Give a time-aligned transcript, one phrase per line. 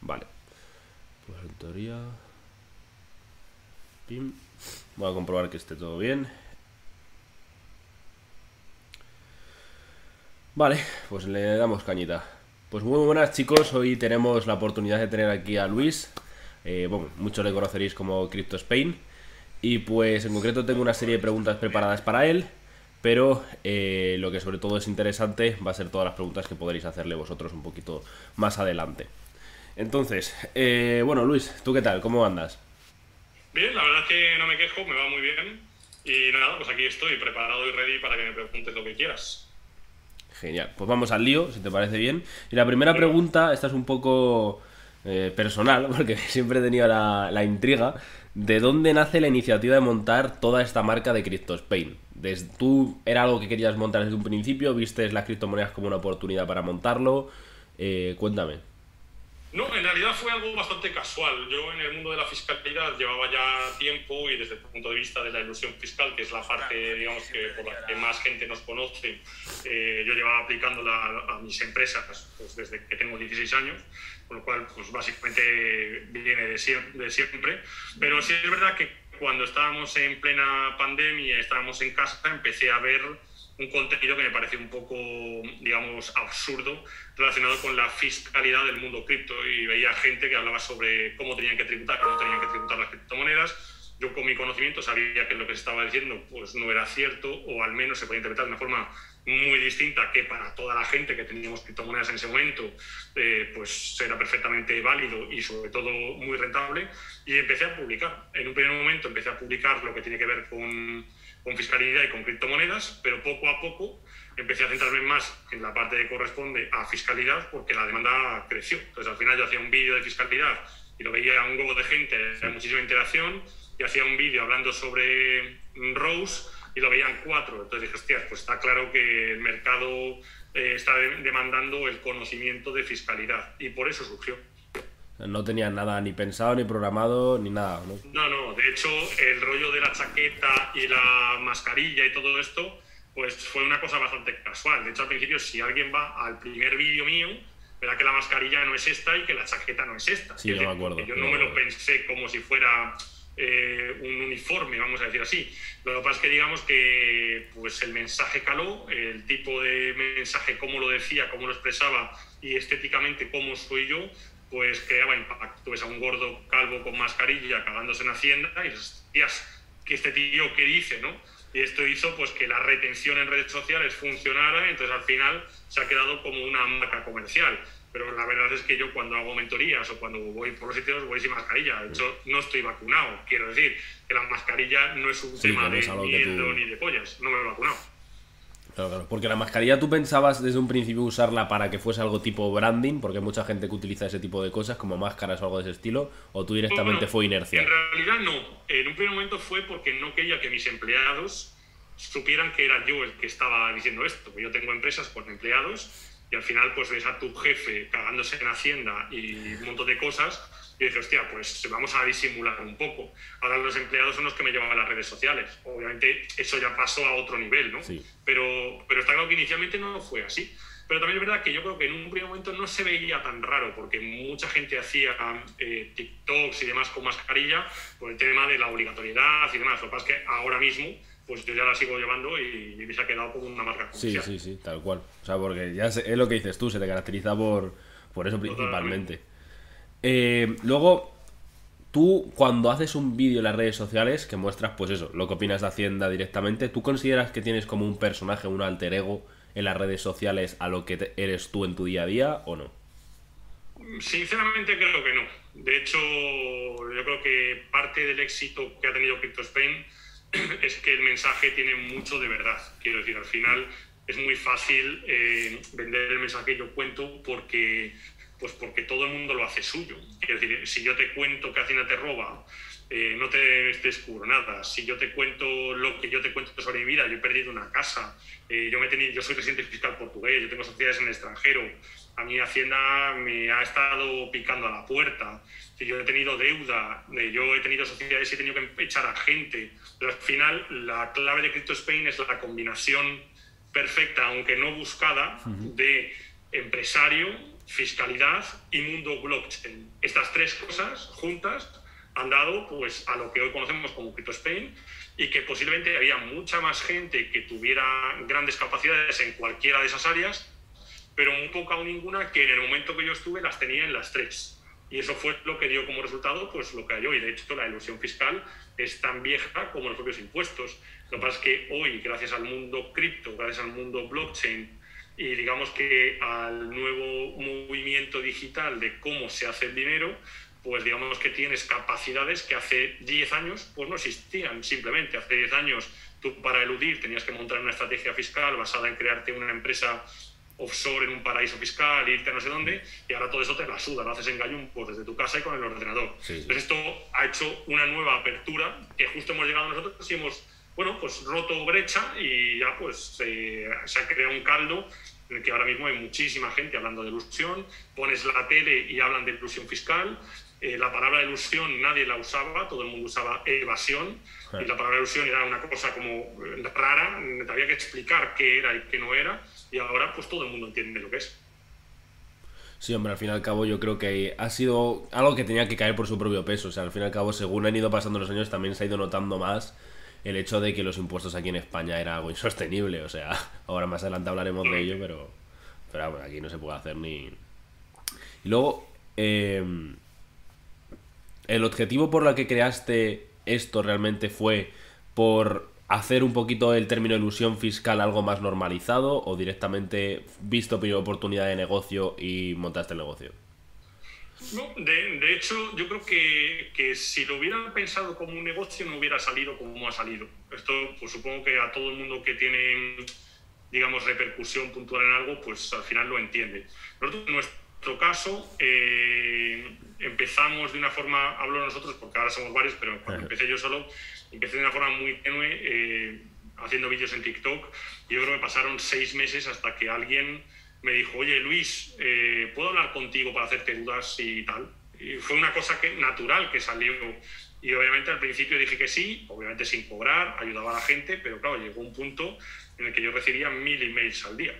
[0.00, 0.26] Vale.
[1.26, 1.98] Pues en teoría...
[4.06, 4.32] Pim.
[4.96, 6.28] Voy a comprobar que esté todo bien.
[10.54, 10.78] Vale,
[11.08, 12.22] pues le damos cañita.
[12.70, 16.12] Pues muy buenas chicos, hoy tenemos la oportunidad de tener aquí a Luis.
[16.64, 18.96] Eh, bueno, muchos le conoceréis como Crypto Spain.
[19.62, 22.46] Y pues en concreto tengo una serie de preguntas preparadas para él.
[23.04, 26.54] Pero eh, lo que sobre todo es interesante va a ser todas las preguntas que
[26.54, 28.02] podréis hacerle vosotros un poquito
[28.36, 29.08] más adelante.
[29.76, 32.00] Entonces, eh, bueno Luis, ¿tú qué tal?
[32.00, 32.58] ¿Cómo andas?
[33.52, 35.60] Bien, la verdad es que no me quejo, me va muy bien.
[36.06, 39.50] Y nada, pues aquí estoy preparado y ready para que me preguntes lo que quieras.
[40.40, 42.24] Genial, pues vamos al lío, si te parece bien.
[42.50, 44.62] Y la primera pregunta, esta es un poco
[45.04, 47.96] eh, personal, porque siempre he tenido la, intriga,
[48.34, 51.96] ¿de dónde nace la iniciativa de montar toda esta marca de CryptoSpain?
[52.14, 54.74] Desde, ¿Tú era algo que querías montar desde un principio?
[54.74, 57.30] ¿Viste las criptomonedas como una oportunidad para montarlo?
[57.78, 58.58] Eh, cuéntame.
[59.54, 61.48] No, en realidad fue algo bastante casual.
[61.48, 64.96] Yo en el mundo de la fiscalidad llevaba ya tiempo y desde el punto de
[64.96, 68.20] vista de la ilusión fiscal, que es la parte, digamos, que por la que más
[68.20, 69.20] gente nos conoce,
[69.64, 73.80] eh, yo llevaba aplicándola a mis empresas pues, desde que tengo 16 años,
[74.28, 77.62] con lo cual, pues básicamente viene de siempre.
[77.98, 82.78] Pero sí es verdad que cuando estábamos en plena pandemia, estábamos en casa, empecé a
[82.78, 83.02] ver
[83.58, 84.96] un contenido que me pareció un poco,
[85.60, 86.84] digamos, absurdo
[87.16, 91.56] relacionado con la fiscalidad del mundo cripto y veía gente que hablaba sobre cómo tenían
[91.56, 93.94] que tributar, cómo tenían que tributar las criptomonedas.
[94.00, 97.32] Yo con mi conocimiento sabía que lo que se estaba diciendo pues no era cierto
[97.32, 98.90] o al menos se podía interpretar de una forma
[99.26, 102.70] muy distinta que para toda la gente que teníamos criptomonedas en ese momento,
[103.16, 106.88] eh, pues era perfectamente válido y sobre todo muy rentable.
[107.24, 108.30] Y empecé a publicar.
[108.34, 111.06] En un primer momento empecé a publicar lo que tiene que ver con
[111.44, 114.02] con fiscalidad y con criptomonedas, pero poco a poco
[114.36, 118.78] empecé a centrarme más en la parte que corresponde a fiscalidad porque la demanda creció.
[118.78, 120.58] Entonces al final yo hacía un vídeo de fiscalidad
[120.98, 123.42] y lo veía un huevo de gente, había muchísima interacción,
[123.78, 125.58] y hacía un vídeo hablando sobre
[125.94, 127.62] Rose y lo veían cuatro.
[127.62, 130.18] Entonces dije, hostias, pues está claro que el mercado
[130.54, 134.36] eh, está demandando el conocimiento de fiscalidad y por eso surgió.
[135.18, 137.98] No tenían nada ni pensado, ni programado, ni nada, ¿no?
[138.12, 138.54] No, no.
[138.54, 142.80] De hecho, el rollo de la chaqueta y la mascarilla y todo esto,
[143.14, 144.84] pues fue una cosa bastante casual.
[144.84, 147.28] De hecho, al principio, si alguien va al primer vídeo mío,
[147.80, 150.36] verá que la mascarilla no es esta y que la chaqueta no es esta.
[150.36, 150.98] Sí, yo me acuerdo.
[151.06, 152.96] Yo no me lo pensé como si fuera
[153.36, 155.56] eh, un uniforme, vamos a decir así.
[155.84, 160.56] Lo que pasa es que digamos que pues el mensaje caló, el tipo de mensaje,
[160.58, 164.08] cómo lo decía, cómo lo expresaba y estéticamente cómo soy yo,
[164.50, 165.70] pues creaba impacto.
[165.70, 169.04] ves a un gordo calvo con mascarilla cagándose en Hacienda y dices,
[169.84, 171.14] ¿qué este tío qué dice, no?
[171.52, 175.80] Y esto hizo pues que la retención en redes sociales funcionara, entonces al final se
[175.80, 177.58] ha quedado como una marca comercial.
[177.94, 181.06] Pero la verdad es que yo cuando hago mentorías o cuando voy por los sitios
[181.06, 181.80] voy sin mascarilla.
[181.80, 183.20] De hecho, no estoy vacunado.
[183.28, 183.76] Quiero decir
[184.08, 187.20] que la mascarilla no es un tema de miedo ni de pollas.
[187.20, 187.76] No me he vacunado.
[188.74, 189.06] Claro, claro.
[189.08, 193.00] Porque la mascarilla tú pensabas desde un principio usarla para que fuese algo tipo branding,
[193.00, 195.70] porque hay mucha gente que utiliza ese tipo de cosas, como máscaras o algo de
[195.70, 197.62] ese estilo, o tú directamente fue inercia.
[197.62, 198.64] En realidad no.
[198.66, 201.54] En un primer momento fue porque no quería que mis empleados
[201.94, 204.32] supieran que era yo el que estaba diciendo esto.
[204.36, 208.48] Yo tengo empresas con empleados y al final pues ves a tu jefe cagándose en
[208.48, 213.12] Hacienda y un montón de cosas y dije, hostia, pues vamos a disimular un poco.
[213.40, 215.58] Ahora los empleados son los que me llevan a las redes sociales.
[215.64, 217.80] Obviamente eso ya pasó a otro nivel, ¿no?
[218.24, 220.52] Pero, pero está claro que inicialmente no fue así.
[220.86, 223.22] Pero también es verdad que yo creo que en un primer momento no se veía
[223.22, 225.16] tan raro, porque mucha gente hacía
[225.58, 227.66] eh, TikToks y demás con mascarilla
[227.98, 229.80] por el tema de la obligatoriedad y demás.
[229.80, 230.86] Lo que pasa es que ahora mismo,
[231.26, 234.22] pues yo ya la sigo llevando y, me se ha quedado como una marca comercial.
[234.24, 235.00] Sí, sí, sí, tal cual.
[235.22, 237.72] O sea, porque ya es lo que dices tú, se te caracteriza por,
[238.12, 239.20] por eso principalmente.
[240.02, 241.14] Eh, luego,
[241.90, 245.34] tú cuando haces un vídeo en las redes sociales que muestras, pues eso, lo que
[245.34, 249.64] opinas de Hacienda directamente, ¿tú consideras que tienes como un personaje, un alter ego en
[249.64, 252.70] las redes sociales a lo que eres tú en tu día a día o no?
[254.00, 255.22] Sinceramente creo que no.
[255.54, 259.86] De hecho, yo creo que parte del éxito que ha tenido CryptoSpain
[260.62, 262.60] es que el mensaje tiene mucho de verdad.
[262.82, 263.66] Quiero decir, al final
[264.06, 267.94] es muy fácil eh, vender el mensaje que yo cuento porque
[268.38, 269.96] pues porque todo el mundo lo hace suyo.
[270.20, 272.44] Es decir, si yo te cuento que Hacienda te roba,
[272.90, 273.38] eh, no te
[273.82, 274.62] descubro nada.
[274.62, 277.50] Si yo te cuento lo que yo te cuento sobre mi vida, yo he perdido
[277.50, 278.16] una casa,
[278.48, 281.62] eh, yo, me tenido, yo soy residente fiscal portugués, yo tengo sociedades en el extranjero,
[282.16, 285.42] a mí Hacienda me ha estado picando a la puerta,
[285.80, 289.16] yo he tenido deuda, eh, yo he tenido sociedades y he tenido que echar a
[289.16, 289.72] gente.
[289.98, 293.20] Pero al final, la clave de Crypto Spain es la combinación
[293.72, 296.14] perfecta, aunque no buscada, de
[296.52, 297.28] empresario,
[297.66, 299.90] fiscalidad y mundo blockchain.
[300.00, 301.83] Estas tres cosas juntas
[302.14, 304.74] han dado pues, a lo que hoy conocemos como Crypto Spain
[305.16, 307.84] y que posiblemente había mucha más gente que tuviera
[308.26, 310.50] grandes capacidades en cualquiera de esas áreas,
[311.14, 313.92] pero muy poca o ninguna que en el momento que yo estuve las tenía en
[313.92, 314.60] las tres.
[314.90, 317.18] Y eso fue lo que dio como resultado pues, lo que hay hoy.
[317.18, 318.44] De hecho, la ilusión fiscal
[318.76, 320.78] es tan vieja como los propios impuestos.
[321.10, 324.84] Lo que pasa es que hoy, gracias al mundo cripto, gracias al mundo blockchain
[325.16, 330.16] y digamos que al nuevo movimiento digital de cómo se hace el dinero,
[330.64, 334.64] pues digamos que tienes capacidades que hace 10 años pues no existían.
[334.64, 335.90] Simplemente hace 10 años
[336.20, 340.02] tú para eludir tenías que montar una estrategia fiscal basada en crearte una empresa
[340.56, 343.66] offshore en un paraíso fiscal, irte a no sé dónde, y ahora todo eso te
[343.66, 346.14] la suda, lo haces en Gallum pues desde tu casa y con el ordenador.
[346.28, 346.76] Entonces esto
[347.12, 350.46] ha hecho una nueva apertura que justo hemos llegado nosotros y hemos,
[350.76, 354.88] bueno, pues roto brecha y ya pues se ha creado un caldo
[355.28, 359.00] en el que ahora mismo hay muchísima gente hablando de ilusión, pones la tele y
[359.00, 360.18] hablan de ilusión fiscal,
[360.64, 364.16] eh, la palabra ilusión nadie la usaba, todo el mundo usaba evasión,
[364.58, 368.74] y la palabra ilusión era una cosa como eh, rara, había que explicar qué era
[368.74, 371.38] y qué no era, y ahora pues todo el mundo entiende lo que es.
[372.78, 375.68] Sí, hombre, al fin y al cabo yo creo que ha sido algo que tenía
[375.68, 376.68] que caer por su propio peso.
[376.68, 378.84] O sea, al fin y al cabo, según han ido pasando los años, también se
[378.84, 379.76] ha ido notando más
[380.24, 383.02] el hecho de que los impuestos aquí en España era algo insostenible.
[383.02, 385.30] O sea, ahora más adelante hablaremos de ello, pero,
[385.92, 387.30] pero aquí no se puede hacer ni...
[388.44, 388.86] Y luego,
[389.16, 389.62] eh,
[391.46, 394.70] ¿El objetivo por el que creaste esto realmente fue
[395.14, 401.46] por hacer un poquito el término ilusión fiscal algo más normalizado o directamente visto oportunidad
[401.46, 403.32] de negocio y montaste el negocio?
[404.52, 408.98] No, de, hecho, yo creo que, que, si lo hubieran pensado como un negocio no
[408.98, 410.26] hubiera salido como ha salido.
[410.50, 412.96] Esto, pues supongo que a todo el mundo que tiene,
[413.70, 416.66] digamos, repercusión puntual en algo, pues al final lo entiende.
[417.00, 423.00] En nuestro caso, eh, empezamos de una forma, hablo nosotros porque ahora somos varios, pero
[423.02, 423.86] cuando empecé yo solo,
[424.32, 426.22] empecé de una forma muy tenue eh,
[426.58, 427.66] haciendo vídeos en TikTok.
[428.08, 430.42] Y yo creo que pasaron seis meses hasta que alguien
[430.82, 434.70] me dijo, oye Luis, eh, ¿puedo hablar contigo para hacerte dudas y tal?
[434.98, 436.92] Y fue una cosa que, natural que salió.
[437.62, 441.40] Y obviamente al principio dije que sí, obviamente sin cobrar, ayudaba a la gente, pero
[441.40, 442.36] claro, llegó un punto
[442.78, 444.54] en el que yo recibía mil emails al día.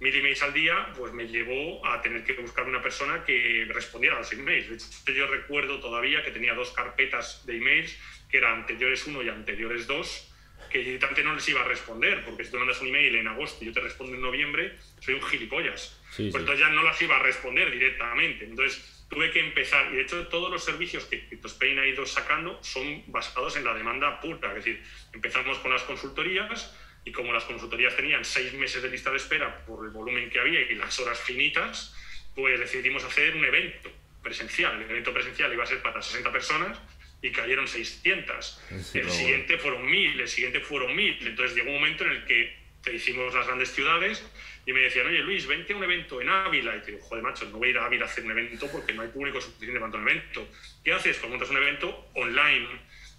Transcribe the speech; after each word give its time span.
Mil 0.00 0.14
emails 0.14 0.42
al 0.42 0.52
día, 0.52 0.92
pues 0.96 1.12
me 1.12 1.26
llevó 1.26 1.84
a 1.86 2.02
tener 2.02 2.24
que 2.24 2.32
buscar 2.34 2.66
una 2.66 2.82
persona 2.82 3.24
que 3.24 3.66
respondiera 3.68 4.16
a 4.16 4.20
los 4.20 4.32
emails. 4.32 4.68
De 4.68 4.74
hecho, 5.12 5.12
yo 5.12 5.26
recuerdo 5.26 5.78
todavía 5.80 6.22
que 6.24 6.30
tenía 6.30 6.54
dos 6.54 6.72
carpetas 6.72 7.46
de 7.46 7.56
emails, 7.56 7.96
que 8.30 8.38
eran 8.38 8.60
anteriores 8.60 9.06
uno 9.06 9.22
y 9.22 9.28
anteriores 9.28 9.86
dos, 9.86 10.28
que 10.70 10.78
directamente 10.78 11.22
no 11.22 11.34
les 11.34 11.48
iba 11.48 11.60
a 11.60 11.64
responder, 11.64 12.24
porque 12.24 12.44
si 12.44 12.50
tú 12.50 12.58
mandas 12.58 12.80
un 12.80 12.88
email 12.88 13.16
en 13.16 13.28
agosto 13.28 13.62
y 13.62 13.66
yo 13.66 13.72
te 13.72 13.80
respondo 13.80 14.14
en 14.14 14.22
noviembre, 14.22 14.78
soy 15.00 15.14
un 15.14 15.22
gilipollas. 15.22 16.00
pues 16.16 16.34
entonces 16.34 16.60
ya 16.60 16.70
no 16.70 16.82
las 16.82 17.00
iba 17.02 17.16
a 17.16 17.22
responder 17.22 17.70
directamente. 17.70 18.46
Entonces 18.46 19.04
tuve 19.08 19.30
que 19.30 19.40
empezar, 19.40 19.92
y 19.92 19.96
de 19.96 20.02
hecho 20.02 20.26
todos 20.28 20.50
los 20.50 20.64
servicios 20.64 21.04
que 21.04 21.26
CryptoSpain 21.26 21.78
ha 21.78 21.86
ido 21.86 22.06
sacando 22.06 22.58
son 22.62 23.04
basados 23.08 23.56
en 23.56 23.64
la 23.64 23.74
demanda 23.74 24.18
pura. 24.20 24.48
Es 24.48 24.64
decir, 24.64 24.82
empezamos 25.12 25.58
con 25.58 25.70
las 25.70 25.82
consultorías, 25.82 26.74
y 27.04 27.12
como 27.12 27.32
las 27.32 27.44
consultorías 27.44 27.96
tenían 27.96 28.24
seis 28.24 28.52
meses 28.54 28.82
de 28.82 28.88
lista 28.88 29.10
de 29.10 29.16
espera 29.16 29.64
por 29.66 29.84
el 29.84 29.90
volumen 29.90 30.30
que 30.30 30.38
había 30.38 30.60
y 30.60 30.74
las 30.74 30.98
horas 31.00 31.18
finitas, 31.20 31.94
pues 32.34 32.58
decidimos 32.58 33.04
hacer 33.04 33.34
un 33.34 33.44
evento 33.44 33.90
presencial. 34.22 34.80
El 34.80 34.90
evento 34.90 35.12
presencial 35.12 35.52
iba 35.52 35.64
a 35.64 35.66
ser 35.66 35.82
para 35.82 36.00
60 36.00 36.30
personas 36.30 36.80
y 37.20 37.30
cayeron 37.30 37.66
600. 37.66 38.62
el 38.94 39.10
siguiente 39.10 39.58
fueron 39.58 39.84
1000, 39.84 40.20
el 40.20 40.28
siguiente 40.28 40.60
fueron 40.60 40.94
1000. 40.94 41.26
Entonces 41.26 41.56
llegó 41.56 41.70
un 41.70 41.76
momento 41.76 42.04
en 42.04 42.12
el 42.12 42.24
que 42.24 42.56
te 42.82 42.94
hicimos 42.94 43.34
las 43.34 43.46
grandes 43.46 43.70
ciudades 43.72 44.24
y 44.64 44.72
me 44.72 44.80
decían, 44.80 45.06
oye 45.06 45.18
Luis, 45.20 45.46
vente 45.46 45.72
a 45.72 45.76
un 45.76 45.84
evento 45.84 46.20
en 46.20 46.28
Ávila. 46.28 46.76
Y 46.76 46.80
te 46.80 46.92
digo, 46.92 47.02
joder, 47.04 47.22
macho, 47.24 47.44
no 47.46 47.58
voy 47.58 47.68
a 47.68 47.70
ir 47.70 47.78
a 47.78 47.86
Ávila 47.86 48.06
a 48.06 48.08
hacer 48.08 48.24
un 48.24 48.30
evento 48.30 48.68
porque 48.70 48.92
no 48.92 49.02
hay 49.02 49.08
público 49.08 49.40
suficiente 49.40 49.80
para 49.80 49.92
un 49.92 50.08
evento. 50.08 50.48
¿Qué 50.84 50.92
haces? 50.92 51.18
Pues 51.18 51.30
montas 51.30 51.50
un 51.50 51.56
evento 51.56 52.10
online 52.14 52.68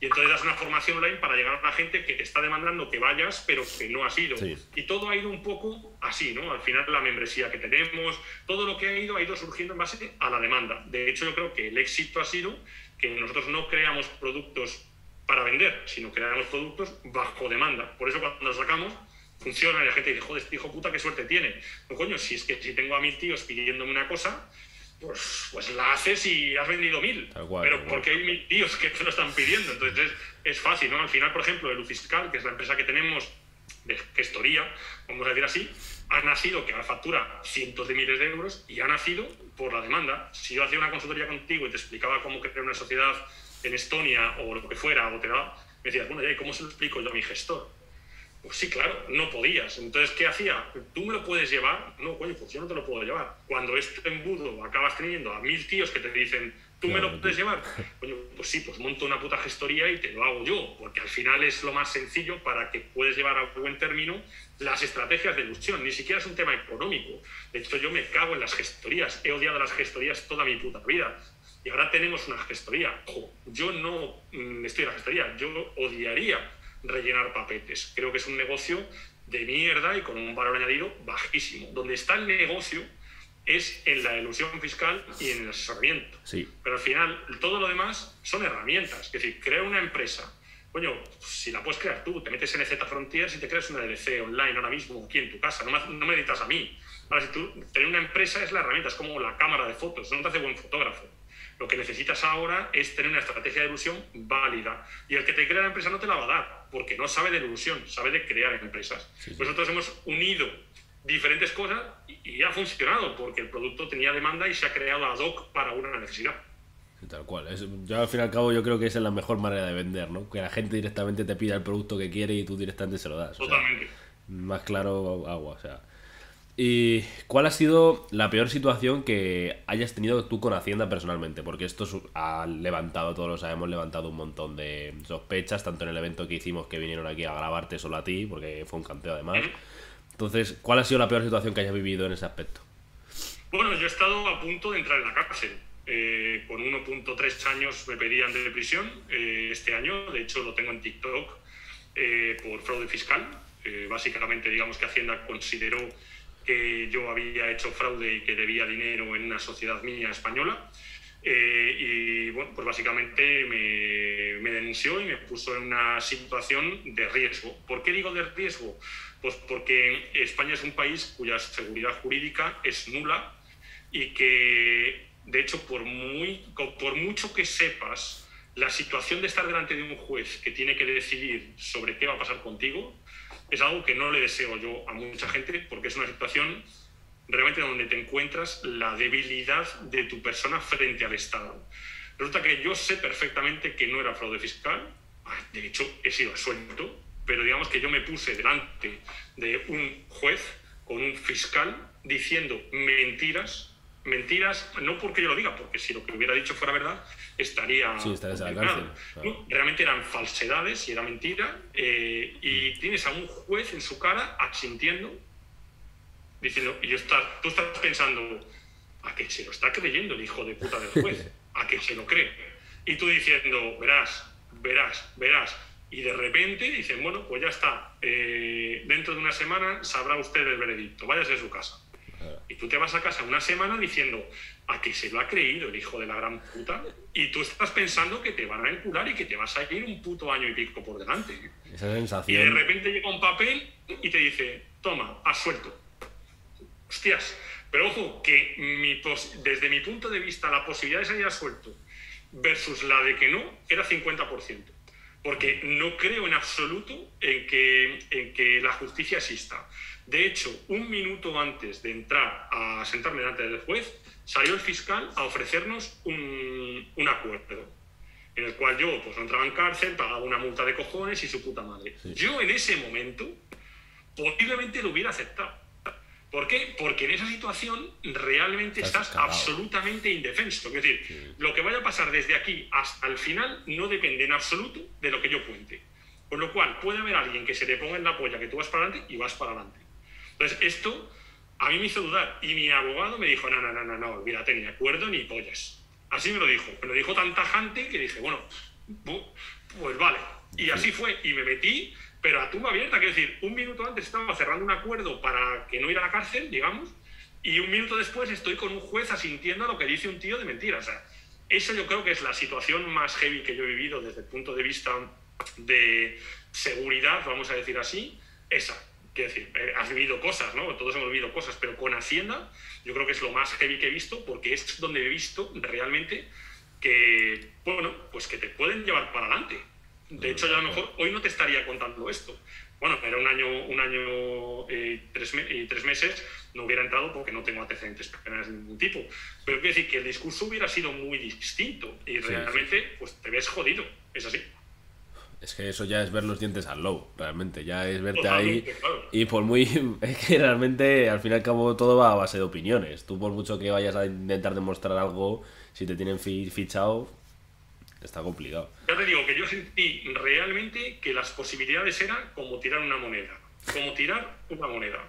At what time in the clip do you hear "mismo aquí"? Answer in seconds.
94.72-95.20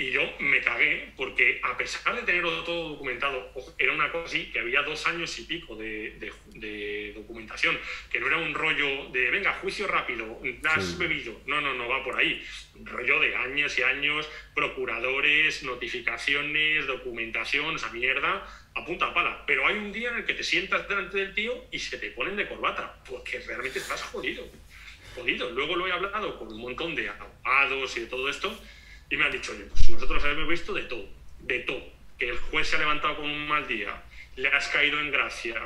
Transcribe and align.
Y 0.00 0.12
yo 0.12 0.22
me 0.38 0.62
cagué 0.62 1.12
porque 1.14 1.60
a 1.62 1.76
pesar 1.76 2.16
de 2.16 2.22
tenerlo 2.22 2.64
todo 2.64 2.88
documentado, 2.88 3.52
era 3.76 3.92
una 3.92 4.10
cosa 4.10 4.24
así, 4.24 4.46
que 4.46 4.58
había 4.58 4.80
dos 4.80 5.06
años 5.06 5.38
y 5.38 5.42
pico 5.42 5.76
de, 5.76 6.16
de, 6.54 7.12
documentación, 7.14 7.78
que 8.10 8.18
no 8.18 8.28
era 8.28 8.38
un 8.38 8.54
rollo 8.54 9.10
de, 9.10 9.30
venga, 9.30 9.52
juicio 9.60 9.86
rápido, 9.86 10.40
has 10.64 10.96
bebido. 10.96 11.38
No, 11.44 11.60
no, 11.60 11.74
no 11.74 11.86
va 11.86 12.02
por 12.02 12.16
ahí. 12.16 12.42
Un 12.76 12.86
rollo 12.86 13.20
de 13.20 13.36
años 13.36 13.78
y 13.78 13.82
años, 13.82 14.26
procuradores, 14.54 15.64
notificaciones, 15.64 16.86
documentación, 16.86 17.76
esa 17.76 17.92
mierda, 17.92 18.48
a 18.74 18.84
punta 18.86 19.12
pala. 19.12 19.44
Pero 19.46 19.66
hay 19.66 19.76
un 19.76 19.92
día 19.92 20.12
en 20.12 20.16
el 20.16 20.24
que 20.24 20.32
te 20.32 20.44
sientas 20.44 20.88
delante 20.88 21.18
del 21.18 21.34
tío 21.34 21.66
y 21.70 21.78
se 21.78 21.98
te 21.98 22.10
ponen 22.12 22.36
de 22.36 22.48
corbata, 22.48 23.04
porque 23.06 23.40
realmente 23.40 23.80
estás 23.80 24.02
jodido. 24.04 24.48
jodido. 25.14 25.50
Luego 25.50 25.76
lo 25.76 25.86
he 25.86 25.92
hablado 25.92 26.38
con 26.38 26.48
un 26.48 26.58
montón 26.58 26.94
de 26.94 27.10
abogados 27.10 27.98
y 27.98 28.00
de 28.00 28.06
todo 28.06 28.30
esto 28.30 28.58
y 29.10 29.16
me 29.16 29.24
han 29.24 29.32
dicho, 29.32 29.52
oye, 29.52 29.64
pues 29.64 29.90
nosotros 29.90 30.24
hemos 30.24 30.48
visto 30.48 30.72
de 30.72 30.82
todo, 30.84 31.08
de 31.40 31.58
todo. 31.60 31.82
Que 32.18 32.30
el 32.30 32.38
juez 32.38 32.68
se 32.68 32.76
ha 32.76 32.78
levantado 32.78 33.16
con 33.16 33.28
un 33.28 33.48
mal 33.48 33.66
día, 33.66 34.02
le 34.36 34.48
has 34.48 34.68
caído 34.68 35.00
en 35.00 35.10
gracia, 35.10 35.60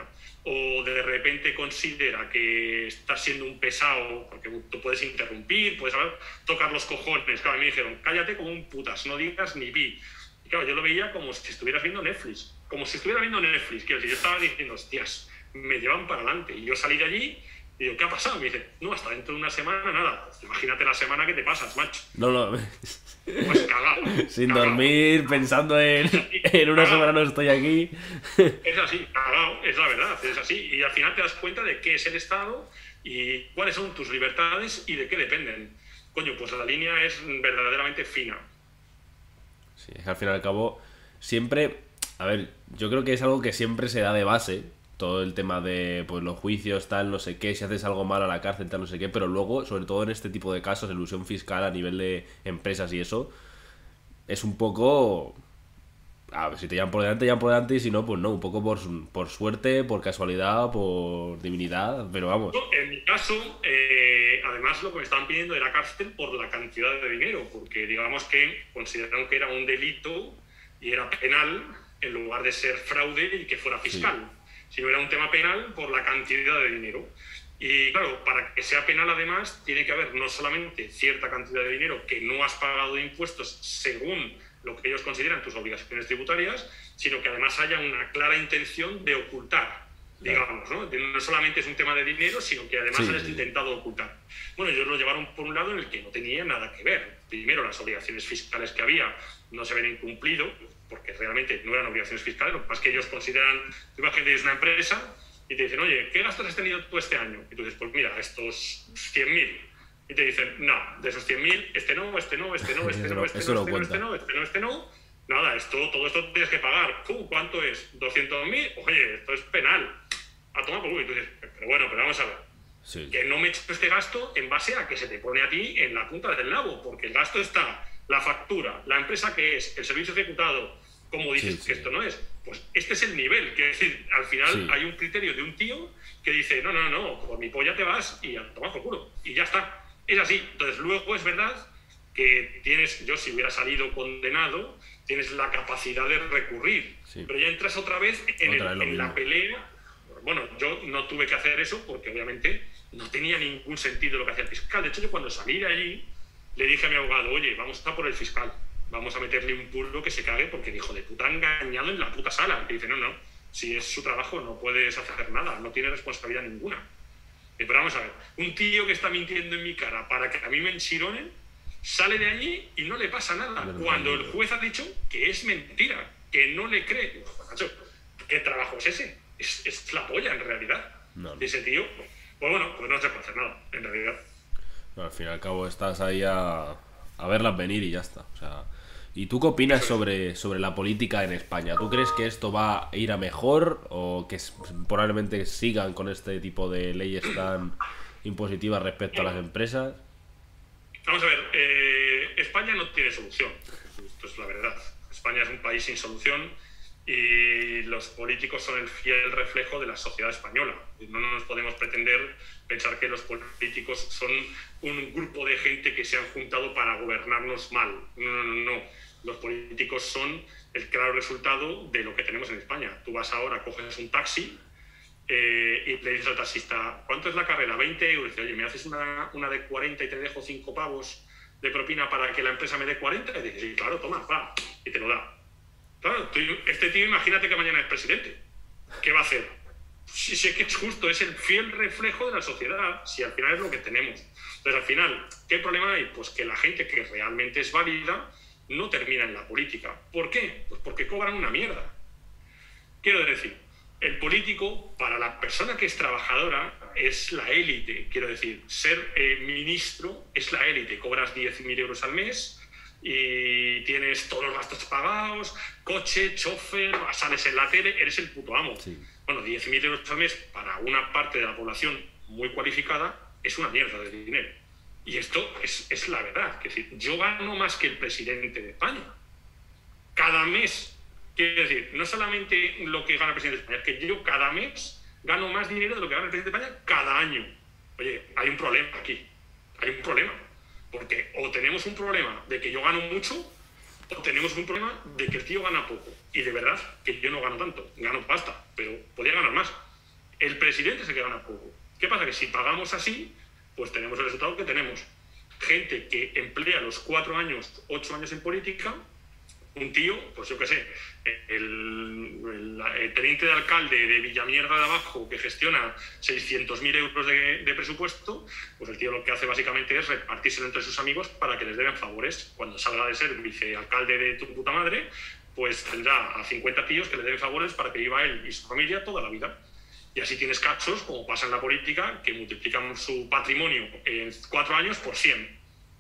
o 0.45 0.83
de 0.83 1.03
repente 1.03 1.55
considera 1.55 2.31
que 2.31 2.87
estás 2.87 3.23
siendo 3.23 3.45
un 3.45 3.59
pesado, 3.61 4.29
porque 4.31 4.51
tú 4.71 4.81
puedes 4.81 5.03
interrumpir, 5.03 5.77
puedes 5.79 5.97
tocar 6.47 6.73
los 6.73 6.85
cojones. 6.87 7.41
Claro, 7.41 7.59
me 7.59 7.67
dijeron, 7.67 7.99
cállate 8.03 8.37
como 8.37 8.51
un 8.51 8.69
putas, 8.69 9.07
no 9.07 9.17
digas 9.17 9.57
ni 9.57 9.71
vi. 9.71 10.01
Y 10.45 10.49
claro, 10.49 10.67
yo 10.67 10.75
lo 10.75 10.83
veía 10.83 11.13
como 11.13 11.33
si 11.33 11.51
estuvieras 11.51 11.83
viendo 11.83 12.03
Netflix, 12.03 12.55
como 12.69 12.87
si 12.87 12.97
estuviera 12.97 13.21
viendo 13.21 13.41
Netflix. 13.41 13.85
Quiero 13.85 14.01
decir, 14.01 14.11
yo 14.11 14.17
estaba 14.17 14.39
diciendo, 14.39 14.75
hostias, 14.75 15.31
me 15.53 15.79
llevan 15.79 16.07
para 16.07 16.23
adelante. 16.23 16.55
Y 16.55 16.65
yo 16.65 16.77
salí 16.77 16.97
de 16.97 17.05
allí 17.05 17.43
y 17.79 17.85
digo, 17.85 17.97
¿qué 17.97 18.05
ha 18.05 18.09
pasado? 18.09 18.39
Me 18.39 18.45
dice, 18.45 18.65
no, 18.81 18.93
hasta 18.93 19.11
dentro 19.11 19.35
de 19.35 19.41
una 19.41 19.51
semana 19.51 19.93
nada. 19.93 20.31
Imagínate 20.43 20.85
la 20.85 20.95
semana 20.95 21.27
que 21.27 21.35
te 21.35 21.43
pasas, 21.43 21.77
macho. 21.77 22.03
No, 22.15 22.31
no. 22.31 22.57
Pues 23.25 23.61
cagado. 23.63 24.29
Sin 24.29 24.55
dormir, 24.55 25.27
pensando 25.27 25.81
en, 25.81 26.09
en 26.45 26.71
una 26.71 26.87
semana 26.87 27.13
no 27.13 27.23
estoy 27.23 27.49
aquí. 27.49 27.91
Es 28.37 28.79
así, 28.79 29.07
cagado, 29.13 29.65
es 29.65 29.77
la 29.77 29.89
verdad, 29.89 30.25
es 30.25 30.39
así. 30.39 30.71
Y 30.73 30.83
al 30.83 30.93
final 30.93 31.15
te 31.17 31.23
das 31.23 31.33
cuenta 31.33 31.63
de 31.63 31.81
qué 31.81 31.97
es 31.97 32.07
el 32.07 32.15
Estado 32.15 32.71
y 33.03 33.41
cuáles 33.55 33.75
son 33.75 33.93
tus 33.95 34.09
libertades 34.11 34.85
y 34.87 34.95
de 34.95 35.09
qué 35.09 35.17
dependen. 35.17 35.75
Coño, 36.13 36.35
pues 36.39 36.53
la 36.53 36.65
línea 36.65 37.03
es 37.03 37.21
verdaderamente 37.27 38.05
fina. 38.05 38.39
Sí, 39.75 39.93
al 40.07 40.15
fin 40.15 40.29
y 40.29 40.31
al 40.31 40.43
cabo, 40.43 40.81
siempre. 41.19 41.79
A 42.19 42.27
ver, 42.27 42.51
yo 42.77 42.89
creo 42.89 43.03
que 43.03 43.15
es 43.15 43.23
algo 43.23 43.43
que 43.43 43.53
siempre 43.53 43.89
se 43.89 44.01
da 44.01 44.13
de 44.13 44.23
base 44.23 44.63
todo 45.05 45.23
el 45.23 45.35
tema 45.35 45.61
de 45.61 46.03
pues 46.09 46.25
los 46.25 46.39
juicios, 46.39 46.89
tal, 46.89 47.11
no 47.11 47.19
sé 47.19 47.37
qué, 47.37 47.55
si 47.55 47.63
haces 47.63 47.85
algo 47.85 48.07
mal 48.07 48.23
a 48.23 48.27
la 48.27 48.41
cárcel, 48.41 48.71
tal, 48.71 48.81
no 48.81 48.87
sé 48.87 48.99
qué, 48.99 49.11
pero 49.11 49.27
luego, 49.27 49.67
sobre 49.67 49.85
todo 49.85 50.03
en 50.03 50.09
este 50.09 50.31
tipo 50.31 50.51
de 50.51 50.63
casos, 50.63 50.91
ilusión 50.91 51.27
fiscal 51.27 51.63
a 51.63 51.71
nivel 51.71 51.99
de 51.99 52.27
empresas 52.47 52.91
y 52.95 53.01
eso, 53.01 53.31
es 54.27 54.45
un 54.45 54.57
poco... 54.57 55.35
A 56.33 56.49
ver, 56.49 56.59
si 56.59 56.69
te 56.69 56.77
llaman 56.77 56.91
por 56.91 57.03
delante, 57.03 57.21
te 57.21 57.27
llaman 57.27 57.39
por 57.39 57.51
delante 57.51 57.75
y 57.75 57.81
si 57.81 57.91
no, 57.91 58.07
pues 58.07 58.19
no, 58.19 58.31
un 58.31 58.41
poco 58.41 58.63
por, 58.63 58.79
por 59.13 59.29
suerte, 59.29 59.85
por 59.85 60.01
casualidad, 60.01 60.73
por 60.73 61.39
divinidad, 61.43 62.09
pero 62.11 62.29
vamos. 62.29 62.57
En 62.73 62.89
mi 62.89 63.05
caso, 63.05 63.35
eh, 63.63 64.41
además 64.43 64.83
lo 64.83 64.91
que 64.91 64.99
me 64.99 65.05
estaban 65.05 65.27
pidiendo 65.27 65.55
era 65.55 65.71
cárcel 65.71 66.13
por 66.17 66.33
la 66.33 66.49
cantidad 66.49 66.91
de 67.03 67.11
dinero, 67.11 67.47
porque 67.53 67.87
digamos 67.87 68.25
que 68.25 68.65
consideraron 68.73 69.29
que 69.29 69.37
era 69.37 69.49
un 69.49 69.67
delito 69.67 70.33
y 70.81 70.93
era 70.93 71.11
penal 71.11 71.63
en 72.01 72.15
lugar 72.15 72.43
de 72.43 72.53
ser 72.53 72.77
fraude 72.79 73.37
y 73.37 73.45
que 73.45 73.59
fuera 73.59 73.79
fiscal 73.79 74.31
sino 74.75 74.89
era 74.89 74.99
un 74.99 75.09
tema 75.09 75.31
penal 75.31 75.73
por 75.75 75.91
la 75.91 76.05
cantidad 76.05 76.59
de 76.61 76.71
dinero. 76.71 77.09
Y 77.59 77.93
claro, 77.93 78.25
para 78.25 78.53
que 78.53 78.63
sea 78.63 78.85
penal 78.85 79.09
además 79.09 79.63
tiene 79.65 79.87
que 79.87 79.93
haber 79.93 80.15
no 80.15 80.29
solamente 80.29 80.91
cierta 80.91 81.31
cantidad 81.31 81.63
de 81.63 81.71
dinero 81.71 82.05
que 82.07 82.21
no 82.21 82.43
has 82.43 82.55
pagado 82.55 82.97
de 82.97 83.03
impuestos 83.03 83.59
según 83.63 84.37
lo 84.65 84.81
que 84.81 84.89
ellos 84.89 85.03
consideran 85.03 85.43
tus 85.43 85.55
obligaciones 85.55 86.07
tributarias, 86.07 86.69
sino 86.97 87.23
que 87.23 87.29
además 87.29 87.59
haya 87.61 87.79
una 87.79 88.11
clara 88.11 88.37
intención 88.37 89.05
de 89.05 89.15
ocultar, 89.15 89.87
digamos, 90.21 90.69
¿no? 90.71 90.91
No 90.91 91.21
solamente 91.21 91.61
es 91.61 91.67
un 91.67 91.77
tema 91.77 91.95
de 91.95 92.05
dinero, 92.05 92.41
sino 92.41 92.69
que 92.69 92.79
además 92.79 93.01
has 93.01 93.29
intentado 93.29 93.77
ocultar. 93.77 94.17
Bueno, 94.57 94.73
ellos 94.73 94.87
lo 94.89 94.97
llevaron 94.97 95.27
por 95.37 95.47
un 95.47 95.55
lado 95.55 95.71
en 95.73 95.79
el 95.79 95.91
que 95.91 96.03
no 96.03 96.09
tenía 96.09 96.45
nada 96.45 96.73
que 96.73 96.83
ver. 96.83 97.19
Primero, 97.29 97.63
las 97.63 97.79
obligaciones 97.79 98.25
fiscales 98.27 98.73
que 98.73 98.83
había 98.83 99.15
no 99.51 99.65
se 99.65 99.75
habían 99.75 99.93
incumplido, 99.93 100.51
porque 100.95 101.13
realmente 101.13 101.61
no 101.65 101.75
eran 101.75 101.87
obligaciones 101.87 102.23
fiscales, 102.23 102.55
lo 102.55 102.63
que 102.63 102.69
pasa 102.69 102.81
es 102.81 102.85
que 102.85 102.91
ellos 102.91 103.07
consideran, 103.07 103.63
tú 103.97 104.03
imagínate, 104.03 104.35
es 104.35 104.43
una 104.43 104.53
empresa 104.53 105.17
y 105.49 105.57
te 105.57 105.65
dicen, 105.65 105.81
oye, 105.81 106.09
¿qué 106.13 106.23
gastos 106.23 106.47
has 106.47 106.55
tenido 106.55 106.85
tú 106.85 106.99
este 106.99 107.17
año? 107.17 107.43
Y 107.51 107.57
tú 107.57 107.65
dices, 107.65 107.79
pues 107.79 107.93
mira, 107.93 108.17
estos 108.17 108.89
100.000. 108.95 109.61
Y 110.09 110.15
te 110.15 110.25
dicen, 110.25 110.55
no, 110.59 110.81
de 111.01 111.09
esos 111.09 111.29
100.000, 111.29 111.71
este 111.75 111.97
no, 111.97 112.17
este 112.17 112.37
no, 112.37 112.55
este 112.55 112.75
no, 112.77 112.91
este 112.91 113.09
no, 113.09 113.25
este 113.25 113.35
no, 113.35 113.41
este 113.41 113.53
no, 113.53 113.63
este 113.63 113.73
no, 113.73 113.83
este 113.83 113.99
no, 113.99 114.15
este 114.15 114.35
no, 114.35 114.43
este 114.43 114.61
no. 114.61 114.91
Nada, 115.27 115.57
esto, 115.57 115.91
todo 115.91 116.07
esto 116.07 116.33
tienes 116.33 116.51
que 116.51 116.59
pagar. 116.59 117.03
¿Cuánto 117.29 117.63
es? 117.63 117.93
¿200.000? 117.99 118.73
Oye, 118.87 119.15
esto 119.15 119.33
es 119.33 119.41
penal. 119.41 120.03
A 120.53 120.63
tomar 120.65 120.83
por 120.83 120.91
culo. 120.91 121.03
Y 121.03 121.07
tú 121.07 121.15
dices, 121.15 121.29
pero 121.41 121.67
bueno, 121.67 121.87
pero 121.89 122.03
vamos 122.03 122.21
a 122.21 122.25
ver. 122.25 123.11
Que 123.11 123.25
no 123.25 123.39
me 123.39 123.49
eches 123.49 123.69
este 123.69 123.89
gasto 123.89 124.33
en 124.37 124.49
base 124.49 124.77
a 124.77 124.87
que 124.87 124.97
se 124.97 125.09
te 125.09 125.19
pone 125.19 125.43
a 125.43 125.49
ti 125.49 125.77
en 125.79 125.95
la 125.95 126.09
punta 126.09 126.37
del 126.37 126.51
nabo, 126.51 126.83
porque 126.83 127.07
el 127.07 127.15
gasto 127.15 127.41
está 127.41 127.91
la 128.09 128.21
factura, 128.21 128.83
la 128.87 128.99
empresa 128.99 129.35
que 129.35 129.57
es, 129.57 129.79
el 129.79 129.85
servicio 129.85 130.13
ejecutado, 130.13 130.79
como 131.17 131.33
dices 131.33 131.65
que 131.65 131.73
esto 131.73 131.91
no 131.91 132.03
es? 132.03 132.21
Pues 132.45 132.63
este 132.75 132.93
es 132.93 133.03
el 133.05 133.17
nivel, 133.17 133.55
que 133.55 133.69
decir, 133.69 134.07
al 134.13 134.25
final 134.27 134.69
hay 134.71 134.85
un 134.85 134.93
criterio 134.93 135.33
de 135.35 135.43
un 135.43 135.57
tío 135.57 135.91
que 136.23 136.31
dice, 136.31 136.63
no, 136.63 136.73
no, 136.73 136.91
no, 136.91 137.21
por 137.21 137.39
mi 137.39 137.49
polla 137.49 137.75
te 137.75 137.85
vas 137.85 138.19
y 138.23 138.37
a 138.37 138.55
tomar 138.55 138.73
por 138.73 138.83
culo, 138.83 139.11
y 139.25 139.35
ya 139.35 139.45
está. 139.45 139.83
Es 140.07 140.19
así. 140.19 140.47
Entonces, 140.53 140.79
luego 140.79 141.15
es 141.17 141.25
verdad 141.25 141.55
que 142.15 142.61
tienes, 142.63 143.05
yo 143.07 143.17
si 143.17 143.33
hubiera 143.33 143.51
salido 143.51 143.93
condenado, 143.93 144.79
tienes 145.07 145.33
la 145.33 145.51
capacidad 145.51 146.09
de 146.09 146.19
recurrir, 146.19 146.97
pero 147.27 147.39
ya 147.39 147.49
entras 147.49 147.77
otra 147.77 147.99
vez 147.99 148.23
en, 148.39 148.97
la 148.99 149.15
pelea. 149.15 149.71
Bueno, 150.23 150.43
yo 150.59 150.81
no 150.85 151.07
tuve 151.07 151.27
que 151.27 151.35
hacer 151.35 151.61
eso 151.61 151.85
porque 151.87 152.11
obviamente 152.11 152.63
no 152.93 153.11
tenía 153.11 153.39
ningún 153.39 153.77
sentido 153.77 154.19
lo 154.19 154.25
que 154.25 154.33
hacía 154.33 154.45
el 154.45 154.51
fiscal. 154.51 154.83
De 154.83 154.89
hecho, 154.89 155.03
yo 155.03 155.11
cuando 155.11 155.29
salí 155.29 155.59
de 155.59 155.67
allí, 155.67 156.05
le 156.57 156.67
dije 156.67 156.87
a 156.87 156.89
mi 156.89 156.97
abogado, 156.97 157.31
oye, 157.31 157.55
vamos 157.57 157.77
a 157.77 157.79
estar 157.81 157.97
por 157.97 158.07
el 158.07 158.15
fiscal, 158.15 158.53
vamos 158.91 159.15
a 159.17 159.21
meterle 159.21 159.55
un 159.55 159.67
puro 159.67 160.03
que 160.03 160.11
se 160.11 160.25
cague 160.25 160.47
porque 160.47 160.71
dijo 160.71 160.93
de 160.93 161.03
puta 161.03 161.29
engañado 161.29 161.91
en 161.91 161.99
la 161.99 162.13
puta 162.13 162.31
sala. 162.31 162.67
Y 162.69 162.75
dice, 162.75 162.89
no, 162.89 162.97
no, 162.97 163.15
si 163.51 163.77
es 163.77 163.85
su 163.85 164.03
trabajo 164.03 164.41
no 164.41 164.59
puedes 164.59 164.97
hacer 164.97 165.31
nada, 165.31 165.59
no 165.61 165.71
tiene 165.71 165.91
responsabilidad 165.91 166.43
ninguna. 166.43 166.83
Pero 167.57 167.73
vamos 167.73 167.95
a 167.95 168.01
ver, 168.01 168.11
un 168.39 168.55
tío 168.55 168.87
que 168.87 168.93
está 168.93 169.09
mintiendo 169.09 169.57
en 169.57 169.63
mi 169.63 169.75
cara 169.75 170.09
para 170.09 170.31
que 170.31 170.45
a 170.45 170.49
mí 170.49 170.61
me 170.61 170.71
enchironen, 170.71 171.31
sale 171.83 172.19
de 172.19 172.27
allí 172.27 172.69
y 172.77 172.83
no 172.83 172.97
le 172.97 173.09
pasa 173.09 173.35
nada. 173.37 173.65
Cuando 173.81 174.15
el 174.15 174.27
juez 174.33 174.51
ha 174.53 174.59
dicho 174.59 174.85
que 175.09 175.31
es 175.31 175.45
mentira, 175.45 176.11
que 176.33 176.49
no 176.49 176.67
le 176.67 176.85
cree. 176.85 177.25
Pues, 177.49 177.71
¿qué 178.29 178.41
trabajo 178.41 178.77
es 178.79 178.87
ese? 178.87 179.19
Es, 179.39 179.93
la 179.93 180.07
polla 180.07 180.35
en 180.35 180.41
realidad. 180.41 180.93
Ese 181.39 181.63
tío, 181.63 181.85
pues 182.41 182.51
bueno, 182.51 182.77
pues 182.77 182.91
no 182.91 183.01
se 183.01 183.09
puede 183.09 183.21
hacer 183.21 183.37
nada, 183.37 183.63
en 183.71 183.85
realidad 183.85 184.17
al 185.03 185.11
fin 185.11 185.27
y 185.27 185.29
al 185.29 185.41
cabo 185.41 185.67
estás 185.67 186.01
ahí 186.01 186.23
a, 186.23 186.77
a 187.19 187.27
verlas 187.27 187.57
venir 187.57 187.83
y 187.83 187.91
ya 187.91 188.01
está. 188.01 188.21
O 188.35 188.37
sea, 188.37 188.65
¿Y 189.17 189.27
tú 189.27 189.39
qué 189.39 189.47
opinas 189.47 189.85
sobre, 189.85 190.35
sobre 190.35 190.59
la 190.59 190.75
política 190.75 191.23
en 191.23 191.33
España? 191.33 191.77
¿Tú 191.77 191.89
crees 191.89 192.11
que 192.13 192.27
esto 192.27 192.51
va 192.51 192.89
a 192.91 192.97
ir 192.97 193.13
a 193.13 193.17
mejor 193.17 193.87
o 193.91 194.27
que 194.29 194.39
probablemente 194.89 195.47
sigan 195.47 195.95
con 195.95 196.09
este 196.09 196.41
tipo 196.41 196.69
de 196.69 196.95
leyes 196.95 197.23
tan 197.35 197.77
impositivas 198.25 198.83
respecto 198.83 199.21
a 199.21 199.25
las 199.25 199.37
empresas? 199.37 199.95
Vamos 201.07 201.23
a 201.23 201.27
ver, 201.27 201.39
eh, 201.53 202.35
España 202.39 202.75
no 202.75 202.89
tiene 202.89 203.13
solución, 203.13 203.53
esto 204.05 204.27
es 204.27 204.37
la 204.37 204.47
verdad. 204.47 204.75
España 205.11 205.43
es 205.43 205.49
un 205.49 205.59
país 205.59 205.85
sin 205.85 205.97
solución 205.97 206.51
y 207.07 207.83
los 207.83 208.09
políticos 208.09 208.65
son 208.65 208.81
el 208.81 208.89
fiel 208.89 209.31
reflejo 209.31 209.79
de 209.79 209.87
la 209.87 209.97
sociedad 209.97 210.31
española. 210.31 210.75
No 211.09 211.21
nos 211.21 211.45
podemos 211.45 211.75
pretender 211.75 212.35
pensar 212.67 212.99
que 212.99 213.09
los 213.09 213.21
políticos 213.21 214.09
son 214.11 214.31
un 214.83 215.13
grupo 215.15 215.45
de 215.47 215.57
gente 215.59 215.95
que 215.95 216.05
se 216.05 216.17
han 216.17 216.25
juntado 216.33 216.75
para 216.75 217.01
gobernarnos 217.01 217.71
mal. 217.71 217.95
No, 218.17 218.31
no, 218.31 218.43
no, 218.43 218.55
no. 218.73 219.04
Los 219.25 219.37
políticos 219.37 220.03
son 220.05 220.45
el 220.73 220.89
claro 220.89 221.13
resultado 221.13 221.89
de 221.91 222.05
lo 222.05 222.15
que 222.15 222.23
tenemos 222.23 222.51
en 222.51 222.59
España. 222.59 223.03
Tú 223.05 223.13
vas 223.13 223.33
ahora, 223.33 223.65
coges 223.65 223.99
un 223.99 224.11
taxi 224.11 224.59
eh, 225.27 225.83
y 225.87 226.05
le 226.05 226.11
dices 226.13 226.27
al 226.27 226.37
taxista, 226.37 227.03
¿cuánto 227.07 227.29
es 227.31 227.35
la 227.35 227.47
carrera? 227.47 227.77
20 227.77 228.13
euros. 228.13 228.31
Dice, 228.31 228.43
oye, 228.43 228.55
¿me 228.55 228.65
haces 228.65 228.85
una, 228.87 229.31
una 229.33 229.49
de 229.49 229.63
40 229.67 230.05
y 230.05 230.09
te 230.09 230.17
dejo 230.17 230.43
5 230.43 230.75
pavos 230.75 231.27
de 231.61 231.71
propina 231.71 232.09
para 232.11 232.33
que 232.33 232.43
la 232.43 232.51
empresa 232.51 232.77
me 232.77 232.85
dé 232.85 232.99
40? 232.99 233.39
Y 233.39 233.43
dices, 233.43 233.61
sí, 233.61 233.75
claro, 233.75 233.99
toma, 233.99 234.19
va, 234.31 234.55
y 234.85 234.91
te 234.91 234.99
lo 234.99 235.09
da 235.09 235.35
Claro, 236.05 236.31
este 236.67 236.91
tío 236.91 237.07
imagínate 237.07 237.49
que 237.49 237.57
mañana 237.57 237.81
es 237.81 237.87
presidente. 237.87 238.37
¿Qué 239.01 239.11
va 239.11 239.21
a 239.21 239.23
hacer? 239.23 239.49
Si, 240.05 240.35
es 240.35 240.55
que 240.55 240.65
es 240.65 240.77
justo, 240.77 241.09
es 241.09 241.23
el 241.23 241.35
fiel 241.35 241.73
reflejo 241.73 242.27
de 242.27 242.37
la 242.37 242.43
sociedad, 242.43 243.07
si 243.07 243.23
al 243.23 243.33
final 243.33 243.55
es 243.55 243.61
lo 243.61 243.71
que 243.71 243.79
tenemos. 243.79 244.21
Entonces, 244.59 244.83
al 244.83 244.87
final, 244.87 245.27
¿qué 245.49 245.61
problema 245.61 245.95
hay? 245.95 246.11
Pues 246.15 246.29
que 246.29 246.45
la 246.45 246.57
gente 246.57 246.87
que 246.87 247.05
realmente 247.05 247.61
es 247.61 247.73
válida 247.73 248.31
no 248.69 248.89
termina 248.89 249.25
en 249.25 249.35
la 249.35 249.47
política. 249.47 250.01
¿Por 250.13 250.31
qué? 250.31 250.65
Pues 250.69 250.81
porque 250.83 251.07
cobran 251.07 251.35
una 251.35 251.51
mierda. 251.51 251.95
Quiero 253.03 253.25
decir, 253.25 253.57
el 254.01 254.19
político, 254.19 254.97
para 254.99 255.19
la 255.19 255.41
persona 255.41 255.77
que 255.77 255.87
es 255.87 255.97
trabajadora, 255.97 256.93
es 256.95 257.33
la 257.33 257.49
élite. 257.51 258.09
Quiero 258.11 258.29
decir, 258.29 258.63
ser 258.67 259.13
eh, 259.17 259.41
ministro 259.47 260.25
es 260.35 260.53
la 260.53 260.67
élite. 260.67 260.99
Cobras 260.99 261.35
10.000 261.35 261.79
euros 261.79 262.03
al 262.03 262.13
mes, 262.13 262.61
y 263.07 263.83
tienes 263.85 264.29
todos 264.31 264.45
los 264.45 264.55
gastos 264.55 264.87
pagados, 264.87 265.55
coche, 265.85 266.35
chofer, 266.35 266.97
sales 267.13 267.45
en 267.45 267.57
la 267.57 267.69
tele, 267.69 268.01
eres 268.01 268.19
el 268.19 268.31
puto 268.31 268.57
amo. 268.57 268.75
Bueno, 269.27 269.45
10.000 269.45 269.85
euros 269.85 270.11
al 270.11 270.17
mes 270.17 270.35
para 270.53 270.79
una 270.79 271.13
parte 271.13 271.39
de 271.39 271.45
la 271.45 271.55
población 271.55 272.01
muy 272.29 272.49
cualificada 272.51 273.37
es 273.43 273.59
una 273.59 273.69
mierda 273.69 273.99
de 273.99 274.11
dinero. 274.11 274.49
Y 275.05 275.19
esto 275.19 275.41
es, 275.63 275.91
es 275.91 276.09
la 276.09 276.23
verdad. 276.23 276.57
Es 276.65 276.75
decir, 276.75 276.99
yo 276.99 277.19
gano 277.19 277.55
más 277.57 277.77
que 277.77 277.89
el 277.89 277.99
presidente 277.99 278.63
de 278.63 278.71
España. 278.71 279.03
Cada 280.15 280.45
mes, 280.47 280.97
quiero 281.37 281.63
decir, 281.63 281.91
no 281.95 282.07
solamente 282.07 282.77
lo 282.85 283.05
que 283.05 283.17
gana 283.17 283.29
el 283.29 283.35
presidente 283.35 283.59
de 283.59 283.63
España, 283.63 283.79
es 283.79 284.01
que 284.01 284.07
yo 284.07 284.23
cada 284.23 284.53
mes 284.53 285.03
gano 285.23 285.49
más 285.49 285.69
dinero 285.69 285.97
de 285.97 286.01
lo 286.01 286.09
que 286.09 286.15
gana 286.15 286.27
el 286.27 286.31
presidente 286.31 286.57
de 286.57 286.65
España 286.65 286.83
cada 286.85 287.19
año. 287.19 287.47
Oye, 287.99 288.23
hay 288.37 288.49
un 288.49 288.57
problema 288.57 288.89
aquí. 288.99 289.27
hay 289.81 289.91
un 289.91 290.03
problema. 290.03 290.33
Porque 290.91 291.33
o 291.37 291.51
tenemos 291.51 291.85
un 291.87 291.95
problema 291.95 292.43
de 292.49 292.61
que 292.61 292.71
yo 292.71 292.81
gano 292.81 293.01
mucho, 293.01 293.35
o 294.17 294.23
tenemos 294.23 294.57
un 294.57 294.65
problema 294.65 295.03
de 295.17 295.27
que 295.27 295.39
el 295.39 295.45
tío 295.45 295.63
gana 295.63 295.87
poco. 295.87 296.15
Y 296.33 296.43
de 296.43 296.53
verdad 296.53 296.81
que 297.05 297.21
yo 297.21 297.31
no 297.31 297.41
gano 297.41 297.57
tanto, 297.57 297.91
gano 297.97 298.27
pasta, 298.27 298.65
pero 298.77 298.93
podría 299.17 299.35
ganar 299.35 299.53
más. 299.53 299.73
El 300.39 300.57
presidente 300.59 301.03
es 301.03 301.09
el 301.09 301.15
que 301.15 301.23
gana 301.23 301.43
poco. 301.43 301.73
¿Qué 301.99 302.09
pasa? 302.09 302.25
Que 302.25 302.33
si 302.33 302.47
pagamos 302.47 302.95
así, 302.95 303.35
pues 303.77 303.93
tenemos 303.93 304.19
el 304.19 304.27
resultado 304.27 304.57
que 304.57 304.65
tenemos. 304.65 305.05
Gente 305.61 306.09
que 306.09 306.33
emplea 306.35 306.81
los 306.81 306.99
cuatro 306.99 307.37
años, 307.37 307.83
ocho 307.89 308.15
años 308.15 308.33
en 308.33 308.41
política, 308.41 308.95
un 309.77 309.93
tío, 309.93 310.17
pues 310.35 310.49
yo 310.49 310.59
qué 310.59 310.67
sé, 310.67 310.87
el, 311.49 313.13
teniente 313.15 313.47
de 313.47 313.53
alcalde 313.53 314.07
de 314.07 314.21
Villamierda 314.21 314.77
de 314.77 314.85
Abajo 314.85 315.29
que 315.29 315.39
gestiona 315.39 315.97
600.000 316.21 316.97
euros 316.97 317.27
de, 317.27 317.75
presupuesto, 317.75 318.47
pues 318.79 318.91
el 318.91 318.99
tío 318.99 319.11
lo 319.11 319.25
que 319.25 319.33
hace 319.33 319.47
básicamente 319.47 319.99
es 319.99 320.07
repartírselo 320.09 320.67
entre 320.67 320.83
sus 320.83 320.99
amigos 320.99 321.29
para 321.29 321.59
que 321.59 321.65
les 321.65 321.77
den 321.77 321.97
favores. 321.97 322.53
Cuando 322.57 322.79
salga 322.79 323.07
de 323.07 323.15
ser 323.15 323.35
vicealcalde 323.35 324.19
de 324.19 324.35
tu 324.35 324.53
puta 324.55 324.71
madre, 324.71 325.09
pues 325.57 325.85
tendrá 325.85 326.33
a 326.33 326.45
50 326.45 326.87
tíos 326.87 327.09
que 327.09 327.17
le 327.17 327.25
den 327.25 327.39
favores 327.39 327.73
para 327.73 327.93
que 327.93 327.99
viva 327.99 328.23
él 328.23 328.45
y 328.47 328.53
su 328.53 328.69
familia 328.69 329.05
toda 329.05 329.23
la 329.23 329.31
vida. 329.31 329.59
Y 330.15 330.21
así 330.21 330.37
tienes 330.37 330.61
casos, 330.61 331.03
como 331.03 331.27
pasa 331.27 331.47
en 331.47 331.53
la 331.53 331.61
política, 331.61 332.23
que 332.23 332.33
multiplican 332.33 332.97
su 332.97 333.29
patrimonio 333.29 333.89
en 334.05 334.33
cuatro 334.49 334.77
años 334.77 334.99
por 334.99 335.17
100. 335.17 335.59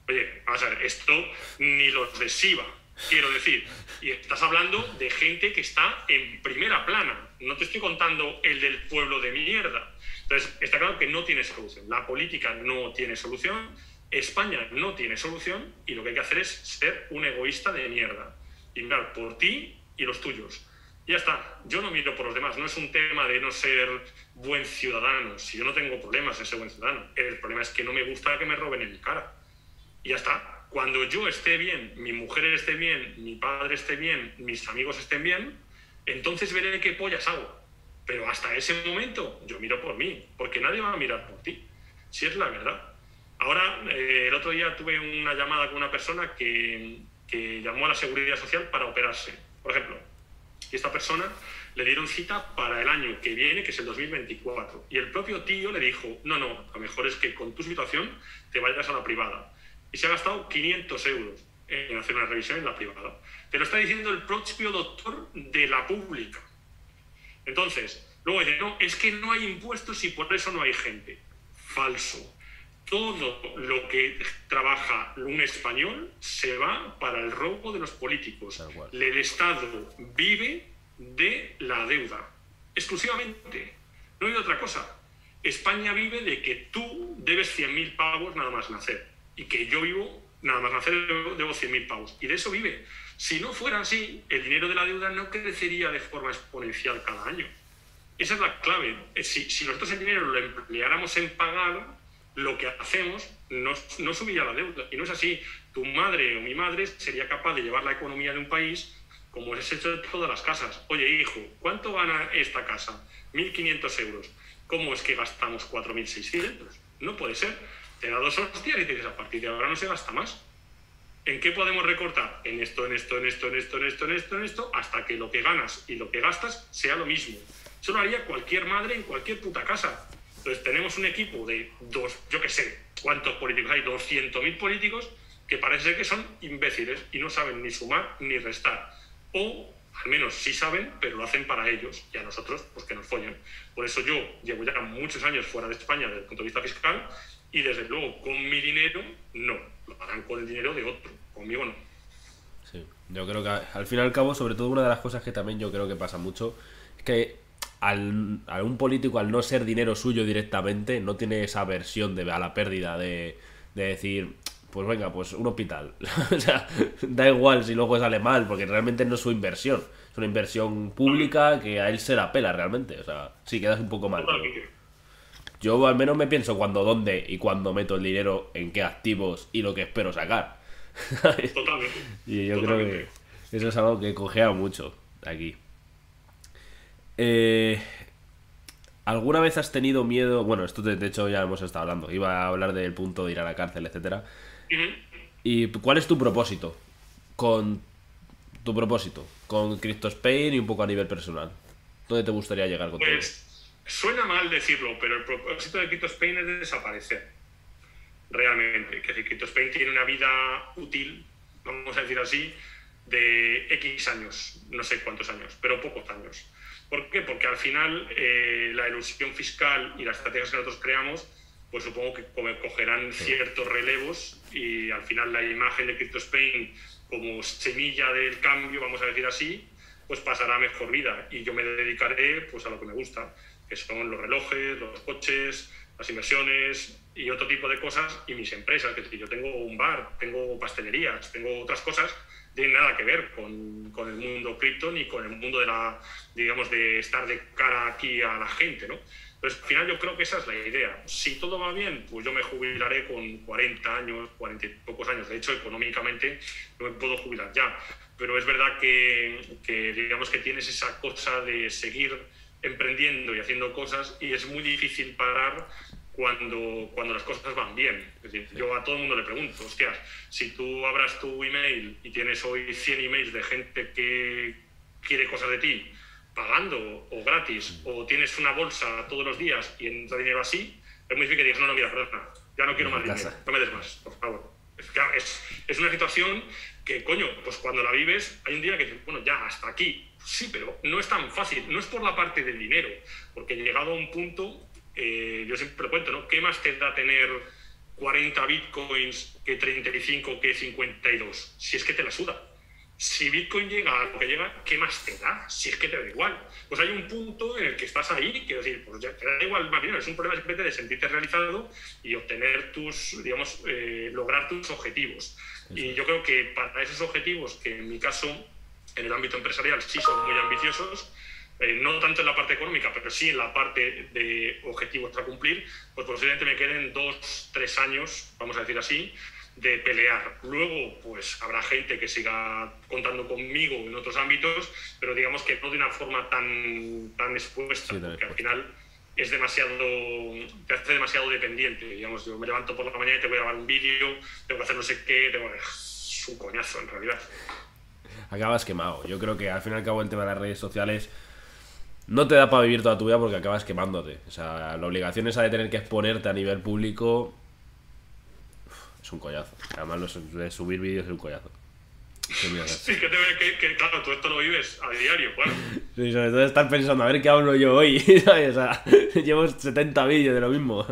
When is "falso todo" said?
71.54-73.56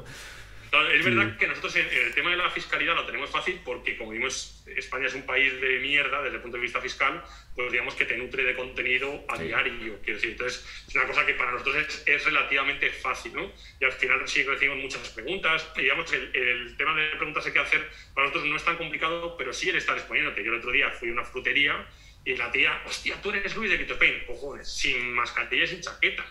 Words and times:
es 0.73 1.05
verdad 1.05 1.37
que 1.37 1.47
nosotros 1.47 1.77
en, 1.77 1.87
el 1.87 2.15
tema 2.15 2.31
de 2.31 2.39
la 2.39 2.51
fiscalidad 2.51 2.95
lo 2.95 3.05
tenemos 3.05 3.29
fácil 3.29 3.61
porque, 3.63 3.97
como 3.99 4.13
vimos, 4.13 4.65
España 4.67 5.07
es 5.07 5.15
un 5.15 5.23
país 5.23 5.61
de 5.61 5.81
mierda 5.81 6.23
desde 6.23 6.37
el 6.37 6.43
punto 6.43 6.57
de 6.57 6.63
vista 6.63 6.81
fiscal, 6.81 7.23
pues 7.55 7.71
digamos 7.71 7.95
que 7.95 8.07
te 8.07 8.17
nutre 8.17 8.43
de 8.43 8.55
contenido 8.55 9.23
a 9.29 9.37
diario. 9.37 9.99
Quiero 10.03 10.19
decir, 10.19 10.31
entonces 10.31 10.67
es 10.89 10.95
una 10.95 11.07
cosa 11.07 11.27
que 11.27 11.35
para 11.35 11.53
nosotros 11.53 11.77
es, 11.77 12.03
es, 12.07 12.25
relativamente 12.25 12.89
fácil, 12.89 13.35
¿no? 13.35 13.53
Y 13.81 13.85
al 13.85 13.93
final 13.93 14.27
sí 14.27 14.45
recibimos 14.45 14.79
muchas 14.79 15.11
preguntas. 15.11 15.71
Y 15.77 15.83
digamos, 15.83 16.11
el, 16.15 16.35
el 16.35 16.77
tema 16.79 16.95
de 16.95 17.09
preguntas 17.17 17.45
que 17.51 17.59
hacer 17.59 17.87
para 18.15 18.29
nosotros 18.29 18.51
no 18.51 18.57
es 18.57 18.65
tan 18.65 18.77
complicado, 18.79 19.37
pero 19.37 19.53
sí 19.53 19.69
el 19.69 19.77
estar 19.77 19.99
exponiéndote. 19.99 20.43
Yo 20.43 20.53
el 20.53 20.59
otro 20.59 20.73
día 20.73 20.91
fui 20.91 21.11
a 21.11 21.13
una 21.13 21.25
frutería 21.25 21.87
y 22.25 22.35
la 22.37 22.51
tía, 22.51 22.81
hostia, 22.87 23.21
tú 23.21 23.31
eres 23.31 23.55
Luis 23.57 23.71
de 23.71 23.79
Quito 23.79 23.95
Spain, 23.95 24.25
cojones, 24.27 24.73
sin 24.73 25.13
mascarilla 25.13 25.65
y 25.65 25.67
sin 25.67 25.81
chaqueta. 25.83 26.25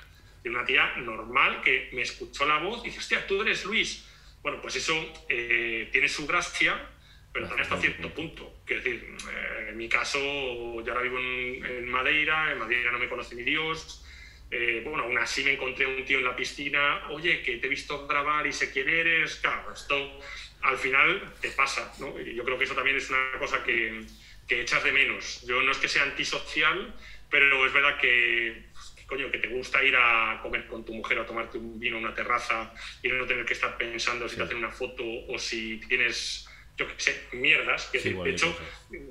Y 0.44 0.50
una 0.50 0.66
tía 0.66 0.96
normal 0.98 1.62
que 1.62 1.90
me 1.94 2.02
escuchó 2.02 2.48
la 2.48 2.58
voz 2.58 2.82
y 2.84 2.88
dice, 2.88 2.98
hostia, 2.98 3.28
tú 3.28 3.42
eres 3.44 3.66
Luis 3.66 4.08
bueno, 4.42 4.60
pues 4.62 4.76
eso 4.76 4.94
eh, 5.30 5.90
tiene 5.92 6.08
su 6.08 6.26
gracia, 6.26 6.90
pero 7.32 7.48
también 7.48 7.64
hasta 7.64 7.80
cierto 7.80 8.14
punto. 8.14 8.62
Quiero 8.66 8.84
decir, 8.84 9.16
eh, 9.32 9.68
en 9.70 9.78
mi 9.78 9.88
caso, 9.88 10.20
yo 10.20 10.92
ahora 10.92 11.02
vivo 11.02 11.20
en, 11.20 11.88
Madeira, 11.88 12.52
en 12.52 12.60
Madeira 12.60 12.92
no 12.92 13.00
me 13.00 13.08
conoce 13.08 13.36
ni 13.36 13.44
Dios. 13.44 14.06
Eh, 14.50 14.82
bueno, 14.84 15.04
aún 15.04 15.18
así 15.18 15.44
me 15.44 15.54
encontré 15.54 15.86
un 15.86 16.04
tío 16.04 16.18
en 16.18 16.26
la 16.26 16.36
piscina, 16.36 17.08
oye, 17.10 17.42
que 17.42 17.58
te 17.58 17.68
he 17.68 17.70
visto 17.70 18.06
grabar 18.08 18.46
y 18.48 18.52
sé 18.52 18.72
quién 18.72 18.90
eres. 18.90 19.36
Claro, 19.36 19.72
esto 19.74 20.20
al 20.64 20.78
final 20.78 21.34
te 21.40 21.52
pasa, 21.52 21.94
¿no? 22.00 22.20
Y 22.20 22.36
yo 22.36 22.44
creo 22.44 22.58
que 22.58 22.66
eso 22.66 22.76
también 22.76 22.98
es 22.98 23.10
una 23.10 23.40
cosa 23.40 23.64
que, 23.64 24.06
que 24.48 24.62
echas 24.62 24.84
de 24.84 24.92
menos. 24.92 25.46
Yo 25.48 25.62
no 25.62 25.72
es 25.72 25.78
que 25.78 25.88
sea 25.88 26.04
antisocial, 26.04 26.94
pero 27.30 27.66
es 27.66 27.72
verdad 27.72 27.98
que 28.00 28.71
coño, 29.12 29.30
que 29.30 29.40
te 29.40 29.50
gusta 29.50 29.84
ir 29.84 29.94
a 29.94 30.40
comer 30.42 30.66
con 30.68 30.86
tu 30.86 30.94
mujer 30.94 31.20
o 31.20 31.26
tomarte 31.26 31.58
un 31.58 31.78
vino 31.78 31.98
en 31.98 32.06
una 32.06 32.16
terraza 32.16 32.74
y 33.04 33.10
no 33.10 33.26
tener 33.26 33.46
que 33.46 33.52
estar 33.52 33.78
pensando 33.78 34.30
si 34.30 34.38
te 34.38 34.44
hacen 34.44 34.56
una 34.56 34.72
foto 34.72 35.04
o 35.28 35.38
si 35.38 35.82
tienes, 35.90 36.48
yo 36.78 36.88
qué 36.88 36.94
sé, 36.98 37.28
mierdas. 37.34 37.88
Que 37.88 38.00
de 38.00 38.30
hecho, 38.30 38.58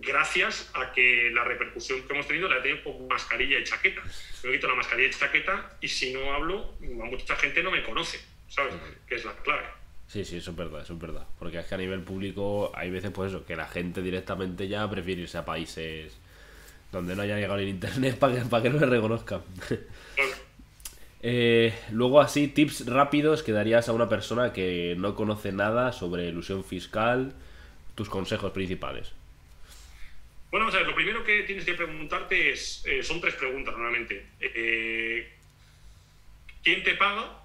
gracias 0.01 0.71
a 0.73 0.91
que 0.93 1.31
la 1.35 1.45
repercusión 1.45 2.01
que 2.07 2.15
hemos 2.15 2.27
tenido 2.27 2.49
la 2.49 2.57
he 2.57 2.61
tenido 2.63 2.83
con 2.83 3.09
mascarilla 3.09 3.59
y 3.59 3.65
chaqueta. 3.65 4.01
Me 4.43 4.53
quito 4.53 4.69
la 4.69 4.75
mascarilla 4.75 5.11
y 5.11 5.13
chaqueta 5.13 5.77
y 5.83 5.89
si 5.89 6.15
no 6.15 6.33
hablo, 6.33 6.77
mucha 6.81 7.37
gente 7.37 7.63
no 7.63 7.71
me 7.71 7.83
conoce, 7.83 8.19
¿sabes? 8.49 8.73
Que 9.07 9.17
es 9.17 9.25
la 9.27 9.35
clave. 9.37 9.67
Sí, 10.07 10.25
sí, 10.25 10.39
eso 10.39 10.53
es 10.53 10.57
verdad, 10.57 10.81
eso 10.81 10.95
es 10.95 10.99
verdad. 10.99 11.27
Porque 11.39 11.59
es 11.59 11.67
que 11.67 11.75
a 11.75 11.79
nivel 11.79 12.01
público 12.01 12.73
hay 12.75 12.91
veces, 12.91 13.11
pues 13.11 13.33
eso, 13.33 13.45
que 13.45 13.55
la 13.55 13.69
gente 13.69 14.01
directamente 14.01 14.67
ya 14.67 14.89
prefiere 14.89 15.21
irse 15.21 15.37
a 15.37 15.45
países 15.45 16.19
donde 16.93 17.17
no 17.17 17.23
haya 17.23 17.37
llegado 17.37 17.59
el 17.59 17.69
internet 17.69 18.17
para 18.21 18.35
que, 18.35 18.41
para 18.43 18.63
que 18.63 18.71
no 18.71 18.79
le 18.79 18.87
reconozcan. 18.87 19.43
Eh, 21.23 21.75
luego 21.93 22.19
así, 22.23 22.49
tips 22.49 22.87
rápidos 22.87 23.43
que 23.43 23.53
darías 23.53 23.91
a 23.91 23.93
una 23.93 24.09
persona 24.09 24.55
que 24.55 24.95
no 24.97 25.15
conoce 25.15 25.53
nada 25.53 25.93
sobre 25.93 26.27
ilusión 26.27 26.65
fiscal, 26.65 27.35
tus 27.95 28.09
consejos 28.09 28.53
principales. 28.53 29.13
Bueno, 30.51 30.67
o 30.67 30.71
sea, 30.71 30.81
lo 30.81 30.95
primero 30.95 31.23
que 31.23 31.43
tienes 31.43 31.65
que 31.65 31.75
preguntarte 31.75 32.51
es, 32.51 32.83
eh, 32.87 33.03
son 33.03 33.21
tres 33.21 33.35
preguntas 33.35 33.75
normalmente. 33.75 34.27
Eh, 34.41 35.31
¿Quién 36.63 36.83
te 36.83 36.95
paga? 36.95 37.39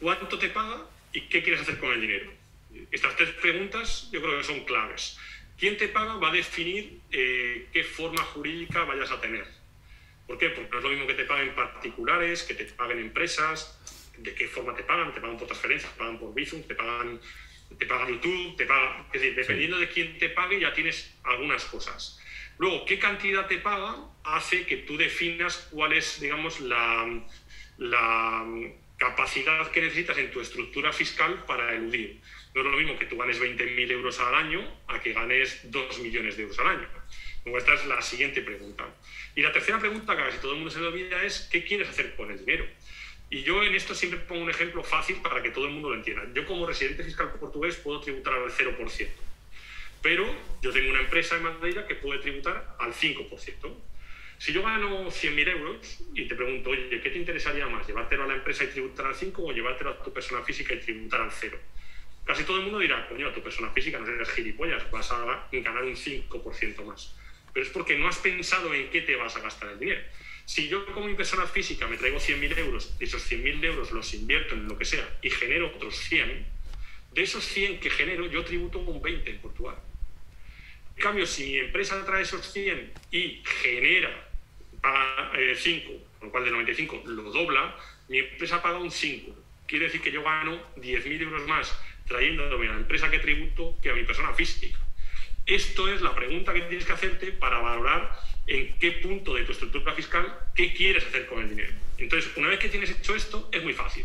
¿Cuánto 0.00 0.38
te 0.38 0.50
paga? 0.50 0.84
¿Y 1.12 1.22
qué 1.22 1.42
quieres 1.42 1.62
hacer 1.62 1.78
con 1.78 1.90
el 1.90 2.00
dinero? 2.00 2.30
Estas 2.92 3.16
tres 3.16 3.30
preguntas 3.30 4.08
yo 4.12 4.20
creo 4.20 4.38
que 4.38 4.44
son 4.44 4.60
claves. 4.64 5.18
¿Quién 5.58 5.76
te 5.76 5.88
paga 5.88 6.14
va 6.16 6.28
a 6.28 6.32
definir 6.32 7.00
eh, 7.10 7.66
qué 7.72 7.82
forma 7.82 8.22
jurídica 8.22 8.84
vayas 8.84 9.10
a 9.10 9.20
tener. 9.20 9.44
¿Por 10.26 10.38
qué? 10.38 10.50
Porque 10.50 10.70
no 10.70 10.78
es 10.78 10.84
lo 10.84 10.90
mismo 10.90 11.06
que 11.06 11.14
te 11.14 11.24
paguen 11.24 11.54
particulares, 11.54 12.44
que 12.44 12.54
te 12.54 12.64
paguen 12.66 12.98
empresas, 12.98 13.76
de 14.18 14.34
qué 14.34 14.46
forma 14.46 14.74
te 14.74 14.84
pagan, 14.84 15.12
te 15.12 15.20
pagan 15.20 15.36
por 15.36 15.48
transferencias, 15.48 15.92
te 15.92 15.98
pagan 15.98 16.18
por 16.18 16.32
Bizum, 16.34 16.62
te 16.62 16.74
pagan, 16.74 17.20
te 17.76 17.86
pagan 17.86 18.08
YouTube, 18.08 18.56
te 18.56 18.66
pagan... 18.66 19.06
Es 19.12 19.20
decir, 19.20 19.34
dependiendo 19.34 19.78
de 19.78 19.88
quién 19.88 20.18
te 20.18 20.28
pague 20.28 20.60
ya 20.60 20.72
tienes 20.72 21.16
algunas 21.24 21.64
cosas. 21.64 22.20
Luego, 22.58 22.84
qué 22.84 22.98
cantidad 22.98 23.46
te 23.46 23.58
paga 23.58 23.96
hace 24.24 24.66
que 24.66 24.76
tú 24.78 24.96
definas 24.96 25.68
cuál 25.70 25.92
es, 25.92 26.20
digamos, 26.20 26.60
la, 26.60 27.20
la 27.78 28.46
capacidad 28.96 29.70
que 29.70 29.80
necesitas 29.80 30.18
en 30.18 30.30
tu 30.30 30.40
estructura 30.40 30.92
fiscal 30.92 31.44
para 31.46 31.74
eludir. 31.74 32.20
No 32.58 32.64
es 32.64 32.70
lo 32.72 32.76
mismo 32.76 32.98
que 32.98 33.06
tú 33.06 33.16
ganes 33.16 33.40
20.000 33.40 33.90
euros 33.92 34.18
al 34.18 34.34
año 34.34 34.60
a 34.88 35.00
que 35.00 35.12
ganes 35.12 35.70
2 35.70 36.00
millones 36.00 36.36
de 36.36 36.42
euros 36.42 36.58
al 36.58 36.66
año. 36.66 36.88
esta 37.56 37.74
es 37.74 37.86
la 37.86 38.02
siguiente 38.02 38.42
pregunta. 38.42 38.84
Y 39.36 39.42
la 39.42 39.52
tercera 39.52 39.78
pregunta 39.78 40.16
que 40.16 40.24
casi 40.24 40.38
todo 40.38 40.52
el 40.52 40.56
mundo 40.56 40.70
se 40.72 40.80
le 40.80 40.88
olvida 40.88 41.22
es 41.22 41.48
¿qué 41.52 41.62
quieres 41.62 41.88
hacer 41.88 42.16
con 42.16 42.32
el 42.32 42.44
dinero? 42.44 42.66
Y 43.30 43.44
yo 43.44 43.62
en 43.62 43.76
esto 43.76 43.94
siempre 43.94 44.18
pongo 44.18 44.42
un 44.42 44.50
ejemplo 44.50 44.82
fácil 44.82 45.18
para 45.22 45.40
que 45.40 45.50
todo 45.50 45.66
el 45.66 45.70
mundo 45.70 45.90
lo 45.90 45.94
entienda. 45.94 46.24
Yo 46.34 46.44
como 46.46 46.66
residente 46.66 47.04
fiscal 47.04 47.32
portugués 47.38 47.76
puedo 47.76 48.00
tributar 48.00 48.34
al 48.34 48.50
0%, 48.50 49.08
pero 50.02 50.26
yo 50.60 50.72
tengo 50.72 50.90
una 50.90 51.00
empresa 51.00 51.36
en 51.36 51.44
Madeira 51.44 51.86
que 51.86 51.94
puede 51.94 52.18
tributar 52.18 52.74
al 52.80 52.92
5%. 52.92 53.74
Si 54.38 54.52
yo 54.52 54.62
gano 54.64 55.06
100.000 55.06 55.48
euros 55.48 56.00
y 56.12 56.26
te 56.26 56.34
pregunto, 56.34 56.70
oye, 56.70 57.00
¿qué 57.00 57.10
te 57.10 57.18
interesaría 57.18 57.68
más? 57.68 57.86
¿Llevártelo 57.86 58.24
a 58.24 58.26
la 58.26 58.34
empresa 58.34 58.64
y 58.64 58.66
tributar 58.68 59.06
al 59.06 59.14
5 59.14 59.44
o 59.44 59.52
llevártelo 59.52 59.90
a 59.90 60.02
tu 60.02 60.12
persona 60.12 60.42
física 60.42 60.74
y 60.74 60.80
tributar 60.80 61.20
al 61.20 61.30
0? 61.30 61.56
Casi 62.28 62.44
todo 62.44 62.58
el 62.58 62.64
mundo 62.64 62.78
dirá, 62.78 63.08
coño, 63.08 63.32
tu 63.32 63.42
persona 63.42 63.70
física 63.70 63.98
no 63.98 64.06
eres 64.06 64.28
gilipollas, 64.28 64.90
vas 64.90 65.10
a 65.12 65.48
ganar 65.50 65.82
un 65.82 65.96
5% 65.96 66.84
más. 66.84 67.16
pero 67.54 67.64
es 67.64 67.72
porque 67.72 67.96
no 67.96 68.06
has 68.06 68.18
pensado 68.18 68.74
en 68.74 68.90
qué 68.90 69.00
te 69.00 69.16
vas 69.16 69.34
a 69.36 69.40
gastar 69.40 69.70
el 69.70 69.78
dinero. 69.78 70.02
Si 70.44 70.68
yo 70.68 70.84
como 70.92 71.06
mi 71.06 71.14
persona 71.14 71.46
física 71.46 71.86
me 71.86 71.96
traigo 71.96 72.18
100.000 72.18 72.58
euros, 72.58 72.94
y 73.00 73.04
esos 73.04 73.22
100.000 73.32 73.64
euros 73.64 73.92
los 73.92 74.12
invierto 74.12 74.54
en 74.54 74.68
lo 74.68 74.76
que 74.76 74.84
sea 74.84 75.08
y 75.22 75.30
genero 75.30 75.68
otros 75.74 75.96
100, 75.96 76.46
de 77.14 77.22
esos 77.22 77.42
100 77.44 77.80
que 77.80 77.88
genero 77.88 78.26
yo 78.26 78.44
tributo 78.44 78.78
un 78.78 79.00
20 79.00 79.30
en 79.30 79.38
Portugal. 79.38 79.76
En 80.96 81.02
cambio, 81.02 81.26
si 81.26 81.44
mi 81.44 81.58
empresa 81.60 82.04
trae 82.04 82.24
esos 82.24 82.52
100 82.52 82.92
y 83.10 83.42
genera, 83.62 84.28
paga 84.82 85.32
5, 85.56 85.92
eh, 85.92 86.00
con 86.18 86.28
lo 86.28 86.30
cual 86.30 86.44
de 86.44 86.50
95 86.50 87.04
lo 87.06 87.22
dobla, 87.32 87.74
mi 88.08 88.18
empresa 88.18 88.60
paga 88.60 88.78
un 88.78 88.90
5. 88.90 89.34
Quiere 89.66 89.86
decir 89.86 90.02
que 90.02 90.12
yo 90.12 90.22
gano 90.22 90.60
10.000 90.76 91.22
euros 91.22 91.46
más 91.46 91.74
trayéndome 92.08 92.68
a 92.68 92.72
la 92.72 92.78
empresa 92.78 93.10
que 93.10 93.18
tributo 93.18 93.78
que 93.82 93.90
a 93.90 93.94
mi 93.94 94.04
persona 94.04 94.32
física. 94.34 94.78
Esto 95.46 95.88
es 95.88 96.02
la 96.02 96.14
pregunta 96.14 96.52
que 96.52 96.62
tienes 96.62 96.84
que 96.84 96.92
hacerte 96.92 97.32
para 97.32 97.58
valorar 97.58 98.18
en 98.46 98.78
qué 98.78 98.92
punto 98.92 99.34
de 99.34 99.44
tu 99.44 99.52
estructura 99.52 99.94
fiscal, 99.94 100.38
qué 100.54 100.74
quieres 100.74 101.06
hacer 101.06 101.26
con 101.26 101.42
el 101.42 101.50
dinero. 101.50 101.72
Entonces, 101.98 102.30
una 102.36 102.48
vez 102.48 102.58
que 102.58 102.68
tienes 102.68 102.90
hecho 102.90 103.14
esto, 103.14 103.48
es 103.52 103.62
muy 103.62 103.72
fácil. 103.72 104.04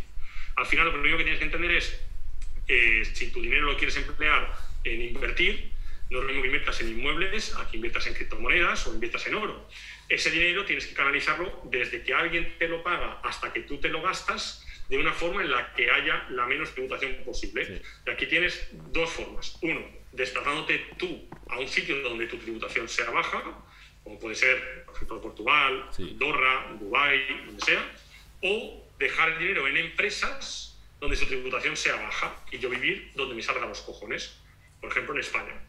Al 0.55 0.65
final, 0.65 0.85
lo 0.85 0.93
primero 0.93 1.17
que 1.17 1.23
tienes 1.23 1.39
que 1.39 1.45
entender 1.45 1.71
es 1.71 1.99
eh, 2.67 3.03
si 3.13 3.31
tu 3.31 3.41
dinero 3.41 3.65
lo 3.65 3.77
quieres 3.77 3.97
emplear 3.97 4.55
en 4.83 5.01
invertir, 5.01 5.71
no 6.09 6.19
es 6.19 6.23
lo 6.23 6.27
mismo 6.27 6.41
que 6.41 6.47
inviertas 6.47 6.81
en 6.81 6.89
inmuebles 6.89 7.55
a 7.55 7.69
que 7.69 7.77
inviertas 7.77 8.07
en 8.07 8.13
criptomonedas 8.13 8.87
o 8.87 8.93
inviertas 8.93 9.25
en 9.27 9.35
oro. 9.35 9.67
Ese 10.09 10.29
dinero 10.31 10.63
tienes 10.65 10.87
que 10.87 10.93
canalizarlo 10.93 11.61
desde 11.65 12.03
que 12.03 12.13
alguien 12.13 12.55
te 12.59 12.67
lo 12.67 12.83
paga 12.83 13.19
hasta 13.23 13.51
que 13.51 13.61
tú 13.61 13.79
te 13.79 13.89
lo 13.89 14.01
gastas 14.01 14.65
de 14.93 14.99
una 14.99 15.11
forma 15.11 15.41
en 15.41 15.49
la 15.49 15.73
que 15.73 15.89
haya 15.89 16.23
la 16.29 16.45
menos 16.45 16.71
tributación 16.71 17.15
posible. 17.25 17.81
Y 18.05 18.09
aquí 18.11 18.27
tienes 18.27 18.69
dos 18.91 19.09
formas. 19.09 19.57
Uno, 19.63 19.81
desplazándote 20.11 20.85
tú 20.99 21.27
a 21.49 21.57
un 21.57 21.67
sitio 21.67 21.99
donde 22.03 22.27
tu 22.27 22.37
tributación 22.37 22.87
sea 22.87 23.09
baja, 23.09 23.41
como 24.03 24.19
puede 24.19 24.35
ser, 24.35 24.85
por 24.85 24.95
ejemplo, 24.95 25.19
Portugal, 25.19 25.89
Andorra, 25.97 26.75
Dubái, 26.79 27.25
donde 27.47 27.65
sea, 27.65 27.83
o 28.43 28.87
dejar 28.99 29.29
el 29.29 29.39
dinero 29.39 29.67
en 29.67 29.77
empresas 29.77 30.79
donde 30.99 31.15
su 31.15 31.25
tributación 31.25 31.75
sea 31.75 31.95
baja 31.95 32.35
y 32.51 32.59
yo 32.59 32.69
vivir 32.69 33.13
donde 33.15 33.33
me 33.33 33.41
salgan 33.41 33.69
los 33.69 33.81
cojones, 33.81 34.39
por 34.79 34.91
ejemplo, 34.91 35.15
en 35.15 35.21
España. 35.21 35.59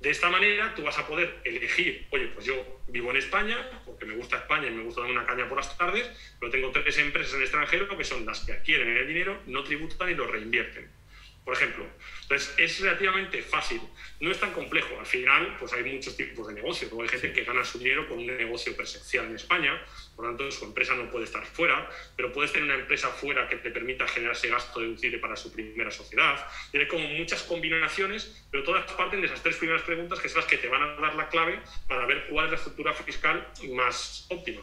De 0.00 0.10
esta 0.10 0.30
manera 0.30 0.74
tú 0.74 0.82
vas 0.82 0.98
a 0.98 1.06
poder 1.06 1.40
elegir, 1.44 2.06
oye, 2.10 2.28
pues 2.28 2.46
yo 2.46 2.80
vivo 2.88 3.10
en 3.10 3.18
España, 3.18 3.56
porque 3.84 4.06
me 4.06 4.14
gusta 4.14 4.38
España 4.38 4.68
y 4.68 4.70
me 4.70 4.82
gusta 4.82 5.02
dar 5.02 5.10
una 5.10 5.26
caña 5.26 5.48
por 5.48 5.58
las 5.58 5.76
tardes, 5.76 6.10
pero 6.38 6.50
tengo 6.50 6.70
tres 6.70 6.96
empresas 6.98 7.32
en 7.32 7.40
el 7.40 7.42
extranjero 7.44 7.96
que 7.96 8.04
son 8.04 8.24
las 8.24 8.40
que 8.40 8.52
adquieren 8.52 8.96
el 8.96 9.06
dinero, 9.06 9.42
no 9.46 9.62
tributan 9.62 10.10
y 10.10 10.14
lo 10.14 10.26
reinvierten 10.26 11.00
por 11.44 11.54
ejemplo. 11.54 11.84
Entonces, 12.22 12.54
es 12.58 12.80
relativamente 12.80 13.42
fácil, 13.42 13.80
no 14.20 14.30
es 14.30 14.38
tan 14.38 14.52
complejo. 14.52 14.98
Al 14.98 15.06
final, 15.06 15.56
pues 15.58 15.72
hay 15.72 15.82
muchos 15.82 16.16
tipos 16.16 16.46
de 16.46 16.54
negocios. 16.54 16.92
hay 16.92 17.08
gente 17.08 17.32
que 17.32 17.44
gana 17.44 17.64
su 17.64 17.78
dinero 17.78 18.08
con 18.08 18.18
un 18.18 18.26
negocio 18.26 18.76
presencial 18.76 19.26
en 19.26 19.36
España, 19.36 19.84
por 20.20 20.28
lo 20.28 20.36
tanto, 20.36 20.50
su 20.50 20.66
empresa 20.66 20.94
no 20.94 21.10
puede 21.10 21.24
estar 21.24 21.42
fuera, 21.46 21.88
pero 22.14 22.30
puedes 22.30 22.52
tener 22.52 22.68
una 22.68 22.78
empresa 22.78 23.08
fuera 23.08 23.48
que 23.48 23.56
te 23.56 23.70
permita 23.70 24.06
generar 24.06 24.36
ese 24.36 24.50
gasto 24.50 24.80
deducible 24.80 25.18
para 25.18 25.34
su 25.34 25.50
primera 25.50 25.90
sociedad. 25.90 26.46
Tiene 26.70 26.86
como 26.88 27.08
muchas 27.08 27.42
combinaciones, 27.44 28.44
pero 28.50 28.62
todas 28.62 28.84
parten 28.92 29.22
de 29.22 29.28
esas 29.28 29.42
tres 29.42 29.56
primeras 29.56 29.80
preguntas 29.80 30.20
que 30.20 30.28
son 30.28 30.42
las 30.42 30.50
que 30.50 30.58
te 30.58 30.68
van 30.68 30.82
a 30.82 31.00
dar 31.00 31.14
la 31.14 31.26
clave 31.30 31.60
para 31.88 32.04
ver 32.04 32.26
cuál 32.28 32.44
es 32.44 32.50
la 32.50 32.56
estructura 32.58 32.92
fiscal 32.92 33.48
más 33.72 34.26
óptima. 34.28 34.60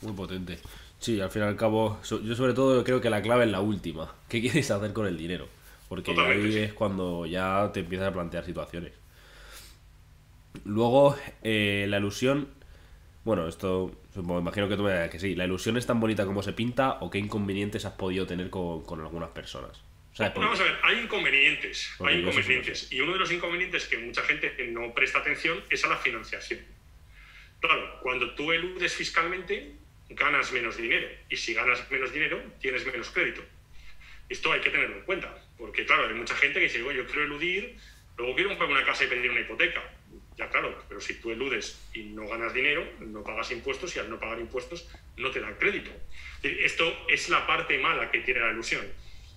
Muy 0.00 0.12
potente. 0.12 0.58
Sí, 0.98 1.20
al 1.20 1.30
fin 1.30 1.42
y 1.42 1.44
al 1.44 1.56
cabo, 1.56 2.00
yo 2.02 2.34
sobre 2.34 2.52
todo 2.52 2.82
creo 2.82 3.00
que 3.00 3.10
la 3.10 3.22
clave 3.22 3.44
es 3.44 3.50
la 3.52 3.60
última. 3.60 4.12
¿Qué 4.28 4.40
quieres 4.40 4.68
hacer 4.72 4.92
con 4.92 5.06
el 5.06 5.16
dinero? 5.16 5.46
Porque 5.88 6.10
ahí 6.18 6.56
es 6.56 6.72
cuando 6.72 7.26
ya 7.26 7.70
te 7.72 7.78
empiezas 7.78 8.08
a 8.08 8.12
plantear 8.12 8.44
situaciones. 8.44 8.92
Luego, 10.64 11.16
eh, 11.44 11.86
la 11.88 11.98
ilusión. 11.98 12.48
Bueno, 13.24 13.46
esto 13.46 13.92
me 14.14 14.38
imagino 14.38 14.68
que 14.68 14.76
tú 14.76 14.82
me 14.82 15.08
que 15.10 15.18
sí. 15.18 15.34
¿La 15.34 15.44
ilusión 15.44 15.76
es 15.76 15.86
tan 15.86 16.00
bonita 16.00 16.26
como 16.26 16.42
se 16.42 16.52
pinta 16.52 16.98
o 17.00 17.10
qué 17.10 17.18
inconvenientes 17.18 17.84
has 17.84 17.94
podido 17.94 18.26
tener 18.26 18.50
con, 18.50 19.00
algunas 19.00 19.30
personas? 19.30 19.80
Vamos 20.18 20.60
a 20.60 20.64
ver, 20.64 20.78
hay 20.82 20.98
inconvenientes. 21.00 21.94
Hay 22.00 22.18
inconvenientes. 22.20 22.92
Y 22.92 23.00
uno 23.00 23.14
de 23.14 23.18
los 23.18 23.32
inconvenientes 23.32 23.86
que 23.86 23.96
mucha 23.96 24.22
gente 24.22 24.54
no 24.68 24.92
presta 24.92 25.20
atención 25.20 25.62
es 25.70 25.82
a 25.84 25.88
la 25.88 25.96
financiación. 25.96 26.60
Claro, 27.60 28.00
cuando 28.02 28.34
tú 28.34 28.52
eludes 28.52 28.94
fiscalmente, 28.94 29.72
ganas 30.10 30.52
menos 30.52 30.76
dinero. 30.76 31.08
Y 31.30 31.36
si 31.36 31.54
ganas 31.54 31.90
menos 31.90 32.12
dinero, 32.12 32.42
tienes 32.60 32.84
menos 32.84 33.08
crédito. 33.10 33.42
Esto 34.28 34.52
hay 34.52 34.60
que 34.60 34.70
tenerlo 34.70 34.96
en 34.96 35.02
cuenta, 35.02 35.34
porque 35.56 35.84
claro, 35.84 36.08
hay 36.08 36.14
mucha 36.14 36.34
gente 36.34 36.58
que 36.58 36.64
dice, 36.64 36.78
yo 36.78 37.06
quiero 37.06 37.24
eludir, 37.24 37.76
luego 38.16 38.34
quiero 38.34 38.50
comprar 38.50 38.70
una 38.70 38.84
casa 38.84 39.04
y 39.04 39.06
pedir 39.06 39.30
una 39.30 39.40
hipoteca. 39.40 39.82
Ya 40.36 40.48
claro, 40.48 40.82
pero 40.88 41.00
si 41.00 41.14
tú 41.14 41.30
eludes 41.30 41.78
y 41.92 42.04
no 42.04 42.26
ganas 42.26 42.54
dinero, 42.54 42.86
no 43.00 43.22
pagas 43.22 43.50
impuestos 43.50 43.94
y 43.96 43.98
al 43.98 44.08
no 44.08 44.18
pagar 44.18 44.38
impuestos 44.38 44.88
no 45.16 45.30
te 45.30 45.40
dan 45.40 45.54
crédito. 45.56 45.90
Esto 46.42 47.06
es 47.08 47.28
la 47.28 47.46
parte 47.46 47.78
mala 47.78 48.10
que 48.10 48.20
tiene 48.20 48.40
la 48.40 48.50
ilusión. 48.50 48.86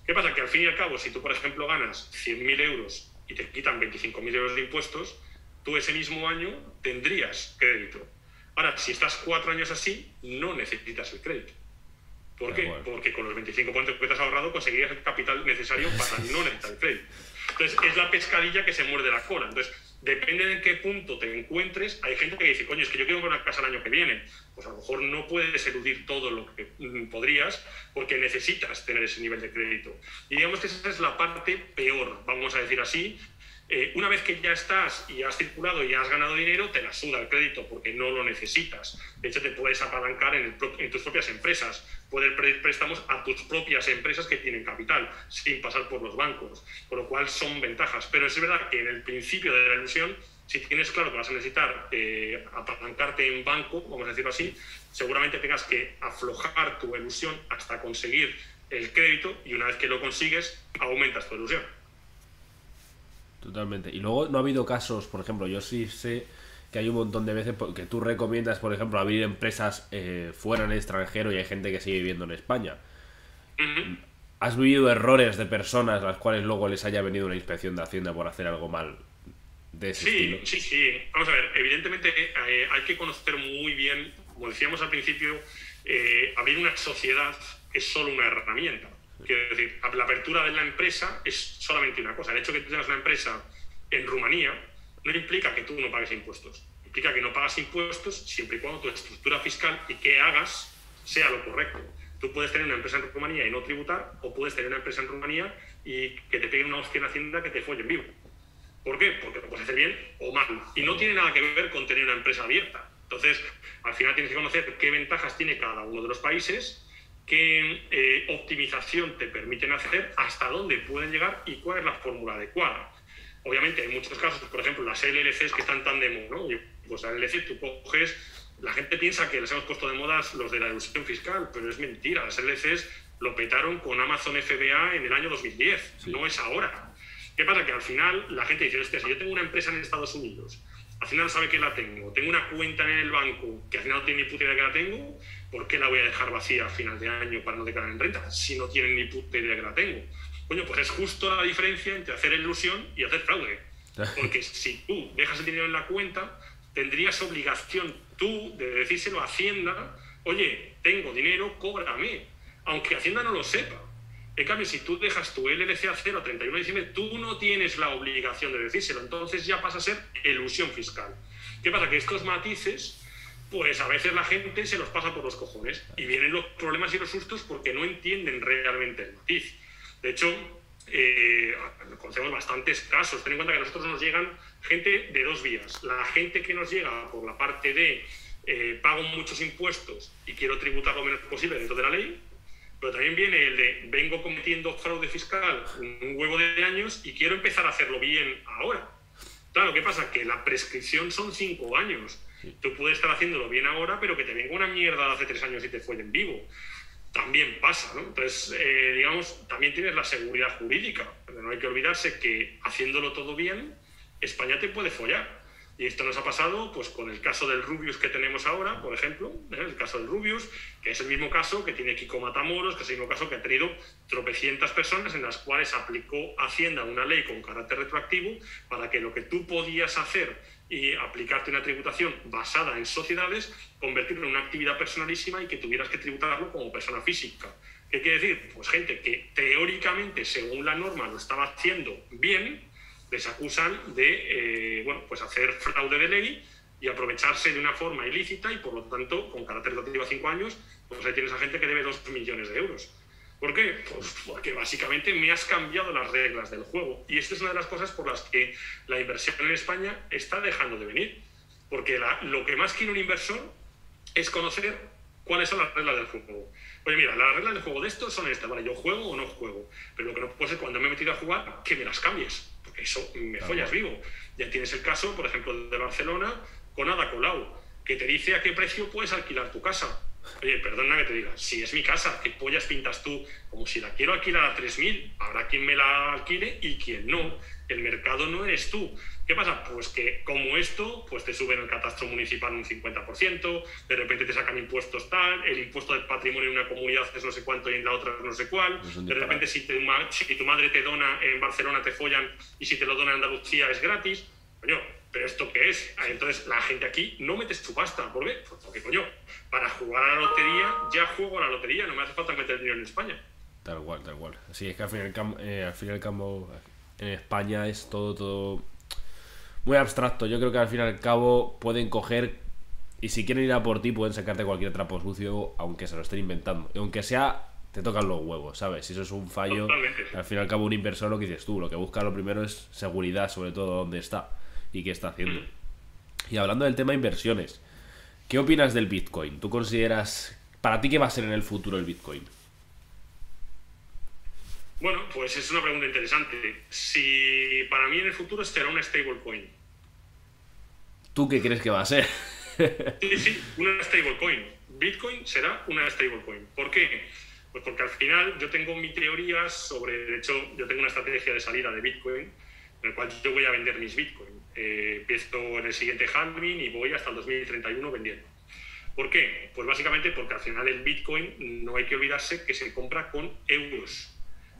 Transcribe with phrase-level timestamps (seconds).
[0.06, 0.34] ¿Qué pasa?
[0.34, 3.48] Que al fin y al cabo, si tú, por ejemplo, ganas 100.000 euros y te
[3.50, 5.18] quitan 25.000 euros de impuestos,
[5.64, 6.50] tú ese mismo año
[6.82, 8.06] tendrías crédito.
[8.54, 11.52] Ahora, si estás cuatro años así, no necesitas el crédito.
[12.38, 12.72] ¿Por qué?
[12.84, 16.44] Porque con los 25 puntos que te has ahorrado conseguirías el capital necesario para no
[16.44, 17.04] necesitar el crédito.
[17.58, 19.46] Entonces, es la pescadilla que se muerde la cola.
[19.48, 22.00] Entonces, depende de qué punto te encuentres.
[22.02, 24.24] Hay gente que dice, coño, es que yo quiero comprar casa el año que viene.
[24.54, 27.64] Pues a lo mejor no puedes eludir todo lo que mm, podrías
[27.94, 29.98] porque necesitas tener ese nivel de crédito.
[30.28, 33.18] Y digamos que esa es la parte peor, vamos a decir así,
[33.68, 36.92] eh, una vez que ya estás y has circulado y has ganado dinero, te la
[36.92, 38.96] suda el crédito porque no lo necesitas.
[39.16, 43.88] De hecho, te puedes apalancar en, tus propias empresas, poder pedir préstamos a tus propias
[43.88, 48.08] empresas que tienen capital, sin pasar por los bancos, con lo cual son ventajas.
[48.12, 51.28] Pero es verdad que en el principio de la ilusión, si tienes claro que vas
[51.28, 54.56] a necesitar eh, apalancarte en banco, vamos a decirlo así,
[54.92, 58.38] seguramente tengas que aflojar tu ilusión hasta conseguir
[58.70, 61.75] el crédito y una vez que lo consigues, aumentas tu ilusión.
[63.40, 63.90] Totalmente.
[63.90, 66.26] Y luego no ha habido casos, por ejemplo, yo sí sé
[66.72, 70.64] que hay un montón de veces que tú recomiendas, por ejemplo, abrir empresas eh, fuera
[70.64, 72.76] en el extranjero y hay gente que sigue viviendo en España.
[74.40, 78.12] ¿Has vivido errores de personas las cuales luego les haya venido una inspección de Hacienda
[78.12, 78.98] por hacer algo mal
[79.72, 84.12] de ese sí, Sí, sí, Vamos a ver, evidentemente eh, hay que conocer muy bien,
[84.34, 85.38] como decíamos al principio,
[85.84, 87.34] eh, abrir una sociedad
[87.72, 88.88] es solo una herramienta.
[89.24, 92.32] Quiero decir, la apertura de la empresa es solamente una cosa.
[92.32, 93.42] El hecho de que tú tengas una empresa
[93.90, 94.52] en Rumanía
[95.04, 96.66] no implica que tú no pagues impuestos.
[96.84, 100.74] Implica que no pagas impuestos siempre y cuando tu estructura fiscal y que hagas
[101.04, 101.80] sea lo correcto.
[102.20, 105.02] Tú puedes tener una empresa en Rumanía y no tributar, o puedes tener una empresa
[105.02, 108.04] en Rumanía y que te peguen una hostia en Hacienda que te follen vivo.
[108.84, 109.12] ¿Por qué?
[109.22, 110.46] Porque lo puedes hacer bien o mal.
[110.74, 112.88] Y no tiene nada que ver con tener una empresa abierta.
[113.02, 113.42] Entonces,
[113.82, 116.85] al final tienes que conocer qué ventajas tiene cada uno de los países
[117.26, 122.34] qué eh, optimización te permiten hacer, hasta dónde pueden llegar y cuál es la fórmula
[122.34, 122.92] adecuada.
[123.44, 126.60] Obviamente, en muchos casos, por ejemplo, las LLCs que están tan de moda, ¿no?
[126.88, 128.16] pues la LLC tú coges,
[128.60, 131.68] la gente piensa que les hemos puesto de moda los de la ilusión fiscal, pero
[131.68, 132.24] es mentira.
[132.24, 132.88] Las LLCs
[133.20, 136.94] lo petaron con Amazon FBA en el año 2010, no es ahora.
[137.36, 137.66] ¿Qué pasa?
[137.66, 140.62] Que al final la gente dice, si yo tengo una empresa en Estados Unidos
[141.00, 144.04] Hacienda no sabe que la tengo, tengo una cuenta en el banco que Hacienda no
[144.04, 145.18] tiene ni puta idea que la tengo,
[145.56, 147.98] ¿por qué la voy a dejar vacía a final de año para no declarar en
[147.98, 150.04] renta si no tienen ni puta idea que la tengo?
[150.48, 153.58] Coño, pues es justo la diferencia entre hacer ilusión y hacer fraude.
[154.20, 156.38] Porque si tú dejas el dinero en la cuenta,
[156.74, 162.26] tendrías obligación tú de decírselo a Hacienda, oye, tengo dinero, cóbrame,
[162.66, 163.80] aunque Hacienda no lo sepa.
[164.36, 167.38] En cambio, si tú dejas tu LLC a cero a 31 de diciembre, tú no
[167.38, 171.16] tienes la obligación de decírselo, entonces ya pasa a ser ilusión fiscal.
[171.62, 171.88] ¿Qué pasa?
[171.88, 173.00] Que estos matices,
[173.50, 176.92] pues a veces la gente se los pasa por los cojones y vienen los problemas
[176.94, 179.54] y los sustos porque no entienden realmente el matiz.
[180.02, 180.34] De hecho,
[180.88, 181.54] eh,
[181.98, 183.22] conocemos bastantes casos.
[183.22, 184.30] Ten en cuenta que a nosotros nos llegan
[184.62, 185.82] gente de dos vías.
[185.82, 188.04] La gente que nos llega por la parte de
[188.46, 192.20] eh, pago muchos impuestos y quiero tributar lo menos posible dentro de la ley,
[192.80, 197.34] pero también viene el de vengo cometiendo fraude fiscal un huevo de años y quiero
[197.34, 198.88] empezar a hacerlo bien ahora.
[199.52, 200.12] Claro, ¿qué pasa?
[200.12, 202.20] Que la prescripción son cinco años.
[202.60, 205.42] Tú puedes estar haciéndolo bien ahora, pero que te venga una mierda de hace tres
[205.42, 206.46] años y te fue en vivo
[207.16, 208.00] también pasa, ¿no?
[208.00, 213.12] Entonces, eh, digamos, también tienes la seguridad jurídica, pero no hay que olvidarse que haciéndolo
[213.14, 213.74] todo bien,
[214.20, 215.46] España te puede follar.
[215.78, 218.94] Y esto nos ha pasado pues, con el caso del Rubius que tenemos ahora, por
[218.94, 219.56] ejemplo, ¿eh?
[219.60, 220.48] el caso del Rubius,
[220.82, 223.34] que es el mismo caso que tiene Kiko Matamoros, que es el mismo caso que
[223.34, 223.70] ha tenido
[224.08, 228.38] tropecientas personas en las cuales aplicó Hacienda una ley con carácter retroactivo
[228.70, 234.24] para que lo que tú podías hacer y aplicarte una tributación basada en sociedades, convertirlo
[234.24, 237.54] en una actividad personalísima y que tuvieras que tributarlo como persona física.
[237.90, 238.50] ¿Qué quiere decir?
[238.52, 242.60] Pues gente que teóricamente, según la norma, lo estaba haciendo bien,
[243.10, 246.44] les acusan de eh, bueno, pues hacer fraude de ley
[246.80, 250.28] y aprovecharse de una forma ilícita y, por lo tanto, con carácter relativo a cinco
[250.28, 250.58] años,
[250.88, 252.92] pues ahí tienes a gente que debe dos millones de euros.
[253.40, 253.84] ¿Por qué?
[253.92, 257.04] Pues porque básicamente me has cambiado las reglas del juego.
[257.08, 258.54] Y esta es una de las cosas por las que
[258.86, 261.22] la inversión en España está dejando de venir.
[261.68, 263.40] Porque lo que más quiere un inversor
[264.14, 264.76] es conocer
[265.24, 266.50] cuáles son las reglas del juego.
[266.84, 268.64] Oye, mira, las reglas del juego de esto son estas, ¿vale?
[268.64, 269.68] Yo juego o no juego.
[269.96, 272.00] Pero lo que no puede ser cuando me he metido a jugar, que me las
[272.00, 272.48] cambies.
[272.64, 274.00] Porque eso me follas vivo.
[274.38, 276.32] Ya tienes el caso, por ejemplo, de Barcelona
[276.74, 280.00] con Ada Colau, que te dice a qué precio puedes alquilar tu casa.
[280.42, 283.26] Oye, perdona que te diga, si es mi casa, ¿qué pollas pintas tú?
[283.50, 287.38] Como si la quiero alquilar a 3.000, habrá quien me la alquile y quien no.
[287.68, 288.96] El mercado no eres tú.
[289.26, 289.64] ¿Qué pasa?
[289.64, 294.32] Pues que como esto, pues te suben el catastro municipal un 50%, de repente te
[294.32, 297.74] sacan impuestos tal, el impuesto de patrimonio en una comunidad es no sé cuánto y
[297.74, 299.66] en la otra no sé cuál, de repente si,
[300.10, 303.16] si tu madre te dona en Barcelona te follan y si te lo dona en
[303.16, 304.24] Andalucía es gratis.
[304.66, 304.80] Coño,
[305.12, 305.94] ¿pero esto qué es?
[305.96, 308.12] Ah, entonces la gente aquí no mete su pasta.
[308.12, 308.32] ¿Por qué?
[308.48, 309.00] Pues porque, coño,
[309.48, 312.58] para jugar a la lotería ya juego a la lotería, no me hace falta meter
[312.58, 313.16] dinero en España.
[313.62, 314.36] Tal cual, tal cual.
[314.50, 316.50] Sí, es que al fin y al, eh, al, fin y al cabo
[316.98, 318.62] en España es todo, todo
[319.64, 320.26] muy abstracto.
[320.26, 322.40] Yo creo que al fin y al cabo pueden coger
[323.00, 326.02] y si quieren ir a por ti pueden sacarte cualquier trapo sucio aunque se lo
[326.02, 326.70] estén inventando.
[326.74, 328.84] Y aunque sea, te tocan los huevos, ¿sabes?
[328.84, 329.68] Si eso es un fallo,
[330.12, 332.12] al fin y al cabo un inversor lo que dices tú, lo que busca lo
[332.12, 334.30] primero es seguridad, sobre todo dónde está
[334.72, 335.40] y qué está haciendo.
[336.30, 337.60] Y hablando del tema inversiones,
[338.28, 339.40] ¿qué opinas del Bitcoin?
[339.40, 342.24] ¿Tú consideras, para ti, qué va a ser en el futuro el Bitcoin?
[344.80, 346.64] Bueno, pues es una pregunta interesante.
[346.68, 349.48] Si para mí en el futuro será una stablecoin.
[351.14, 352.06] ¿Tú qué crees que va a ser?
[353.00, 354.44] sí, sí, una stablecoin.
[354.78, 356.46] Bitcoin será una stablecoin.
[356.54, 357.04] ¿Por qué?
[357.52, 361.32] Pues porque al final yo tengo mi teoría sobre, de hecho, yo tengo una estrategia
[361.32, 362.30] de salida de Bitcoin
[362.82, 364.35] en el cual yo voy a vender mis Bitcoin.
[364.56, 368.26] Eh, empiezo en el siguiente halving y voy hasta el 2031 vendiendo.
[368.94, 369.50] ¿Por qué?
[369.54, 373.30] Pues básicamente porque al final el Bitcoin no hay que olvidarse que se compra con
[373.46, 374.16] euros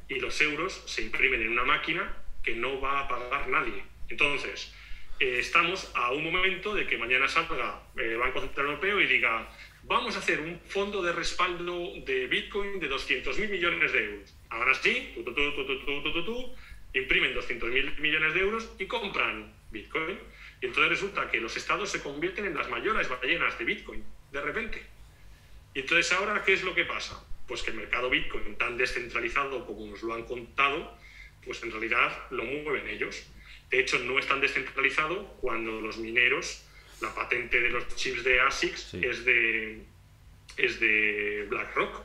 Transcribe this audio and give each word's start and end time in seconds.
y 0.08 0.20
los 0.20 0.38
euros 0.42 0.82
se 0.86 1.02
imprimen 1.02 1.40
en 1.40 1.48
una 1.48 1.64
máquina 1.64 2.14
que 2.44 2.54
no 2.54 2.80
va 2.80 3.00
a 3.00 3.08
pagar 3.08 3.48
nadie. 3.48 3.82
Entonces, 4.08 4.72
eh, 5.18 5.38
estamos 5.38 5.90
a 5.94 6.12
un 6.12 6.24
momento 6.24 6.74
de 6.74 6.86
que 6.86 6.98
mañana 6.98 7.26
salga 7.26 7.82
el 7.96 8.18
Banco 8.18 8.40
Central 8.40 8.66
Europeo 8.66 9.00
y 9.00 9.06
diga, 9.06 9.50
vamos 9.84 10.14
a 10.16 10.18
hacer 10.18 10.40
un 10.40 10.60
fondo 10.68 11.02
de 11.02 11.12
respaldo 11.12 11.94
de 12.04 12.26
Bitcoin 12.26 12.78
de 12.78 12.90
200.000 12.90 13.48
millones 13.48 13.92
de 13.92 14.04
euros. 14.04 14.34
Ahora 14.50 14.74
sí, 14.74 15.12
tú, 15.14 15.24
tú, 15.32 16.54
imprimen 16.92 17.34
200.000 17.34 17.98
millones 17.98 18.34
de 18.34 18.40
euros 18.40 18.70
y 18.78 18.86
compran 18.86 19.52
Bitcoin. 19.76 20.18
Y 20.60 20.66
entonces 20.66 20.90
resulta 20.90 21.30
que 21.30 21.40
los 21.40 21.56
estados 21.56 21.90
se 21.90 22.02
convierten 22.02 22.46
en 22.46 22.54
las 22.54 22.68
mayores 22.68 23.08
ballenas 23.08 23.58
de 23.58 23.64
Bitcoin, 23.64 24.04
de 24.32 24.40
repente. 24.40 24.82
Y 25.74 25.80
entonces 25.80 26.10
ahora, 26.12 26.42
¿qué 26.44 26.54
es 26.54 26.62
lo 26.62 26.74
que 26.74 26.84
pasa? 26.84 27.22
Pues 27.46 27.62
que 27.62 27.70
el 27.70 27.76
mercado 27.76 28.08
Bitcoin, 28.08 28.56
tan 28.56 28.76
descentralizado 28.76 29.66
como 29.66 29.86
nos 29.86 30.02
lo 30.02 30.14
han 30.14 30.24
contado, 30.24 30.96
pues 31.44 31.62
en 31.62 31.70
realidad 31.70 32.26
lo 32.30 32.44
mueven 32.44 32.88
ellos. 32.88 33.26
De 33.70 33.80
hecho, 33.80 33.98
no 33.98 34.18
es 34.18 34.26
tan 34.26 34.40
descentralizado 34.40 35.26
cuando 35.40 35.80
los 35.80 35.98
mineros, 35.98 36.64
la 37.00 37.14
patente 37.14 37.60
de 37.60 37.70
los 37.70 37.94
chips 37.94 38.24
de 38.24 38.40
ASICS 38.40 38.94
es, 38.94 39.24
de, 39.24 39.82
es 40.56 40.80
de 40.80 41.46
BlackRock. 41.50 42.04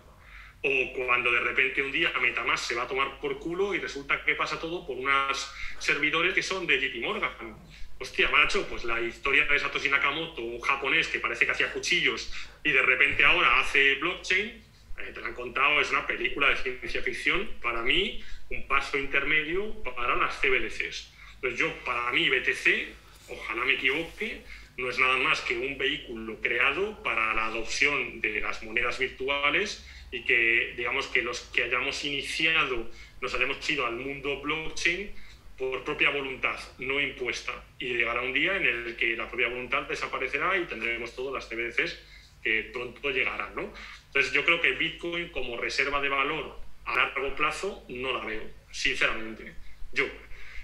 O 0.64 0.94
cuando 0.94 1.32
de 1.32 1.40
repente 1.40 1.82
un 1.82 1.92
día 1.92 2.14
Metamask 2.22 2.66
se 2.68 2.76
va 2.76 2.84
a 2.84 2.88
tomar 2.88 3.20
por 3.20 3.40
culo 3.40 3.74
y 3.74 3.80
resulta 3.80 4.24
que 4.24 4.36
pasa 4.36 4.60
todo 4.60 4.86
por 4.86 4.96
unos 4.96 5.52
servidores 5.80 6.36
que 6.36 6.44
son 6.44 6.68
de 6.68 6.80
JP 6.80 7.04
Morgan. 7.04 7.58
Hostia, 8.00 8.30
macho, 8.30 8.68
pues 8.68 8.84
la 8.84 9.00
historia 9.02 9.46
de 9.46 9.60
Satoshi 9.60 9.90
Nakamoto, 9.90 10.42
un 10.42 10.62
japonés 10.62 11.08
que 11.08 11.20
parece 11.20 11.46
que 11.46 11.52
hacía 11.52 11.72
cuchillos 11.72 12.34
y 12.64 12.72
de 12.72 12.82
repente 12.82 13.24
ahora 13.24 13.60
hace 13.60 13.96
blockchain, 13.96 14.48
eh, 14.48 15.12
te 15.14 15.20
lo 15.20 15.28
han 15.28 15.34
contado, 15.34 15.82
es 15.82 15.92
una 15.92 16.06
película 16.06 16.50
de 16.50 16.58
ciencia 16.58 17.02
ficción. 17.02 17.50
Para 17.62 17.82
mí, 17.82 18.24
un 18.50 18.68
paso 18.68 18.98
intermedio 18.98 19.84
para 19.84 20.16
las 20.16 20.36
CBDCs. 20.42 21.14
Pues 21.42 21.58
yo, 21.58 21.74
para 21.86 22.12
mí, 22.12 22.30
BTC 22.30 22.88
ojalá 23.30 23.66
me 23.66 23.74
equivoque, 23.74 24.42
no 24.78 24.90
es 24.90 25.00
nada 25.00 25.18
más 25.18 25.42
que 25.42 25.58
un 25.58 25.78
vehículo 25.78 26.40
creado 26.42 27.02
para 27.04 27.34
la 27.34 27.48
adopción 27.48 28.22
de 28.22 28.42
las 28.42 28.64
monedas 28.64 29.00
virtuales 29.00 29.86
y 30.12 30.24
que 30.24 30.74
digamos 30.76 31.08
que 31.08 31.22
los 31.22 31.40
que 31.54 31.64
hayamos 31.64 32.04
iniciado 32.04 32.90
nos 33.22 33.34
hayamos 33.34 33.70
ido 33.70 33.86
al 33.86 33.96
mundo 33.96 34.42
blockchain 34.42 35.12
por 35.58 35.84
propia 35.84 36.10
voluntad, 36.10 36.60
no 36.80 37.00
impuesta. 37.00 37.54
Y 37.78 37.94
llegará 37.94 38.22
un 38.22 38.34
día 38.34 38.58
en 38.58 38.66
el 38.66 38.96
que 38.96 39.16
la 39.16 39.28
propia 39.28 39.48
voluntad 39.48 39.84
desaparecerá 39.84 40.58
y 40.58 40.66
tendremos 40.66 41.16
todas 41.16 41.34
las 41.34 41.48
CBDCs 41.48 42.00
que 42.42 42.72
pronto 42.74 43.12
llegarán. 43.12 43.56
¿no? 43.56 43.72
Entonces 44.08 44.34
yo 44.34 44.44
creo 44.44 44.60
que 44.60 44.72
Bitcoin 44.72 45.30
como 45.30 45.58
reserva 45.58 46.02
de 46.02 46.10
valor 46.10 46.60
a 46.86 46.96
largo 46.96 47.36
plazo 47.36 47.86
no 47.90 48.12
la 48.12 48.26
veo, 48.26 48.44
sinceramente. 48.72 49.54
Yo. 49.94 50.06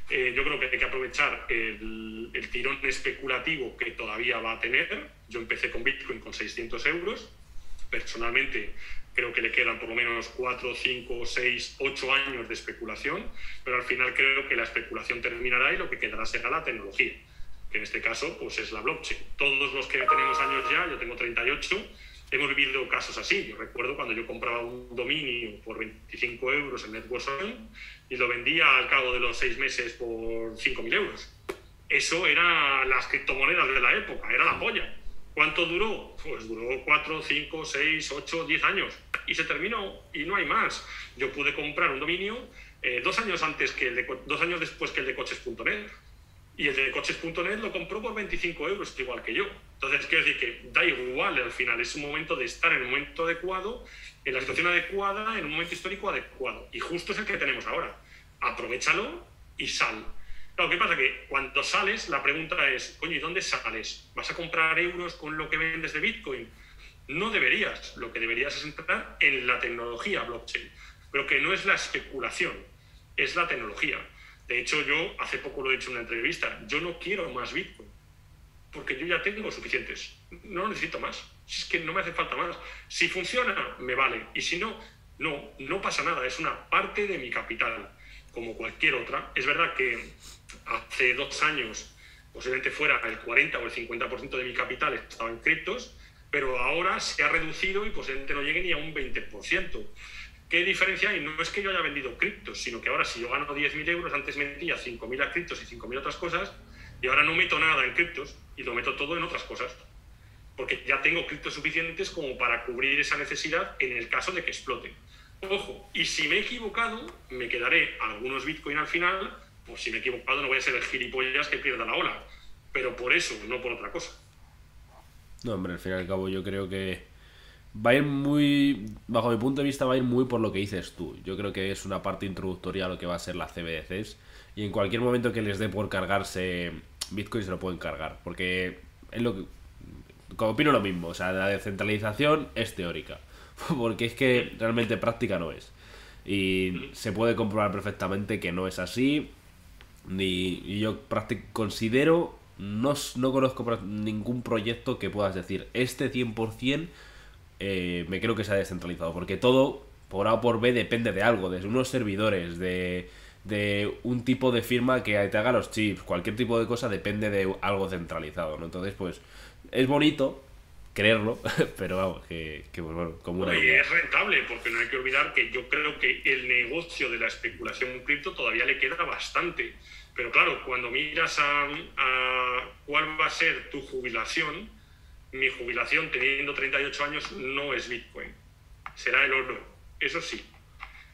Eh, 0.09 0.33
yo 0.33 0.43
creo 0.45 0.57
que 0.57 0.67
hay 0.67 0.79
que 0.79 0.85
aprovechar 0.85 1.45
el, 1.49 2.31
el, 2.33 2.49
tirón 2.49 2.79
especulativo 2.83 3.75
que 3.75 3.91
todavía 3.91 4.39
va 4.39 4.53
a 4.53 4.59
tener. 4.59 5.09
Yo 5.27 5.39
empecé 5.41 5.69
con 5.69 5.83
Bitcoin 5.83 6.21
con 6.21 6.33
600 6.33 6.85
euros. 6.87 7.29
Personalmente 7.91 8.73
creo 9.17 9.33
que 9.33 9.41
le 9.41 9.51
quedan 9.51 9.79
por 9.79 9.89
lo 9.89 9.95
menos 9.95 10.29
4, 10.37 10.75
5, 10.75 11.25
6, 11.25 11.77
8 11.79 12.13
años 12.13 12.47
de 12.47 12.53
especulación, 12.53 13.25
pero 13.63 13.77
al 13.77 13.83
final 13.83 14.13
creo 14.13 14.47
que 14.47 14.55
la 14.55 14.61
especulación 14.61 15.23
terminará 15.23 15.73
y 15.73 15.77
lo 15.77 15.89
que 15.89 15.97
quedará 15.97 16.23
será 16.23 16.51
la 16.51 16.63
tecnología, 16.63 17.13
que 17.71 17.77
en 17.79 17.83
este 17.83 17.99
caso 17.99 18.37
pues 18.37 18.59
es 18.59 18.71
la 18.71 18.81
blockchain. 18.81 19.19
Todos 19.35 19.73
los 19.73 19.87
que 19.87 19.97
tenemos 19.97 20.39
años 20.39 20.69
ya, 20.69 20.87
yo 20.87 20.97
tengo 20.97 21.15
38, 21.15 21.87
hemos 22.29 22.55
vivido 22.55 22.87
casos 22.87 23.17
así. 23.17 23.47
Yo 23.47 23.57
recuerdo 23.57 23.95
cuando 23.95 24.13
yo 24.13 24.27
compraba 24.27 24.59
un 24.59 24.95
dominio 24.95 25.61
por 25.61 25.79
25 25.79 26.53
euros 26.53 26.85
en 26.85 26.91
NetWorkSoil 26.91 27.55
y 28.09 28.17
lo 28.17 28.27
vendía 28.27 28.77
al 28.77 28.87
cabo 28.87 29.13
de 29.13 29.19
los 29.19 29.35
6 29.35 29.57
meses 29.57 29.93
por 29.93 30.53
5.000 30.53 30.93
euros. 30.93 31.33
Eso 31.89 32.27
era 32.27 32.85
las 32.85 33.07
criptomonedas 33.07 33.67
de 33.67 33.79
la 33.79 33.97
época, 33.97 34.31
era 34.31 34.45
la 34.45 34.59
polla. 34.59 34.93
¿Cuánto 35.37 35.67
duró? 35.67 36.17
Pues 36.23 36.47
duró 36.47 36.81
4, 36.83 37.21
5, 37.21 37.63
6, 37.63 38.11
8, 38.11 38.45
10 38.45 38.63
años 38.63 38.97
y 39.27 39.35
se 39.35 39.43
terminó 39.43 40.01
y 40.11 40.23
no 40.23 40.35
hay 40.35 40.45
más. 40.45 40.83
Yo 41.15 41.31
pude 41.31 41.53
comprar 41.53 41.91
un 41.91 41.99
dominio 41.99 42.35
eh, 42.81 43.01
dos 43.03 43.19
años 43.19 43.43
antes 43.43 43.71
que 43.71 43.89
el 43.89 43.95
de, 43.97 44.17
dos 44.25 44.41
años 44.41 44.59
después 44.59 44.89
que 44.89 45.01
el 45.01 45.05
de 45.05 45.13
coches.net 45.13 45.91
y 46.57 46.69
el 46.69 46.75
de 46.75 46.89
coches.net 46.89 47.59
lo 47.59 47.71
compró 47.71 48.01
por 48.01 48.15
25 48.15 48.67
euros 48.67 48.99
igual 48.99 49.21
que 49.21 49.35
yo. 49.35 49.43
Entonces 49.75 50.07
quiero 50.07 50.25
decir 50.25 50.39
que 50.39 50.69
da 50.71 50.83
igual 50.83 51.37
al 51.37 51.51
final 51.51 51.79
es 51.81 51.93
un 51.93 52.01
momento 52.01 52.35
de 52.35 52.45
estar 52.45 52.71
en 52.71 52.79
el 52.79 52.85
momento 52.85 53.25
adecuado, 53.25 53.85
en 54.25 54.33
la 54.33 54.39
situación 54.39 54.65
adecuada, 54.65 55.37
en 55.37 55.45
un 55.45 55.51
momento 55.51 55.75
histórico 55.75 56.09
adecuado 56.09 56.67
y 56.71 56.79
justo 56.79 57.11
es 57.11 57.19
el 57.19 57.25
que 57.25 57.37
tenemos 57.37 57.67
ahora. 57.67 57.95
Aprovechalo 58.41 59.23
y 59.55 59.67
sal. 59.67 60.03
Claro, 60.57 60.71
¿qué 60.71 60.77
pasa? 60.77 60.97
Que 60.97 61.25
cuando 61.29 61.61
sales, 61.61 62.09
la 62.09 62.23
pregunta 62.23 62.67
es, 62.71 62.97
coño, 62.99 63.13
¿y 63.13 63.19
dónde 63.19 63.43
sales? 63.43 64.09
¿Vas 64.15 64.31
a 64.31 64.33
comprar 64.33 64.79
euros 64.79 65.13
con 65.13 65.37
lo 65.37 65.51
que 65.51 65.57
vendes 65.57 65.93
de 65.93 65.99
Bitcoin? 65.99 66.49
No 67.09 67.29
deberías, 67.29 67.95
lo 67.97 68.11
que 68.11 68.19
deberías 68.19 68.57
es 68.57 68.63
entrar 68.63 69.17
en 69.19 69.45
la 69.45 69.59
tecnología 69.59 70.23
blockchain, 70.23 70.67
pero 71.11 71.27
que 71.27 71.39
no 71.41 71.53
es 71.53 71.63
la 71.67 71.75
especulación, 71.75 72.57
es 73.15 73.35
la 73.35 73.47
tecnología. 73.47 73.99
De 74.47 74.59
hecho, 74.59 74.81
yo 74.81 75.15
hace 75.19 75.37
poco 75.37 75.61
lo 75.61 75.69
he 75.69 75.75
dicho 75.75 75.91
en 75.91 75.97
una 75.97 76.01
entrevista, 76.01 76.59
yo 76.65 76.81
no 76.81 76.97
quiero 76.97 77.29
más 77.29 77.53
Bitcoin, 77.53 77.89
porque 78.71 78.97
yo 78.97 79.05
ya 79.05 79.21
tengo 79.21 79.51
suficientes, 79.51 80.17
no 80.41 80.67
necesito 80.67 80.99
más, 80.99 81.23
si 81.45 81.61
es 81.61 81.69
que 81.69 81.79
no 81.81 81.93
me 81.93 82.01
hace 82.01 82.13
falta 82.13 82.35
más. 82.35 82.57
Si 82.87 83.07
funciona, 83.09 83.75
me 83.77 83.93
vale, 83.93 84.25
y 84.33 84.41
si 84.41 84.57
no, 84.57 84.75
no, 85.19 85.51
no 85.59 85.81
pasa 85.83 86.01
nada, 86.01 86.25
es 86.25 86.39
una 86.39 86.67
parte 86.67 87.05
de 87.05 87.19
mi 87.19 87.29
capital, 87.29 87.91
como 88.31 88.55
cualquier 88.55 88.95
otra. 88.95 89.31
Es 89.35 89.45
verdad 89.45 89.73
que 89.75 90.13
hace 90.65 91.13
dos 91.13 91.41
años 91.43 91.93
posiblemente 92.33 92.69
fuera 92.69 93.01
el 93.05 93.17
40 93.19 93.57
o 93.57 93.65
el 93.65 93.71
50% 93.71 94.29
de 94.29 94.43
mi 94.43 94.53
capital 94.53 94.93
estaba 94.93 95.29
en 95.29 95.39
criptos, 95.39 95.95
pero 96.29 96.59
ahora 96.59 96.99
se 96.99 97.23
ha 97.23 97.29
reducido 97.29 97.85
y 97.85 97.89
posiblemente 97.89 98.33
no 98.33 98.43
llegue 98.43 98.61
ni 98.61 98.71
a 98.71 98.77
un 98.77 98.93
20%. 98.93 99.87
¿Qué 100.49 100.63
diferencia 100.63 101.09
hay? 101.09 101.19
No 101.19 101.41
es 101.41 101.49
que 101.49 101.61
yo 101.61 101.71
haya 101.71 101.81
vendido 101.81 102.17
criptos, 102.17 102.61
sino 102.61 102.79
que 102.79 102.89
ahora 102.89 103.03
si 103.03 103.21
yo 103.21 103.29
gano 103.29 103.47
10.000 103.47 103.89
euros, 103.89 104.13
antes 104.13 104.37
metía 104.37 104.77
5.000 104.77 105.23
a 105.23 105.31
criptos 105.31 105.61
y 105.61 105.75
5.000 105.75 105.97
otras 105.97 106.15
cosas, 106.15 106.53
y 107.01 107.07
ahora 107.07 107.23
no 107.23 107.33
meto 107.33 107.59
nada 107.59 107.83
en 107.83 107.93
criptos 107.93 108.37
y 108.55 108.63
lo 108.63 108.73
meto 108.73 108.95
todo 108.95 109.17
en 109.17 109.23
otras 109.23 109.43
cosas. 109.43 109.75
Porque 110.55 110.83
ya 110.87 111.01
tengo 111.01 111.27
criptos 111.27 111.53
suficientes 111.53 112.09
como 112.09 112.37
para 112.37 112.63
cubrir 112.65 112.99
esa 112.99 113.17
necesidad 113.17 113.75
en 113.79 113.97
el 113.97 114.09
caso 114.09 114.31
de 114.31 114.43
que 114.43 114.51
explote. 114.51 114.93
Ojo, 115.41 115.89
y 115.93 116.05
si 116.05 116.27
me 116.27 116.37
he 116.37 116.39
equivocado, 116.39 117.05
me 117.29 117.47
quedaré 117.47 117.97
algunos 118.01 118.45
Bitcoin 118.45 118.77
al 118.77 118.87
final, 118.87 119.37
pues 119.67 119.81
si 119.81 119.91
me 119.91 119.97
he 119.97 119.99
equivocado 119.99 120.41
no 120.41 120.47
voy 120.47 120.57
a 120.57 120.61
ser 120.61 120.75
el 120.75 120.83
gilipollas 120.83 121.47
que 121.47 121.57
pierda 121.57 121.85
la 121.85 121.93
ola. 121.93 122.23
Pero 122.71 122.95
por 122.95 123.13
eso, 123.13 123.35
no 123.47 123.61
por 123.61 123.73
otra 123.73 123.91
cosa. 123.91 124.11
No, 125.43 125.53
hombre, 125.53 125.73
al 125.73 125.79
fin 125.79 125.91
y 125.91 125.95
al 125.95 126.07
cabo 126.07 126.29
yo 126.29 126.43
creo 126.43 126.67
que 126.67 127.03
va 127.85 127.91
a 127.91 127.95
ir 127.95 128.03
muy, 128.03 128.85
bajo 129.07 129.29
mi 129.29 129.37
punto 129.37 129.61
de 129.61 129.65
vista, 129.65 129.85
va 129.85 129.93
a 129.93 129.97
ir 129.97 130.03
muy 130.03 130.25
por 130.25 130.39
lo 130.39 130.51
que 130.51 130.59
dices 130.59 130.93
tú. 130.93 131.17
Yo 131.23 131.37
creo 131.37 131.53
que 131.53 131.71
es 131.71 131.85
una 131.85 132.01
parte 132.01 132.25
introductoria 132.25 132.85
a 132.85 132.89
lo 132.89 132.97
que 132.97 133.05
va 133.05 133.15
a 133.15 133.19
ser 133.19 133.35
la 133.35 133.47
CBDCs 133.47 134.17
y 134.55 134.65
en 134.65 134.71
cualquier 134.71 135.01
momento 135.01 135.31
que 135.31 135.41
les 135.41 135.59
dé 135.59 135.69
por 135.69 135.89
cargarse 135.89 136.71
Bitcoin 137.11 137.43
se 137.43 137.51
lo 137.51 137.59
pueden 137.59 137.79
cargar, 137.79 138.19
porque 138.23 138.79
es 139.11 139.21
lo 139.21 139.35
que... 139.35 139.45
Como 140.35 140.51
opino 140.51 140.71
lo 140.71 140.81
mismo, 140.81 141.07
o 141.09 141.13
sea, 141.13 141.31
la 141.31 141.47
descentralización 141.47 142.49
es 142.55 142.75
teórica, 142.75 143.19
porque 143.77 144.05
es 144.05 144.13
que 144.13 144.53
realmente 144.59 144.97
práctica 144.97 145.39
no 145.39 145.51
es. 145.51 145.71
Y 146.25 146.89
se 146.91 147.11
puede 147.13 147.35
comprobar 147.35 147.71
perfectamente 147.71 148.39
que 148.39 148.51
no 148.51 148.67
es 148.67 148.79
así. 148.79 149.31
Ni, 150.07 150.61
y 150.65 150.79
yo 150.79 151.01
considero 151.53 152.37
no, 152.57 152.93
no 153.15 153.31
conozco 153.31 153.79
ningún 153.83 154.41
proyecto 154.41 154.99
que 154.99 155.09
puedas 155.09 155.35
decir, 155.35 155.67
este 155.73 156.11
100% 156.11 156.87
eh, 157.59 158.05
me 158.07 158.19
creo 158.19 158.35
que 158.35 158.43
se 158.43 158.51
ha 158.51 158.55
descentralizado, 158.55 159.13
porque 159.13 159.37
todo, 159.37 159.85
por 160.09 160.27
A 160.27 160.33
o 160.33 160.41
por 160.41 160.59
B, 160.59 160.73
depende 160.73 161.11
de 161.11 161.23
algo, 161.23 161.49
de 161.49 161.65
unos 161.65 161.89
servidores, 161.89 162.57
de, 162.57 163.09
de 163.43 163.91
un 164.03 164.23
tipo 164.23 164.51
de 164.51 164.61
firma 164.61 165.03
que 165.03 165.17
te 165.27 165.37
haga 165.37 165.51
los 165.51 165.71
chips, 165.71 166.01
cualquier 166.03 166.35
tipo 166.35 166.59
de 166.59 166.67
cosa 166.67 166.89
depende 166.89 167.29
de 167.29 167.53
algo 167.61 167.89
centralizado, 167.89 168.57
¿no? 168.57 168.65
Entonces, 168.65 168.93
pues, 168.97 169.21
es 169.71 169.87
bonito 169.87 170.43
creerlo, 170.93 171.39
pero 171.77 171.97
vamos, 171.97 172.25
que, 172.27 172.65
que 172.71 172.81
pues, 172.81 172.95
bueno, 172.95 173.19
como 173.21 173.43
una 173.43 173.55
es 173.55 173.89
rentable, 173.89 174.43
porque 174.47 174.69
no 174.71 174.79
hay 174.79 174.87
que 174.87 174.97
olvidar 174.97 175.33
que 175.33 175.51
yo 175.51 175.67
creo 175.69 175.99
que 175.99 176.21
el 176.25 176.47
negocio 176.47 177.09
de 177.11 177.19
la 177.19 177.27
especulación 177.27 177.91
en 177.91 178.03
cripto 178.03 178.33
todavía 178.33 178.65
le 178.65 178.79
queda 178.79 178.95
bastante. 179.03 179.73
Pero 180.17 180.31
claro, 180.31 180.63
cuando 180.65 180.89
miras 180.89 181.37
a, 181.39 181.67
cuál 182.87 183.21
va 183.21 183.27
a 183.27 183.29
ser 183.29 183.69
tu 183.69 183.81
jubilación, 183.83 184.67
mi 185.31 185.47
jubilación 185.49 186.09
teniendo 186.09 186.55
38 186.55 187.03
años 187.03 187.31
no 187.33 187.71
es 187.75 187.87
Bitcoin, 187.87 188.33
será 188.95 189.23
el 189.25 189.33
oro. 189.33 189.59
Eso 189.99 190.19
sí. 190.19 190.43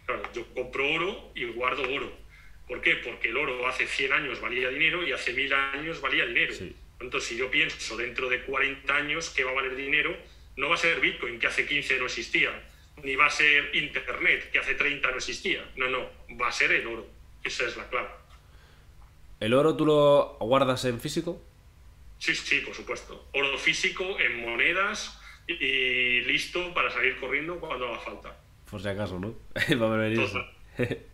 Claro, 0.06 0.24
yo 0.34 0.45
compro 0.54 0.89
oro 0.89 1.32
y 1.36 1.43
guardo 1.45 1.84
oro. 1.84 2.18
¿Por 2.66 2.80
qué? 2.80 2.95
Porque 2.95 3.30
el 3.30 3.38
oro 3.38 3.68
hace 3.68 3.88
100 3.88 4.14
años 4.14 4.39
valía 4.39 4.70
dinero 4.70 5.06
y 5.06 5.12
hace 5.12 5.34
1000 5.34 5.54
años 5.54 5.99
valía 5.99 6.26
dinero. 6.26 6.54
Entonces, 7.01 7.30
si 7.30 7.36
yo 7.36 7.51
pienso 7.51 7.97
dentro 7.97 8.30
de 8.30 8.43
40 8.43 8.95
años 8.95 9.30
que 9.32 9.43
va 9.43 9.51
a 9.51 9.56
valer 9.56 9.76
dinero, 9.76 10.16
no 10.56 10.70
va 10.70 10.76
a 10.76 10.78
ser 10.78 11.01
Bitcoin, 11.01 11.39
que 11.39 11.47
hace 11.47 11.66
15 11.66 11.99
no 11.99 12.06
existía, 12.06 12.51
ni 13.04 13.18
va 13.18 13.26
a 13.26 13.30
ser 13.30 13.76
Internet, 13.76 14.49
que 14.49 14.60
hace 14.60 14.76
30 14.76 15.12
no 15.12 15.18
existía. 15.18 15.70
No, 15.76 15.89
no, 15.89 16.10
va 16.39 16.47
a 16.47 16.51
ser 16.54 16.72
el 16.72 16.88
oro. 16.88 17.06
Esa 17.43 17.68
es 17.68 17.76
la 17.76 17.89
clave. 17.89 18.22
¿El 19.43 19.53
oro 19.53 19.75
tú 19.75 19.85
lo 19.85 20.37
guardas 20.39 20.85
en 20.85 21.01
físico? 21.01 21.37
Sí, 22.17 22.33
sí, 22.33 22.61
por 22.61 22.73
supuesto. 22.73 23.27
Oro 23.33 23.57
físico 23.57 24.17
en 24.17 24.39
monedas 24.39 25.19
y 25.47 26.21
listo 26.21 26.73
para 26.73 26.89
salir 26.89 27.19
corriendo 27.19 27.59
cuando 27.59 27.89
haga 27.89 27.99
falta. 27.99 28.37
Por 28.71 28.81
si 28.81 28.87
acaso, 28.87 29.19
¿no? 29.19 29.35
Va 29.81 29.93
a 29.93 29.97
venir. 29.97 30.21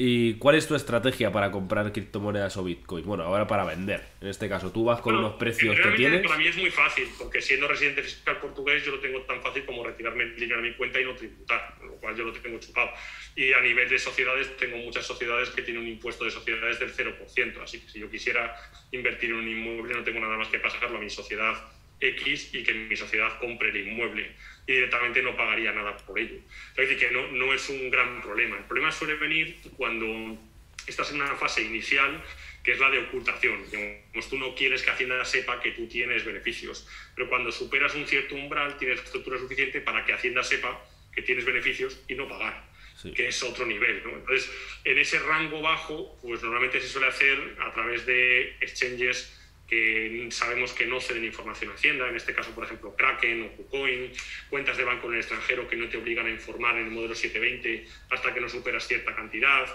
¿Y 0.00 0.34
cuál 0.34 0.54
es 0.54 0.68
tu 0.68 0.76
estrategia 0.76 1.32
para 1.32 1.50
comprar 1.50 1.90
criptomonedas 1.92 2.56
o 2.56 2.62
Bitcoin? 2.62 3.04
Bueno, 3.04 3.24
ahora 3.24 3.48
para 3.48 3.64
vender. 3.64 4.00
En 4.20 4.28
este 4.28 4.48
caso, 4.48 4.70
tú 4.70 4.84
vas 4.84 5.00
con 5.00 5.16
unos 5.16 5.34
precios 5.34 5.74
que 5.74 5.90
tienes. 5.96 6.22
Para 6.24 6.38
mí 6.38 6.46
es 6.46 6.56
muy 6.56 6.70
fácil, 6.70 7.08
porque 7.18 7.42
siendo 7.42 7.66
residente 7.66 8.04
fiscal 8.04 8.38
portugués, 8.38 8.84
yo 8.84 8.92
lo 8.92 9.00
tengo 9.00 9.20
tan 9.22 9.42
fácil 9.42 9.64
como 9.66 9.82
retirarme 9.82 10.22
el 10.22 10.36
dinero 10.36 10.60
a 10.60 10.62
mi 10.62 10.72
cuenta 10.74 11.00
y 11.00 11.04
no 11.04 11.16
tributar, 11.16 11.74
lo 11.82 11.94
cual 11.94 12.14
yo 12.14 12.22
lo 12.22 12.32
tengo 12.32 12.60
chupado. 12.60 12.90
Y 13.34 13.52
a 13.52 13.60
nivel 13.60 13.88
de 13.88 13.98
sociedades, 13.98 14.56
tengo 14.56 14.76
muchas 14.76 15.04
sociedades 15.04 15.48
que 15.50 15.62
tienen 15.62 15.82
un 15.82 15.88
impuesto 15.88 16.24
de 16.24 16.30
sociedades 16.30 16.78
del 16.78 16.94
0%. 16.94 17.60
Así 17.60 17.80
que 17.80 17.88
si 17.88 17.98
yo 17.98 18.08
quisiera 18.08 18.54
invertir 18.92 19.30
en 19.30 19.36
un 19.38 19.48
inmueble, 19.48 19.94
no 19.94 20.04
tengo 20.04 20.20
nada 20.20 20.36
más 20.36 20.46
que 20.46 20.60
pasarlo 20.60 20.98
a 20.98 21.00
mi 21.00 21.10
sociedad 21.10 21.56
X 22.00 22.54
y 22.54 22.62
que 22.62 22.74
mi 22.74 22.96
sociedad 22.96 23.38
compre 23.40 23.70
el 23.70 23.88
inmueble 23.88 24.32
y 24.66 24.72
directamente 24.72 25.22
no 25.22 25.36
pagaría 25.36 25.72
nada 25.72 25.96
por 25.96 26.18
ello. 26.18 26.36
Es 26.76 26.88
decir, 26.88 26.98
que 26.98 27.10
no, 27.10 27.28
no 27.28 27.52
es 27.52 27.68
un 27.68 27.90
gran 27.90 28.20
problema. 28.22 28.56
El 28.56 28.64
problema 28.64 28.92
suele 28.92 29.14
venir 29.14 29.56
cuando 29.76 30.38
estás 30.86 31.10
en 31.10 31.20
una 31.20 31.36
fase 31.36 31.62
inicial 31.62 32.22
que 32.62 32.72
es 32.72 32.80
la 32.80 32.90
de 32.90 32.98
ocultación. 32.98 33.64
Digamos, 33.70 34.28
tú 34.28 34.38
no 34.38 34.54
quieres 34.54 34.82
que 34.82 34.90
Hacienda 34.90 35.24
sepa 35.24 35.60
que 35.60 35.70
tú 35.72 35.86
tienes 35.88 36.24
beneficios, 36.24 36.86
pero 37.14 37.28
cuando 37.28 37.50
superas 37.50 37.94
un 37.94 38.06
cierto 38.06 38.34
umbral 38.34 38.76
tienes 38.76 39.00
estructura 39.00 39.38
suficiente 39.38 39.80
para 39.80 40.04
que 40.04 40.12
Hacienda 40.12 40.42
sepa 40.42 40.84
que 41.14 41.22
tienes 41.22 41.44
beneficios 41.44 42.00
y 42.08 42.14
no 42.14 42.28
pagar. 42.28 42.68
que 43.14 43.28
es 43.28 43.42
otro 43.42 43.64
nivel. 43.64 44.02
¿no? 44.04 44.10
Entonces, 44.10 44.50
en 44.84 44.98
ese 44.98 45.18
rango 45.20 45.62
bajo, 45.62 46.18
pues 46.20 46.42
normalmente 46.42 46.80
se 46.80 46.88
suele 46.88 47.06
hacer 47.06 47.56
a 47.60 47.72
través 47.72 48.04
de 48.06 48.56
exchanges 48.60 49.34
que 49.68 50.28
sabemos 50.30 50.72
que 50.72 50.86
no 50.86 51.00
ceden 51.00 51.24
información 51.24 51.70
a 51.70 51.74
Hacienda, 51.74 52.08
en 52.08 52.16
este 52.16 52.34
caso, 52.34 52.54
por 52.54 52.64
ejemplo, 52.64 52.96
Kraken 52.96 53.42
o 53.42 53.56
KuCoin, 53.56 54.10
cuentas 54.48 54.78
de 54.78 54.84
banco 54.84 55.08
en 55.08 55.14
el 55.14 55.20
extranjero 55.20 55.68
que 55.68 55.76
no 55.76 55.88
te 55.88 55.98
obligan 55.98 56.26
a 56.26 56.30
informar 56.30 56.76
en 56.78 56.86
el 56.86 56.90
modelo 56.90 57.14
720 57.14 57.86
hasta 58.10 58.32
que 58.32 58.40
no 58.40 58.48
superas 58.48 58.88
cierta 58.88 59.14
cantidad, 59.14 59.66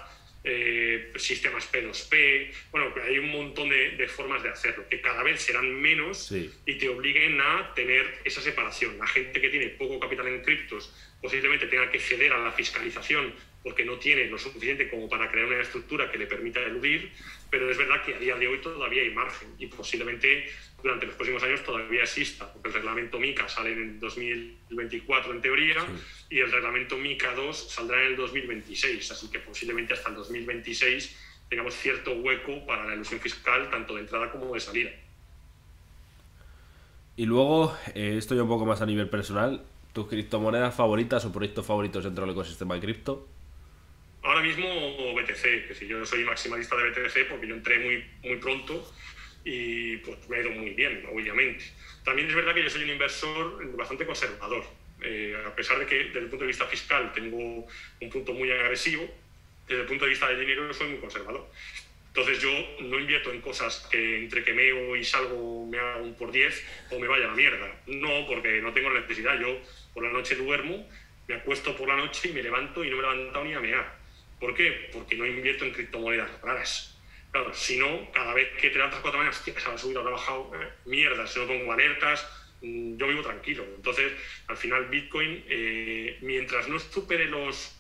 eh, 0.46 1.14
sistemas 1.16 1.72
P2P, 1.72 2.52
bueno, 2.72 2.94
hay 3.06 3.18
un 3.18 3.32
montón 3.32 3.70
de, 3.70 4.08
formas 4.10 4.44
de 4.44 4.50
hacerlo, 4.50 4.86
que 4.90 5.00
cada 5.00 5.24
vez 5.24 5.42
serán 5.42 5.74
menos 5.80 6.34
y 6.66 6.78
te 6.78 6.90
obliguen 6.90 7.40
a 7.40 7.74
tener 7.74 8.20
esa 8.26 8.42
separación. 8.42 8.98
La 8.98 9.08
gente 9.08 9.40
que 9.40 9.50
tiene 9.50 9.68
poco 9.70 10.00
capital 10.00 10.28
en 10.28 10.42
criptos 10.42 10.94
posiblemente 11.22 11.68
tenga 11.68 11.90
que 11.90 12.00
ceder 12.00 12.34
a 12.34 12.40
la 12.40 12.52
fiscalización 12.52 13.34
porque 13.64 13.86
no 13.86 13.98
tiene 13.98 14.26
lo 14.26 14.38
suficiente 14.38 14.90
como 14.90 15.08
para 15.08 15.32
crear 15.32 15.48
una 15.48 15.62
estructura 15.62 16.12
que 16.12 16.18
le 16.18 16.28
permita 16.28 16.60
eludir, 16.60 17.10
pero 17.54 17.70
es 17.70 17.78
verdad 17.78 18.02
que 18.04 18.16
a 18.16 18.18
día 18.18 18.36
de 18.36 18.48
hoy 18.48 18.58
todavía 18.62 19.04
hay 19.04 19.12
margen 19.12 19.48
y 19.60 19.68
posiblemente 19.68 20.50
durante 20.82 21.06
los 21.06 21.14
próximos 21.14 21.44
años 21.44 21.64
todavía 21.64 22.02
exista, 22.02 22.52
porque 22.52 22.70
el 22.70 22.74
reglamento 22.74 23.20
MICA 23.20 23.48
sale 23.48 23.74
en 23.74 24.00
2024 24.00 25.34
en 25.34 25.40
teoría 25.40 25.76
y 26.32 26.40
el 26.40 26.52
reglamento 26.52 26.98
MICA 26.98 27.36
2 27.36 27.70
saldrá 27.70 28.02
en 28.02 28.08
el 28.08 28.16
2026, 28.16 29.12
así 29.12 29.30
que 29.30 29.38
posiblemente 29.38 29.94
hasta 29.94 30.10
el 30.10 30.16
2026 30.16 31.16
tengamos 31.48 31.76
cierto 31.76 32.14
hueco 32.14 32.66
para 32.66 32.88
la 32.88 32.96
ilusión 32.96 33.20
fiscal 33.20 33.70
tanto 33.70 33.94
de 33.94 34.02
entrada 34.02 34.32
como 34.32 34.52
de 34.56 34.60
salida. 34.60 34.90
Y 37.16 37.28
luego, 37.28 37.78
eh, 37.94 38.16
esto 38.18 38.34
ya 38.34 38.42
un 38.42 38.50
poco 38.50 38.66
más 38.66 38.82
a 38.82 38.88
nivel 38.88 39.12
personal, 39.12 39.64
¿tus 39.94 40.08
criptomonedas 40.08 40.74
favoritas 40.74 41.24
o 41.26 41.32
proyectos 41.32 41.68
favoritos 41.68 42.04
dentro 42.04 42.26
del 42.26 42.34
ecosistema 42.34 42.74
de 42.74 42.82
cripto? 42.82 43.28
Ahora 44.24 44.42
mismo 44.42 45.14
BTC, 45.16 45.68
que 45.68 45.76
si 45.76 45.86
yo 45.86 46.06
soy 46.06 46.24
maximalista 46.24 46.78
de 46.78 46.90
BTC 46.90 47.28
porque 47.28 47.46
yo 47.46 47.56
entré 47.56 47.78
muy, 47.80 48.06
muy 48.24 48.38
pronto 48.38 48.90
y 49.44 49.98
pues 49.98 50.18
me 50.30 50.38
ha 50.38 50.42
ido 50.42 50.52
muy 50.52 50.70
bien, 50.72 51.06
obviamente. 51.12 51.66
También 52.06 52.30
es 52.30 52.36
verdad 52.36 52.54
que 52.54 52.64
yo 52.64 52.70
soy 52.70 52.84
un 52.84 52.92
inversor 52.92 53.76
bastante 53.76 54.06
conservador, 54.06 54.64
eh, 55.02 55.36
a 55.46 55.54
pesar 55.54 55.78
de 55.80 55.86
que 55.86 56.06
desde 56.06 56.20
el 56.20 56.28
punto 56.28 56.44
de 56.44 56.48
vista 56.48 56.66
fiscal 56.68 57.12
tengo 57.12 57.38
un 57.38 58.10
punto 58.10 58.34
muy 58.34 58.50
agresivo, 58.50 59.06
desde 59.68 59.82
el 59.82 59.88
punto 59.88 60.06
de 60.06 60.12
vista 60.12 60.30
del 60.30 60.40
dinero 60.40 60.74
soy 60.74 60.88
muy 60.88 61.00
conservador. 61.00 61.46
Entonces 62.08 62.40
yo 62.40 62.52
no 62.82 63.00
invierto 63.00 63.32
en 63.34 63.42
cosas 63.42 63.88
que 63.92 64.20
entre 64.20 64.44
que 64.44 64.54
meo 64.54 64.96
y 64.96 65.04
salgo 65.04 65.66
me 65.66 65.80
haga 65.80 65.98
un 65.98 66.14
por 66.14 66.32
10 66.32 66.64
o 66.92 67.00
me 67.00 67.08
vaya 67.08 67.26
a 67.26 67.30
la 67.30 67.34
mierda. 67.34 67.76
No, 67.88 68.26
porque 68.28 68.62
no 68.62 68.72
tengo 68.72 68.92
necesidad. 68.92 69.38
Yo 69.40 69.60
por 69.94 70.04
la 70.04 70.12
noche 70.12 70.36
duermo, 70.36 70.88
me 71.28 71.36
acuesto 71.36 71.76
por 71.76 71.88
la 71.88 71.98
noche 71.98 72.30
y 72.30 72.34
me 72.34 72.44
levanto 72.44 72.86
y 72.86 72.90
no 72.90 72.98
me 72.98 73.04
he 73.04 73.06
levantado 73.08 73.44
ni 73.44 73.54
a 73.54 73.60
mear. 73.60 74.03
¿Por 74.44 74.54
qué? 74.56 74.90
Porque 74.92 75.16
no 75.16 75.26
invierto 75.26 75.64
en 75.64 75.72
criptomonedas 75.72 76.30
raras. 76.42 76.98
Claro, 77.32 77.54
si 77.54 77.78
no, 77.78 78.12
cada 78.12 78.34
vez 78.34 78.50
que 78.60 78.70
te 78.72 78.76
levantas 78.76 79.00
cuatro 79.00 79.18
mañanas, 79.18 79.40
hostia, 79.40 79.58
se 79.58 79.70
ha 79.70 79.78
subido, 79.78 80.02
ha 80.02 80.10
bajado, 80.10 80.52
eh, 80.54 80.68
mierda, 80.84 81.26
si 81.26 81.40
no 81.40 81.48
pongo 81.48 81.72
alertas, 81.72 82.28
mm, 82.60 82.98
yo 82.98 83.08
vivo 83.08 83.22
tranquilo. 83.22 83.66
Entonces, 83.74 84.12
al 84.48 84.58
final, 84.58 84.90
Bitcoin, 84.90 85.46
eh, 85.48 86.18
mientras 86.20 86.68
no 86.68 86.78
supere 86.78 87.28
los 87.28 87.74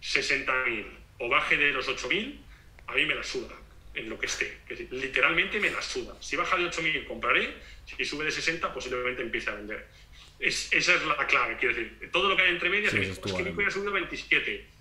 60.000 0.00 0.86
o 1.18 1.28
baje 1.28 1.58
de 1.58 1.72
los 1.72 1.86
8.000, 1.86 2.40
a 2.86 2.94
mí 2.94 3.04
me 3.04 3.14
la 3.14 3.22
suda 3.22 3.54
en 3.92 4.08
lo 4.08 4.18
que 4.18 4.24
esté. 4.24 4.60
literalmente 4.90 5.60
me 5.60 5.70
la 5.70 5.82
suda. 5.82 6.16
Si 6.20 6.36
baja 6.36 6.56
de 6.56 6.70
8.000, 6.70 7.06
compraré. 7.06 7.52
Si 7.84 8.02
sube 8.06 8.24
de 8.24 8.30
60, 8.30 8.72
posiblemente 8.72 9.20
empiece 9.20 9.50
a 9.50 9.56
vender. 9.56 9.86
esa 10.40 10.74
es 10.74 11.04
la 11.04 11.26
clave, 11.26 11.58
quiero 11.58 11.74
decir. 11.74 12.08
Todo 12.10 12.30
lo 12.30 12.36
que 12.36 12.44
hay 12.44 12.48
entre 12.48 12.70
medias 12.70 12.94
es, 12.94 13.10
es 13.10 13.18
que 13.18 13.42
Bitcoin 13.42 13.68
ha 13.68 13.70
subido 13.70 13.92
27 13.92 14.78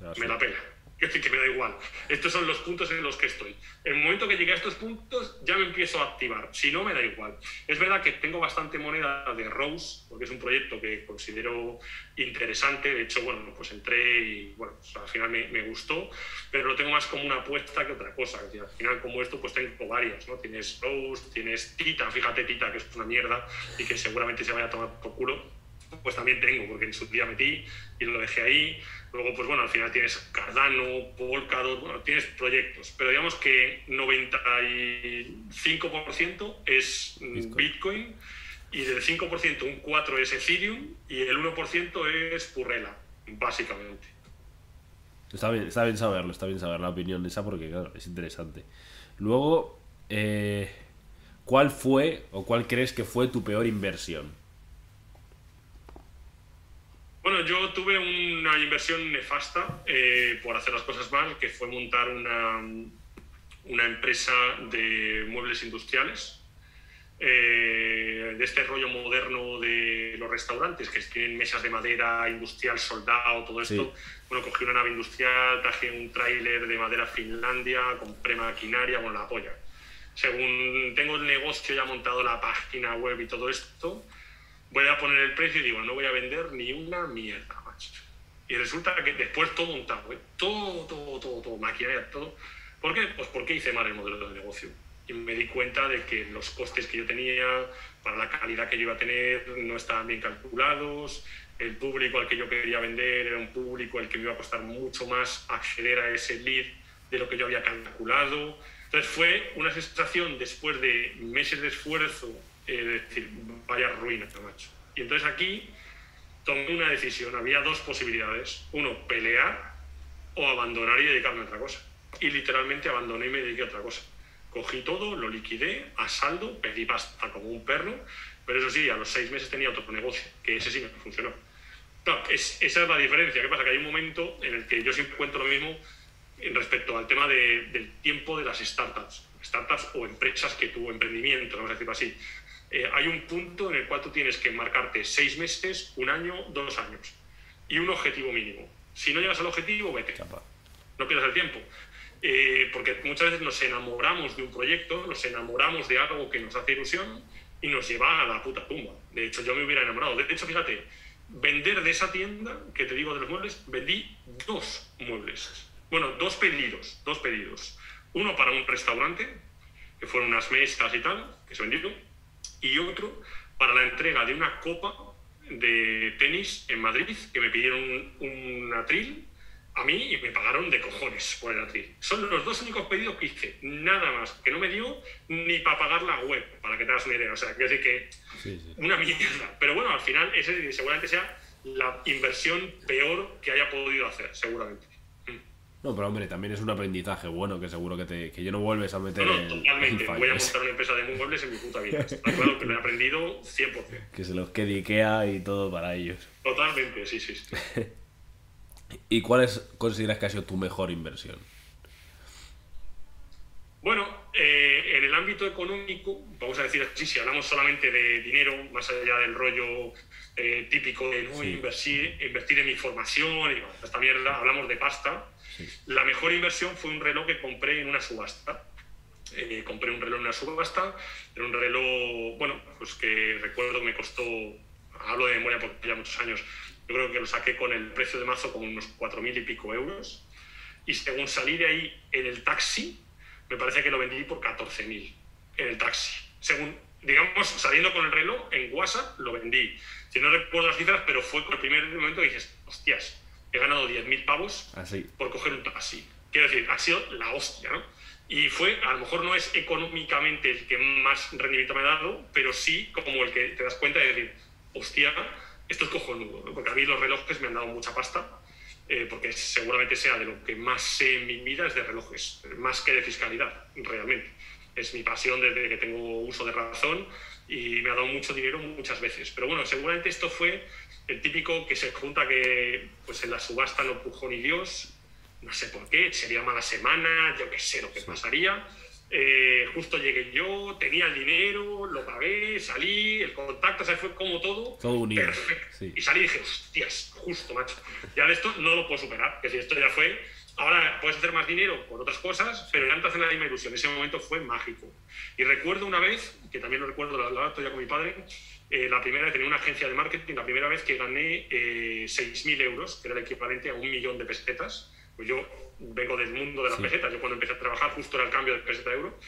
me 0.00 0.26
la 0.26 0.38
pena. 0.38 0.56
Que, 0.98 1.08
que 1.08 1.30
me 1.30 1.38
da 1.38 1.46
igual. 1.46 1.76
Estos 2.08 2.32
son 2.32 2.44
los 2.46 2.58
puntos 2.58 2.90
en 2.90 3.02
los 3.04 3.16
que 3.16 3.26
estoy. 3.26 3.54
En 3.84 3.94
el 3.94 4.02
momento 4.02 4.26
que 4.26 4.36
llegue 4.36 4.50
a 4.50 4.56
estos 4.56 4.74
puntos, 4.74 5.38
ya 5.44 5.56
me 5.56 5.66
empiezo 5.66 6.00
a 6.00 6.04
activar. 6.10 6.48
Si 6.50 6.72
no, 6.72 6.82
me 6.82 6.92
da 6.92 7.00
igual. 7.00 7.38
Es 7.68 7.78
verdad 7.78 8.02
que 8.02 8.12
tengo 8.12 8.40
bastante 8.40 8.78
moneda 8.78 9.32
de 9.32 9.48
Rose, 9.48 10.06
porque 10.08 10.24
es 10.24 10.30
un 10.32 10.40
proyecto 10.40 10.80
que 10.80 11.06
considero 11.06 11.78
interesante. 12.16 12.92
De 12.92 13.02
hecho, 13.02 13.22
bueno, 13.22 13.54
pues 13.54 13.70
entré 13.70 14.18
y 14.18 14.54
bueno, 14.56 14.74
pues 14.76 14.96
al 14.96 15.08
final 15.08 15.30
me, 15.30 15.46
me, 15.48 15.62
gustó, 15.68 16.10
pero 16.50 16.66
lo 16.66 16.74
tengo 16.74 16.90
más 16.90 17.06
como 17.06 17.24
una 17.24 17.36
apuesta 17.36 17.86
que 17.86 17.92
otra 17.92 18.12
cosa. 18.16 18.40
Al 18.40 18.68
final, 18.76 19.00
como 19.00 19.22
esto, 19.22 19.40
pues 19.40 19.52
tengo 19.52 19.86
varias, 19.86 20.26
¿no? 20.26 20.34
Tienes 20.34 20.80
Rose, 20.82 21.30
tienes 21.32 21.76
Tita, 21.76 22.10
fíjate 22.10 22.42
Tita, 22.42 22.72
que 22.72 22.78
es 22.78 22.96
una 22.96 23.04
mierda 23.04 23.46
y 23.78 23.84
que 23.84 23.96
seguramente 23.96 24.42
se 24.42 24.50
vaya 24.50 24.66
a 24.66 24.70
tomar 24.70 25.00
por 25.00 25.14
culo. 25.14 25.57
Pues 26.02 26.16
también 26.16 26.40
tengo, 26.40 26.66
porque 26.68 26.86
en 26.86 26.92
su 26.92 27.06
día 27.06 27.26
metí 27.26 27.64
y 27.98 28.04
lo 28.04 28.20
dejé 28.20 28.42
ahí. 28.42 28.80
Luego, 29.12 29.34
pues 29.34 29.48
bueno, 29.48 29.62
al 29.62 29.68
final 29.68 29.90
tienes 29.90 30.16
Cardano, 30.32 31.08
Polkadot, 31.16 31.80
bueno, 31.80 31.98
tienes 32.00 32.26
proyectos, 32.26 32.94
pero 32.96 33.10
digamos 33.10 33.34
que 33.36 33.82
95% 33.88 36.56
es 36.66 37.18
Bitcoin. 37.20 38.14
y 38.70 38.82
del 38.82 39.02
5% 39.02 39.62
un 39.62 39.82
4% 39.82 40.18
es 40.18 40.30
Ethereum 40.34 40.94
y 41.08 41.22
el 41.22 41.38
1% 41.38 42.06
es 42.34 42.44
Purrela, 42.48 42.94
básicamente. 43.26 44.06
Está 45.32 45.50
bien, 45.50 45.68
está 45.68 45.84
bien 45.84 45.96
saberlo, 45.96 46.32
está 46.32 46.44
bien 46.46 46.60
saber 46.60 46.80
la 46.80 46.90
opinión 46.90 47.22
de 47.22 47.28
esa 47.28 47.42
porque, 47.44 47.70
claro, 47.70 47.92
es 47.94 48.06
interesante. 48.06 48.64
Luego, 49.18 49.78
eh, 50.08 50.70
¿cuál 51.44 51.70
fue 51.70 52.24
o 52.30 52.44
cuál 52.44 52.66
crees 52.66 52.92
que 52.92 53.04
fue 53.04 53.28
tu 53.28 53.44
peor 53.44 53.66
inversión? 53.66 54.32
Bueno, 57.30 57.44
yo 57.44 57.68
tuve 57.74 57.98
una 57.98 58.58
inversión 58.58 59.12
nefasta 59.12 59.82
eh, 59.84 60.40
por 60.42 60.56
hacer 60.56 60.72
las 60.72 60.80
cosas 60.84 61.12
mal, 61.12 61.36
que 61.38 61.50
fue 61.50 61.68
montar 61.68 62.08
una, 62.08 62.56
una 63.64 63.84
empresa 63.84 64.32
de 64.70 65.26
muebles 65.28 65.62
industriales, 65.62 66.40
eh, 67.20 68.34
de 68.34 68.42
este 68.42 68.64
rollo 68.64 68.88
moderno 68.88 69.60
de 69.60 70.16
los 70.18 70.30
restaurantes, 70.30 70.88
que 70.88 71.00
tienen 71.00 71.36
mesas 71.36 71.62
de 71.62 71.68
madera 71.68 72.30
industrial 72.30 72.78
soldado, 72.78 73.44
todo 73.44 73.60
esto. 73.60 73.92
Bueno, 74.30 74.42
cogí 74.42 74.64
una 74.64 74.72
nave 74.72 74.88
industrial, 74.88 75.60
traje 75.60 75.90
un 75.90 76.10
tráiler 76.10 76.66
de 76.66 76.78
madera 76.78 77.04
Finlandia, 77.04 77.98
compré 77.98 78.36
maquinaria, 78.36 79.00
bueno, 79.00 79.18
la 79.18 79.28
polla. 79.28 79.52
Según 80.14 80.94
tengo 80.96 81.16
el 81.16 81.26
negocio 81.26 81.74
ya 81.74 81.84
montado, 81.84 82.22
la 82.22 82.40
página 82.40 82.94
web 82.94 83.20
y 83.20 83.26
todo 83.26 83.50
esto, 83.50 84.02
voy 84.70 84.86
a 84.86 84.98
poner 84.98 85.18
el 85.18 85.34
precio 85.34 85.60
y 85.60 85.64
digo, 85.64 85.80
no 85.82 85.94
voy 85.94 86.06
a 86.06 86.12
vender 86.12 86.52
ni 86.52 86.72
una 86.72 87.06
mierda, 87.06 87.60
macho. 87.64 87.90
Y 88.48 88.56
resulta 88.56 88.94
que 89.04 89.12
después 89.12 89.54
todo 89.54 89.66
montado, 89.66 90.12
¿eh? 90.12 90.18
todo, 90.36 90.86
todo, 90.86 91.20
todo, 91.20 91.42
todo, 91.42 91.56
maquinaria, 91.56 92.10
todo. 92.10 92.34
¿Por 92.80 92.94
qué? 92.94 93.06
Pues 93.16 93.28
porque 93.28 93.54
hice 93.54 93.72
mal 93.72 93.86
el 93.86 93.94
modelo 93.94 94.28
de 94.28 94.38
negocio. 94.38 94.70
Y 95.06 95.12
me 95.12 95.34
di 95.34 95.46
cuenta 95.46 95.88
de 95.88 96.02
que 96.04 96.26
los 96.26 96.50
costes 96.50 96.86
que 96.86 96.98
yo 96.98 97.06
tenía 97.06 97.44
para 98.02 98.16
la 98.16 98.30
calidad 98.30 98.68
que 98.68 98.76
yo 98.76 98.82
iba 98.82 98.94
a 98.94 98.98
tener 98.98 99.48
no 99.58 99.76
estaban 99.76 100.06
bien 100.06 100.20
calculados. 100.20 101.24
El 101.58 101.76
público 101.76 102.18
al 102.18 102.28
que 102.28 102.36
yo 102.36 102.48
quería 102.48 102.78
vender 102.78 103.26
era 103.26 103.38
un 103.38 103.48
público 103.48 103.98
al 103.98 104.08
que 104.08 104.18
me 104.18 104.24
iba 104.24 104.34
a 104.34 104.36
costar 104.36 104.60
mucho 104.60 105.06
más 105.06 105.44
acceder 105.48 105.98
a 105.98 106.10
ese 106.10 106.40
lead 106.40 106.66
de 107.10 107.18
lo 107.18 107.28
que 107.28 107.36
yo 107.36 107.46
había 107.46 107.62
calculado. 107.62 108.58
Entonces 108.84 109.10
fue 109.10 109.52
una 109.56 109.72
sensación 109.72 110.38
después 110.38 110.80
de 110.80 111.14
meses 111.18 111.60
de 111.60 111.68
esfuerzo 111.68 112.34
es 112.68 112.84
decir, 112.84 113.30
vaya 113.66 113.88
ruina, 113.92 114.26
macho. 114.44 114.68
Y 114.94 115.02
entonces 115.02 115.26
aquí 115.26 115.70
tomé 116.44 116.74
una 116.74 116.90
decisión. 116.90 117.34
Había 117.34 117.60
dos 117.62 117.80
posibilidades. 117.80 118.66
Uno, 118.72 119.06
pelear 119.08 119.74
o 120.34 120.46
abandonar 120.46 121.00
y 121.00 121.06
dedicarme 121.06 121.40
a 121.40 121.44
otra 121.44 121.58
cosa. 121.58 121.82
Y 122.20 122.30
literalmente 122.30 122.88
abandoné 122.88 123.26
y 123.26 123.30
me 123.30 123.38
dediqué 123.38 123.62
a 123.62 123.66
otra 123.66 123.80
cosa. 123.80 124.02
Cogí 124.50 124.82
todo, 124.82 125.16
lo 125.16 125.28
liquidé 125.28 125.86
a 125.96 126.08
saldo, 126.08 126.60
pedí 126.60 126.84
pasta 126.84 127.30
como 127.30 127.48
un 127.48 127.64
perro, 127.64 127.94
pero 128.46 128.58
eso 128.58 128.70
sí, 128.70 128.88
a 128.88 128.96
los 128.96 129.08
seis 129.08 129.30
meses 129.30 129.50
tenía 129.50 129.70
otro 129.70 129.90
negocio, 129.92 130.24
que 130.42 130.56
ese 130.56 130.70
sí 130.70 130.80
me 130.80 130.88
funcionó. 130.88 131.32
esa 132.30 132.64
es 132.64 132.88
la 132.88 132.96
diferencia. 132.96 133.42
¿Qué 133.42 133.48
pasa? 133.48 133.64
Que 133.64 133.70
hay 133.70 133.76
un 133.76 133.84
momento 133.84 134.38
en 134.42 134.54
el 134.54 134.66
que 134.66 134.82
yo 134.82 134.92
siempre 134.92 135.16
cuento 135.16 135.38
lo 135.38 135.44
mismo 135.44 135.78
respecto 136.54 136.96
al 136.96 137.06
tema 137.06 137.28
del 137.28 137.92
tiempo 138.02 138.38
de 138.38 138.44
las 138.44 138.58
startups. 138.58 139.26
Startups 139.42 139.88
o 139.94 140.06
empresas 140.06 140.54
que 140.54 140.68
tu 140.68 140.90
emprendimiento, 140.90 141.56
vamos 141.56 141.70
a 141.70 141.74
decirlo 141.74 141.92
así. 141.92 142.16
Eh, 142.70 142.88
hay 142.92 143.06
un 143.06 143.22
punto 143.22 143.70
en 143.70 143.76
el 143.76 143.86
cual 143.86 144.00
tú 144.00 144.10
tienes 144.10 144.36
que 144.36 144.50
marcarte 144.50 145.04
seis 145.04 145.38
meses, 145.38 145.92
un 145.96 146.10
año, 146.10 146.34
dos 146.50 146.78
años 146.78 147.14
y 147.68 147.78
un 147.78 147.88
objetivo 147.90 148.32
mínimo. 148.32 148.68
Si 148.94 149.12
no 149.12 149.20
llegas 149.20 149.40
al 149.40 149.46
objetivo, 149.46 149.92
vete. 149.92 150.14
No 150.98 151.06
pierdas 151.06 151.28
el 151.28 151.34
tiempo. 151.34 151.60
Eh, 152.20 152.70
porque 152.72 153.00
muchas 153.04 153.30
veces 153.30 153.42
nos 153.42 153.62
enamoramos 153.62 154.36
de 154.36 154.42
un 154.42 154.52
proyecto, 154.52 155.06
nos 155.06 155.24
enamoramos 155.24 155.86
de 155.88 155.98
algo 155.98 156.28
que 156.28 156.40
nos 156.40 156.56
hace 156.56 156.72
ilusión 156.72 157.22
y 157.62 157.68
nos 157.68 157.88
lleva 157.88 158.22
a 158.22 158.26
la 158.26 158.42
puta 158.42 158.66
tumba. 158.66 158.92
De 159.12 159.26
hecho, 159.26 159.42
yo 159.42 159.54
me 159.54 159.64
hubiera 159.64 159.82
enamorado. 159.82 160.16
De 160.16 160.24
hecho, 160.24 160.46
fíjate, 160.46 160.82
vender 161.28 161.82
de 161.82 161.90
esa 161.90 162.10
tienda 162.10 162.58
que 162.74 162.86
te 162.86 162.94
digo 162.94 163.14
de 163.14 163.20
los 163.20 163.30
muebles, 163.30 163.62
vendí 163.68 164.16
dos 164.46 164.90
muebles. 164.98 165.68
Bueno, 165.90 166.12
dos 166.18 166.36
pedidos, 166.36 167.00
dos 167.04 167.18
pedidos. 167.18 167.78
Uno 168.14 168.34
para 168.36 168.50
un 168.50 168.66
restaurante, 168.66 169.28
que 170.00 170.06
fueron 170.06 170.30
unas 170.30 170.50
mesas 170.50 170.94
y 170.94 171.00
tal, 171.00 171.36
que 171.48 171.54
se 171.54 171.62
vendieron 171.62 171.94
y 172.60 172.78
otro 172.78 173.22
para 173.56 173.74
la 173.74 173.84
entrega 173.84 174.24
de 174.24 174.34
una 174.34 174.60
copa 174.60 174.94
de 175.48 176.14
tenis 176.18 176.66
en 176.68 176.80
Madrid 176.80 177.16
que 177.32 177.40
me 177.40 177.50
pidieron 177.50 177.82
un, 177.82 178.16
un 178.20 178.74
atril 178.74 179.28
a 179.78 179.84
mí 179.84 180.12
y 180.12 180.16
me 180.18 180.30
pagaron 180.30 180.70
de 180.70 180.80
cojones 180.80 181.38
por 181.40 181.54
el 181.54 181.62
atril. 181.62 181.94
Son 182.00 182.28
los 182.28 182.44
dos 182.44 182.62
únicos 182.62 182.86
pedidos 182.86 183.16
que 183.16 183.26
hice, 183.26 183.58
nada 183.62 184.10
más, 184.12 184.32
que 184.44 184.50
no 184.50 184.58
me 184.58 184.68
dio 184.68 185.00
ni 185.28 185.60
para 185.60 185.78
pagar 185.78 186.02
la 186.02 186.20
web, 186.20 186.44
para 186.60 186.76
que 186.76 186.84
te 186.84 186.90
hagas 186.90 187.06
una 187.06 187.14
idea. 187.14 187.32
O 187.32 187.36
sea, 187.36 187.54
quiero 187.54 187.70
decir 187.70 187.84
que 187.84 188.10
una 188.76 188.96
mierda. 188.96 189.56
Pero 189.60 189.74
bueno, 189.74 189.90
al 189.90 190.00
final 190.00 190.32
ese 190.34 190.72
seguramente 190.72 191.08
sea 191.08 191.38
la 191.64 192.02
inversión 192.06 192.74
peor 192.86 193.38
que 193.40 193.52
haya 193.52 193.70
podido 193.70 194.06
hacer, 194.06 194.34
seguramente. 194.34 194.86
No, 195.82 195.94
pero 195.94 196.08
hombre, 196.08 196.26
también 196.26 196.52
es 196.52 196.60
un 196.60 196.70
aprendizaje 196.70 197.28
bueno 197.28 197.60
que 197.60 197.68
seguro 197.68 197.96
que, 197.96 198.04
te, 198.04 198.32
que 198.32 198.42
yo 198.42 198.50
no 198.50 198.58
vuelves 198.58 198.92
a 198.94 198.98
meter. 198.98 199.24
No, 199.24 199.40
no 199.40 199.48
totalmente. 199.48 200.06
Voy 200.06 200.28
a 200.28 200.34
montar 200.34 200.60
una 200.60 200.70
empresa 200.70 200.94
de 200.94 201.16
muebles 201.16 201.42
en 201.44 201.52
mi 201.52 201.56
puta 201.56 201.80
vida. 201.80 201.98
Está 202.10 202.32
claro 202.32 202.58
que 202.58 202.66
lo 202.66 202.74
he 202.74 202.78
aprendido 202.78 203.40
100%. 203.42 204.10
Que 204.12 204.24
se 204.24 204.34
los 204.34 204.50
quede 204.50 204.74
Ikea 204.74 205.26
y 205.26 205.40
todo 205.40 205.70
para 205.70 205.94
ellos. 205.94 206.26
Totalmente, 206.42 207.06
sí, 207.06 207.20
sí. 207.20 207.34
¿Y 209.08 209.20
cuál 209.22 209.44
es, 209.44 209.70
consideras 209.78 210.18
que 210.18 210.26
ha 210.26 210.30
sido 210.30 210.44
tu 210.44 210.56
mejor 210.56 210.90
inversión? 210.90 211.38
Bueno, 213.80 214.06
eh, 214.34 214.96
en 214.96 215.04
el 215.04 215.14
ámbito 215.14 215.46
económico, 215.46 216.20
vamos 216.40 216.58
a 216.58 216.64
decir 216.64 216.82
así, 216.82 217.06
si 217.06 217.20
hablamos 217.20 217.46
solamente 217.46 217.90
de 217.92 218.22
dinero, 218.22 218.52
más 218.72 218.90
allá 218.90 219.18
del 219.18 219.34
rollo 219.34 219.92
eh, 220.36 220.66
típico 220.68 221.08
de 221.08 221.22
no 221.22 221.44
invertir, 221.44 222.18
invertir 222.20 222.58
en 222.58 222.66
mi 222.66 222.74
formación 222.74 223.52
y 223.52 223.84
esta 223.84 223.98
mierda, 223.98 224.36
hablamos 224.36 224.68
de 224.68 224.76
pasta. 224.76 225.28
La 225.86 226.04
mejor 226.04 226.32
inversión 226.32 226.76
fue 226.76 226.90
un 226.90 227.00
reloj 227.00 227.26
que 227.26 227.40
compré 227.40 227.80
en 227.80 227.88
una 227.88 228.00
subasta. 228.00 228.64
Eh, 229.36 229.62
compré 229.64 229.90
un 229.90 230.00
reloj 230.00 230.20
en 230.20 230.26
una 230.26 230.32
subasta, 230.32 230.96
era 231.36 231.44
un 231.44 231.52
reloj, 231.52 232.38
bueno, 232.38 232.60
pues 232.78 232.94
que 232.94 233.38
recuerdo 233.42 233.80
que 233.80 233.84
me 233.84 233.94
costó, 233.94 234.22
hablo 235.06 235.26
de 235.26 235.34
memoria 235.34 235.58
porque 235.58 235.88
ya 235.88 235.94
muchos 235.94 236.18
años, 236.20 236.40
yo 236.88 236.94
creo 236.94 237.12
que 237.12 237.20
lo 237.20 237.26
saqué 237.26 237.56
con 237.56 237.72
el 237.72 237.92
precio 237.92 238.18
de 238.18 238.24
mazo 238.24 238.52
como 238.52 238.66
unos 238.66 238.88
4.000 238.98 239.36
y 239.36 239.40
pico 239.42 239.74
euros. 239.74 240.24
Y 240.86 240.94
según 240.94 241.28
salí 241.28 241.58
de 241.58 241.66
ahí 241.66 242.02
en 242.12 242.26
el 242.26 242.42
taxi, 242.42 242.98
me 243.50 243.56
parece 243.56 243.82
que 243.82 243.90
lo 243.90 243.98
vendí 243.98 244.24
por 244.24 244.40
14.000 244.40 245.14
en 245.58 245.68
el 245.68 245.76
taxi. 245.76 246.26
Según, 246.40 246.74
digamos, 247.02 247.46
saliendo 247.46 247.92
con 247.92 248.06
el 248.06 248.12
reloj, 248.12 248.48
en 248.52 248.72
WhatsApp 248.72 249.18
lo 249.20 249.32
vendí. 249.32 249.78
Si 250.08 250.20
no 250.20 250.30
recuerdo 250.30 250.68
las 250.68 250.78
cifras, 250.78 251.02
pero 251.06 251.20
fue 251.20 251.44
el 251.50 251.58
primer 251.58 251.84
momento 251.88 252.22
que 252.22 252.28
dices, 252.28 252.56
hostias, 252.66 253.20
he 253.52 253.58
ganado 253.58 253.88
10.000 253.88 254.24
pavos 254.24 254.70
Así. 254.74 255.06
Por 255.16 255.30
coger 255.30 255.52
un 255.52 255.62
taxi. 255.62 256.06
Quiero 256.32 256.48
decir, 256.48 256.68
ha 256.70 256.78
sido 256.78 257.00
la 257.12 257.32
hostia, 257.32 257.70
¿no? 257.70 257.82
Y 258.28 258.50
fue, 258.50 258.78
a 258.84 258.92
lo 258.92 258.98
mejor 258.98 259.24
no 259.24 259.34
es 259.34 259.54
económicamente 259.54 260.50
el 260.50 260.66
que 260.66 260.76
más 260.76 261.30
rendimiento 261.32 261.74
me 261.74 261.80
ha 261.80 261.84
dado, 261.84 262.26
pero 262.34 262.52
sí 262.52 262.90
como 262.92 263.24
el 263.24 263.32
que 263.32 263.48
te 263.50 263.64
das 263.64 263.74
cuenta 263.76 263.98
de 264.00 264.08
decir, 264.08 264.32
hostia, 264.74 265.14
esto 265.66 265.86
es 265.86 265.90
cojonudo, 265.90 266.44
porque 266.52 266.70
a 266.70 266.74
mí 266.74 266.84
los 266.84 267.00
relojes 267.00 267.40
me 267.40 267.46
han 267.46 267.54
dado 267.54 267.68
mucha 267.68 267.94
pasta, 267.94 268.40
eh, 268.86 269.06
porque 269.08 269.32
seguramente 269.32 269.96
sea 269.96 270.18
de 270.18 270.26
lo 270.26 270.44
que 270.44 270.56
más 270.56 270.82
sé 270.82 271.16
en 271.16 271.26
mi 271.26 271.38
vida 271.38 271.66
es 271.66 271.74
de 271.74 271.82
relojes, 271.82 272.42
más 272.58 272.82
que 272.82 272.92
de 272.92 273.02
fiscalidad, 273.02 273.66
realmente. 273.76 274.30
Es 274.76 274.92
mi 274.92 275.02
pasión 275.02 275.40
desde 275.40 275.68
que 275.68 275.76
tengo 275.78 276.20
uso 276.20 276.44
de 276.44 276.52
razón 276.52 277.08
y 277.48 277.80
me 277.80 277.90
ha 277.90 277.94
dado 277.94 278.06
mucho 278.06 278.34
dinero 278.34 278.58
muchas 278.58 279.00
veces. 279.00 279.30
Pero 279.30 279.46
bueno, 279.46 279.64
seguramente 279.64 280.10
esto 280.10 280.28
fue 280.28 280.66
el 281.08 281.20
típico 281.20 281.66
que 281.66 281.74
se 281.74 281.90
junta 281.92 282.28
que 282.28 282.88
pues 283.04 283.24
en 283.24 283.30
la 283.30 283.40
subasta 283.40 283.82
no 283.82 284.02
pujó 284.02 284.28
ni 284.28 284.40
Dios, 284.40 284.94
no 285.42 285.52
sé 285.52 285.68
por 285.68 285.88
qué, 285.88 286.12
sería 286.12 286.42
mala 286.42 286.62
semana, 286.62 287.34
yo 287.38 287.50
qué 287.50 287.58
sé 287.58 287.82
lo 287.82 287.92
que 287.92 288.02
pasaría 288.02 288.66
eh, 289.10 289.66
justo 289.72 289.96
llegué 289.96 290.30
yo, 290.32 290.76
tenía 290.78 291.06
el 291.06 291.14
dinero, 291.14 291.86
lo 291.86 292.04
pagué, 292.04 292.60
salí, 292.60 293.22
el 293.22 293.32
contacto, 293.32 293.82
o 293.82 293.86
sea, 293.86 293.96
fue 293.96 294.14
como 294.14 294.40
todo, 294.40 294.76
todo 294.80 294.92
unido. 294.92 295.24
perfecto. 295.24 295.84
Y 295.98 296.02
salí 296.02 296.20
y 296.20 296.22
dije, 296.24 296.40
hostias, 296.40 297.12
justo, 297.14 297.54
macho. 297.54 297.76
Ya 298.14 298.26
de 298.26 298.34
esto 298.34 298.52
no 298.58 298.74
lo 298.74 298.86
puedo 298.86 298.98
superar, 298.98 299.40
que 299.40 299.48
si 299.48 299.56
esto 299.56 299.78
ya 299.78 299.88
fue, 299.88 300.20
ahora 300.56 300.98
puedes 301.00 301.16
hacer 301.16 301.32
más 301.32 301.46
dinero 301.46 301.86
por 301.86 302.02
otras 302.02 302.18
cosas, 302.18 302.68
pero 302.70 302.86
ya 302.86 302.94
antes 302.94 303.10
hace 303.10 303.18
la 303.18 303.28
misma 303.28 303.46
ilusión. 303.46 303.72
Ese 303.72 303.88
momento 303.88 304.20
fue 304.20 304.40
mágico. 304.40 304.92
Y 305.38 305.44
recuerdo 305.44 305.86
una 305.86 306.00
vez, 306.00 306.38
que 306.52 306.58
también 306.58 306.82
lo 306.82 306.88
recuerdo, 306.88 307.16
lo 307.16 307.24
hablaba 307.24 307.54
ya 307.56 307.70
con 307.70 307.78
mi 307.78 307.86
padre, 307.86 308.14
eh, 308.70 308.88
la 308.88 309.00
primera 309.00 309.24
vez 309.24 309.32
tenía 309.32 309.48
una 309.48 309.56
agencia 309.56 309.88
de 309.88 309.94
marketing, 309.94 310.34
la 310.34 310.44
primera 310.44 310.68
vez 310.68 310.82
que 310.82 310.96
gané 310.96 311.46
eh, 311.50 312.04
6.000 312.04 312.60
euros, 312.60 312.96
que 312.96 313.08
era 313.08 313.18
el 313.18 313.24
equivalente 313.24 313.70
a 313.70 313.74
un 313.74 313.90
millón 313.90 314.18
de 314.18 314.26
pesetas. 314.26 314.92
Pues 315.16 315.26
yo 315.26 315.46
vengo 315.78 316.16
del 316.16 316.32
mundo 316.34 316.62
de 316.62 316.70
la 316.70 316.76
peseta. 316.76 317.10
Yo 317.10 317.18
cuando 317.18 317.34
empecé 317.34 317.54
a 317.54 317.58
trabajar 317.58 317.90
justo 317.92 318.16
era 318.16 318.26
el 318.26 318.32
cambio 318.32 318.54
de 318.54 318.60
peseta 318.60 318.90
a 318.90 318.94
euro 318.94 319.18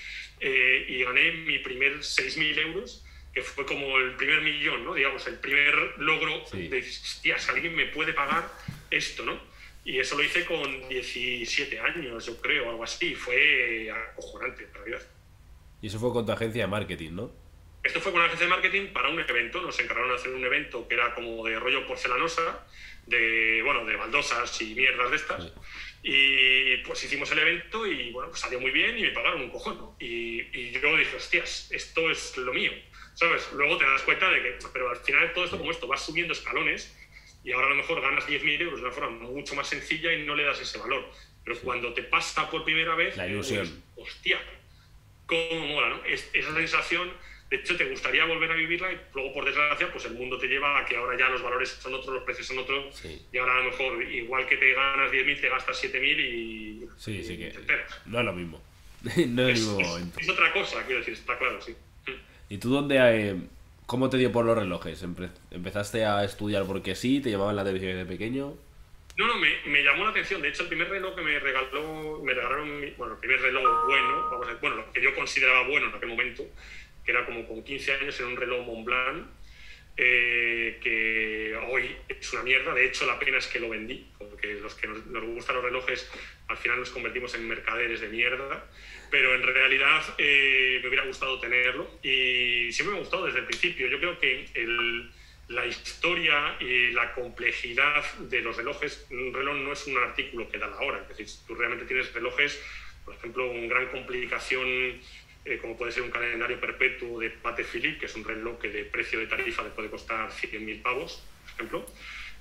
eh, 0.41 0.86
y 0.88 1.03
gané 1.03 1.32
mi 1.32 1.59
primer 1.59 1.99
6.000 1.99 2.59
euros, 2.59 3.05
que 3.32 3.43
fue 3.43 3.64
como 3.64 3.99
el 3.99 4.14
primer 4.16 4.43
millón, 4.43 4.84
¿no? 4.84 4.95
Digamos, 4.95 5.26
el 5.26 5.38
primer 5.38 5.74
logro 5.99 6.45
de, 6.53 6.78
hostias, 6.78 7.49
alguien 7.49 7.74
me 7.74 7.86
puede 7.86 8.12
pagar 8.12 8.51
esto, 8.91 9.24
¿no? 9.24 9.41
Y 9.84 9.99
eso 9.99 10.16
lo 10.16 10.22
hice 10.22 10.45
con 10.45 10.88
17 10.88 11.80
años, 11.80 12.26
yo 12.26 12.41
creo, 12.41 12.68
algo 12.68 12.84
así. 12.84 13.14
Fue 13.14 13.91
acojonante, 13.91 14.64
en 14.64 14.74
realidad. 14.74 15.03
Y 15.80 15.86
eso 15.86 15.99
fue 15.99 16.12
con 16.12 16.26
tu 16.26 16.32
agencia 16.32 16.64
de 16.64 16.68
marketing, 16.68 17.12
¿no? 17.12 17.39
Esto 17.83 18.01
fue 18.01 18.12
con 18.12 18.20
una 18.20 18.26
agencia 18.26 18.47
de 18.47 18.53
marketing 18.53 18.89
para 18.89 19.09
un 19.09 19.18
evento. 19.20 19.62
Nos 19.62 19.78
encargaron 19.81 20.11
de 20.11 20.16
hacer 20.16 20.33
un 20.33 20.45
evento 20.45 20.87
que 20.87 20.95
era 20.95 21.14
como 21.14 21.47
de 21.47 21.59
rollo 21.59 21.87
porcelanosa, 21.87 22.66
de, 23.07 23.62
bueno, 23.64 23.85
de 23.85 23.97
baldosas 23.97 24.61
y 24.61 24.74
mierdas 24.74 25.11
de 25.11 25.16
estas. 25.16 25.53
Y 26.03 26.78
pues 26.78 27.03
hicimos 27.05 27.31
el 27.33 27.39
evento 27.39 27.87
y 27.87 28.11
bueno, 28.11 28.31
pues 28.31 28.41
salió 28.41 28.61
muy 28.61 28.70
bien 28.70 28.99
y 28.99 29.03
me 29.03 29.11
pagaron 29.11 29.43
un 29.43 29.51
cojón. 29.51 29.95
Y, 29.99 30.41
y, 30.59 30.72
yo 30.72 30.97
dije, 30.97 31.16
hostias, 31.16 31.70
esto 31.72 32.11
es 32.11 32.37
lo 32.37 32.53
mío. 32.53 32.72
¿Sabes? 33.14 33.51
Luego 33.53 33.76
te 33.76 33.85
das 33.85 34.03
cuenta 34.03 34.31
de 34.31 34.43
que, 34.43 34.59
pero 34.72 34.91
al 34.91 34.97
final 34.97 35.33
todo 35.33 35.45
esto 35.45 35.59
como 35.59 35.70
esto, 35.70 35.87
vas 35.87 36.05
subiendo 36.05 36.33
escalones 36.33 36.97
y 37.43 37.53
ahora 37.53 37.68
a 37.68 37.70
lo 37.70 37.76
mejor 37.76 38.01
ganas 38.01 38.26
10.000 38.26 38.61
euros 38.61 38.81
de 38.81 38.87
una 38.87 38.95
forma 38.95 39.11
mucho 39.11 39.55
más 39.55 39.68
sencilla 39.68 40.12
y 40.12 40.24
no 40.24 40.35
le 40.35 40.45
das 40.45 40.61
ese 40.61 40.78
valor. 40.78 41.11
Pero 41.45 41.59
cuando 41.61 41.93
te 41.95 42.03
pasa 42.03 42.51
por 42.51 42.64
primera 42.64 42.95
vez, 42.95 43.16
la 43.16 43.26
ilusión. 43.26 43.83
Pues, 43.95 44.09
hostia, 44.09 44.41
cómo 45.26 45.66
mola, 45.66 45.89
¿no? 45.89 46.05
Es, 46.05 46.28
esa 46.33 46.55
sensación 46.55 47.12
de 47.51 47.57
hecho, 47.57 47.76
te 47.76 47.84
gustaría 47.86 48.24
volver 48.26 48.53
a 48.53 48.55
vivirla 48.55 48.92
y 48.92 49.01
luego, 49.12 49.34
por 49.34 49.44
desgracia, 49.44 49.90
pues 49.90 50.05
el 50.05 50.14
mundo 50.14 50.38
te 50.38 50.46
lleva 50.46 50.78
a 50.78 50.84
que 50.84 50.96
ahora 50.96 51.18
ya 51.18 51.28
los 51.28 51.42
valores 51.42 51.68
son 51.68 51.92
otros, 51.94 52.14
los 52.14 52.22
precios 52.22 52.46
son 52.46 52.59
otros. 52.59 53.05
Y 53.32 53.38
ahora 53.38 53.55
a 53.55 53.59
lo 53.59 53.64
mejor, 53.72 54.03
igual 54.05 54.46
que 54.46 54.57
te 54.57 54.72
ganas 54.72 55.11
10.000, 55.11 55.40
te 55.40 55.48
gastas 55.48 55.82
7.000 55.82 56.20
y. 56.20 56.88
Sí, 56.96 57.24
sí, 57.24 57.36
que. 57.36 57.53
No 58.07 58.20
es 58.20 58.24
lo 58.24 58.32
mismo. 58.32 58.62
no 59.03 59.48
es, 59.48 59.59
es, 59.59 59.66
mismo 59.66 59.80
es, 59.80 59.88
momento. 59.88 60.20
es, 60.20 60.28
otra 60.28 60.53
cosa, 60.53 60.84
quiero 60.84 61.01
decir, 61.01 61.14
está 61.14 61.36
claro, 61.38 61.61
sí. 61.61 61.74
¿Y 62.48 62.59
tú 62.59 62.70
dónde. 62.70 62.98
Eh, 63.01 63.36
¿Cómo 63.86 64.09
te 64.09 64.18
dio 64.18 64.30
por 64.30 64.44
los 64.44 64.57
relojes? 64.57 65.05
¿Empezaste 65.51 66.05
a 66.05 66.22
estudiar 66.22 66.64
porque 66.66 66.94
sí? 66.94 67.20
¿Te 67.20 67.32
llamaban 67.32 67.57
la 67.57 67.62
atención 67.62 67.90
desde 67.90 68.07
pequeño? 68.07 68.55
No, 69.16 69.26
no, 69.26 69.36
me, 69.38 69.48
me, 69.66 69.82
llamó 69.82 70.05
la 70.05 70.11
atención. 70.11 70.40
De 70.40 70.48
hecho, 70.48 70.62
el 70.62 70.68
primer 70.68 70.88
reloj 70.88 71.16
que 71.16 71.22
me 71.22 71.36
regaló, 71.40 72.22
me 72.22 72.32
regalaron, 72.32 72.68
bueno, 72.96 73.14
el 73.14 73.18
primer 73.18 73.40
reloj 73.40 73.86
bueno, 73.86 74.28
vamos 74.30 74.46
a 74.46 74.51
ver, 74.51 74.61
bueno, 74.61 74.76
lo 74.76 74.92
que 74.92 75.03
yo 75.03 75.12
consideraba 75.16 75.66
bueno 75.66 75.88
en 75.88 75.94
aquel 75.96 76.09
momento, 76.09 76.44
que 77.11 77.17
era 77.17 77.27
como 77.27 77.45
con 77.45 77.65
15 77.65 77.93
años, 77.95 78.21
era 78.21 78.29
un 78.29 78.37
reloj 78.37 78.65
Montblanc, 78.65 79.27
eh, 79.97 80.79
que 80.81 81.59
hoy 81.69 81.97
es 82.09 82.33
una 82.33 82.43
mierda. 82.43 82.73
De 82.73 82.87
hecho, 82.87 83.05
la 83.05 83.19
pena 83.19 83.39
es 83.39 83.49
que 83.49 83.59
lo 83.59 83.69
vendí, 83.69 84.07
porque 84.17 84.55
los 84.55 84.75
que 84.75 84.87
nos, 84.87 85.05
nos 85.07 85.25
gustan 85.25 85.57
los 85.57 85.65
relojes, 85.65 86.09
al 86.47 86.57
final 86.57 86.79
nos 86.79 86.91
convertimos 86.91 87.35
en 87.35 87.49
mercaderes 87.49 88.01
de 88.01 88.09
mierda. 88.09 88.65
Pero 89.11 89.35
en 89.35 89.43
realidad 89.43 90.03
eh, 90.19 90.79
me 90.83 90.89
hubiera 90.89 91.05
gustado 91.05 91.41
tenerlo 91.41 91.99
y 92.01 92.71
siempre 92.71 92.93
me 92.93 92.99
ha 92.99 93.01
gustado 93.01 93.27
desde 93.27 93.41
el 93.41 93.47
principio. 93.47 93.89
Yo 93.89 93.99
creo 93.99 94.21
que 94.21 94.47
el, 94.55 95.11
la 95.49 95.67
historia 95.67 96.57
y 96.61 96.93
la 96.93 97.13
complejidad 97.13 98.05
de 98.21 98.41
los 98.41 98.57
relojes, 98.57 99.05
un 99.11 99.35
reloj 99.35 99.57
no 99.57 99.73
es 99.73 99.85
un 99.89 99.99
artículo 99.99 100.49
que 100.49 100.59
da 100.59 100.69
la 100.69 100.81
hora. 100.81 101.03
Es 101.11 101.17
decir, 101.17 101.27
tú 101.45 101.57
realmente 101.57 101.87
tienes 101.87 102.15
relojes, 102.15 102.63
por 103.05 103.17
ejemplo, 103.17 103.51
una 103.51 103.67
gran 103.67 103.89
complicación 103.89 105.01
eh, 105.45 105.59
como 105.59 105.76
puede 105.76 105.93
ser 105.93 106.03
un 106.03 106.11
calendario 106.11 106.61
perpetuo 106.61 107.18
de 107.18 107.30
Pate 107.30 107.64
Philippe, 107.64 107.99
que 107.99 108.07
es 108.07 108.14
un 108.14 108.24
reloj 108.24 108.59
que 108.61 108.68
de 108.68 108.84
precio 108.84 109.18
de 109.18 109.26
tarifa 109.26 109.62
le 109.62 109.70
puede 109.70 109.88
costar 109.88 110.30
100.000 110.30 110.82
pavos, 110.82 111.22
por 111.43 111.55
ejemplo. 111.55 111.86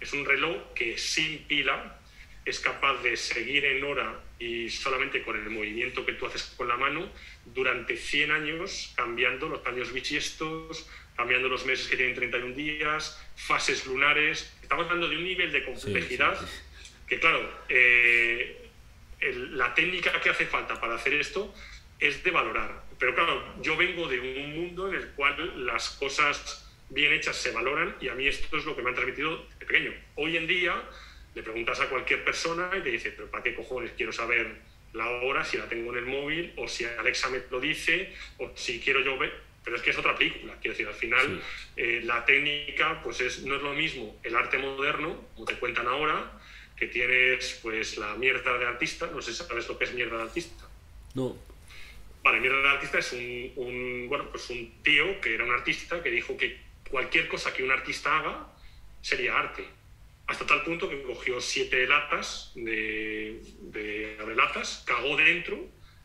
Es 0.01 0.13
un 0.13 0.25
reloj 0.25 0.73
que 0.73 0.97
sin 0.97 1.39
pila 1.43 1.99
es 2.45 2.59
capaz 2.59 3.01
de 3.03 3.15
seguir 3.15 3.65
en 3.65 3.83
hora 3.83 4.19
y 4.39 4.69
solamente 4.69 5.21
con 5.23 5.37
el 5.37 5.49
movimiento 5.49 6.05
que 6.05 6.13
tú 6.13 6.25
haces 6.25 6.43
con 6.57 6.67
la 6.67 6.77
mano 6.77 7.09
durante 7.45 7.95
100 7.95 8.31
años, 8.31 8.93
cambiando 8.95 9.49
los 9.49 9.65
años 9.65 9.91
bisiestos, 9.93 10.89
cambiando 11.15 11.49
los 11.49 11.65
meses 11.65 11.87
que 11.87 11.97
tienen 11.97 12.15
31 12.15 12.55
días, 12.55 13.21
fases 13.35 13.85
lunares. 13.85 14.53
Estamos 14.61 14.85
hablando 14.85 15.09
de 15.09 15.17
un 15.17 15.23
nivel 15.23 15.51
de 15.51 15.65
complejidad 15.65 16.39
sí, 16.39 16.45
sí, 16.45 16.85
sí. 16.85 16.91
que, 17.07 17.19
claro, 17.19 17.49
eh, 17.67 18.69
el, 19.19 19.57
la 19.57 19.73
técnica 19.73 20.19
que 20.21 20.29
hace 20.29 20.45
falta 20.45 20.79
para 20.79 20.95
hacer 20.95 21.13
esto 21.13 21.53
es 21.99 22.23
de 22.23 22.31
valorar. 22.31 22.88
Pero 22.99 23.15
claro, 23.15 23.43
yo 23.61 23.77
vengo 23.77 24.07
de 24.07 24.19
un 24.19 24.55
mundo 24.55 24.89
en 24.89 24.95
el 24.95 25.07
cual 25.11 25.65
las 25.65 25.89
cosas 25.91 26.69
bien 26.89 27.13
hechas 27.13 27.35
se 27.35 27.51
valoran 27.51 27.95
y 28.01 28.09
a 28.09 28.15
mí 28.15 28.27
esto 28.27 28.57
es 28.57 28.65
lo 28.65 28.75
que 28.75 28.81
me 28.81 28.89
han 28.89 28.95
transmitido 28.95 29.45
de 29.59 29.65
pequeño. 29.65 29.93
Hoy 30.15 30.37
en 30.37 30.47
día 30.47 30.75
le 31.33 31.43
preguntas 31.43 31.79
a 31.79 31.89
cualquier 31.89 32.25
persona 32.25 32.69
y 32.77 32.81
te 32.81 32.89
dice, 32.89 33.11
pero 33.11 33.29
¿para 33.29 33.43
qué 33.43 33.55
cojones 33.55 33.91
quiero 33.95 34.11
saber 34.11 34.57
la 34.93 35.07
hora 35.09 35.45
si 35.45 35.57
la 35.57 35.69
tengo 35.69 35.91
en 35.91 35.99
el 35.99 36.05
móvil 36.05 36.53
o 36.57 36.67
si 36.67 36.83
Alexa 36.85 37.29
me 37.29 37.41
lo 37.49 37.59
dice 37.59 38.13
o 38.37 38.51
si 38.55 38.79
quiero 38.79 39.01
yo 39.01 39.17
ver? 39.17 39.49
pero 39.63 39.77
es 39.77 39.83
que 39.83 39.91
es 39.91 39.97
otra 39.97 40.17
película. 40.17 40.55
Quiero 40.59 40.73
decir, 40.73 40.87
al 40.87 40.95
final 40.95 41.41
eh, 41.75 42.01
la 42.03 42.25
técnica 42.25 43.01
pues 43.03 43.21
es, 43.21 43.43
no 43.43 43.55
es 43.55 43.61
lo 43.61 43.73
mismo 43.73 44.17
el 44.23 44.35
arte 44.35 44.57
moderno, 44.57 45.15
como 45.35 45.45
te 45.45 45.55
cuentan 45.55 45.87
ahora, 45.87 46.31
que 46.75 46.87
tienes 46.87 47.59
pues 47.61 47.97
la 47.97 48.15
mierda 48.15 48.57
de 48.57 48.65
artista, 48.65 49.07
no 49.13 49.21
sé 49.21 49.31
si 49.31 49.43
sabes 49.43 49.67
lo 49.67 49.77
que 49.77 49.85
es 49.85 49.93
mierda 49.93 50.17
de 50.17 50.23
artista. 50.23 50.67
No. 51.13 51.37
Vale, 52.23 52.39
mierda 52.41 52.71
artista 52.71 52.99
es 52.99 53.13
un, 53.13 53.53
un, 53.55 54.09
bueno, 54.09 54.29
pues 54.29 54.49
un 54.49 54.83
tío 54.83 55.21
que 55.21 55.35
era 55.35 55.45
un 55.45 55.51
artista 55.51 56.03
que 56.03 56.11
dijo 56.11 56.35
que 56.35 56.59
cualquier 56.89 57.27
cosa 57.27 57.53
que 57.53 57.63
un 57.63 57.71
artista 57.71 58.17
haga 58.17 58.47
sería 59.01 59.37
arte. 59.37 59.65
Hasta 60.27 60.45
tal 60.45 60.63
punto 60.63 60.89
que 60.89 61.01
cogió 61.01 61.41
siete 61.41 61.87
latas 61.87 62.51
de, 62.55 63.41
de, 63.61 64.17
de 64.17 64.35
latas, 64.35 64.83
cagó 64.85 65.17
dentro, 65.17 65.57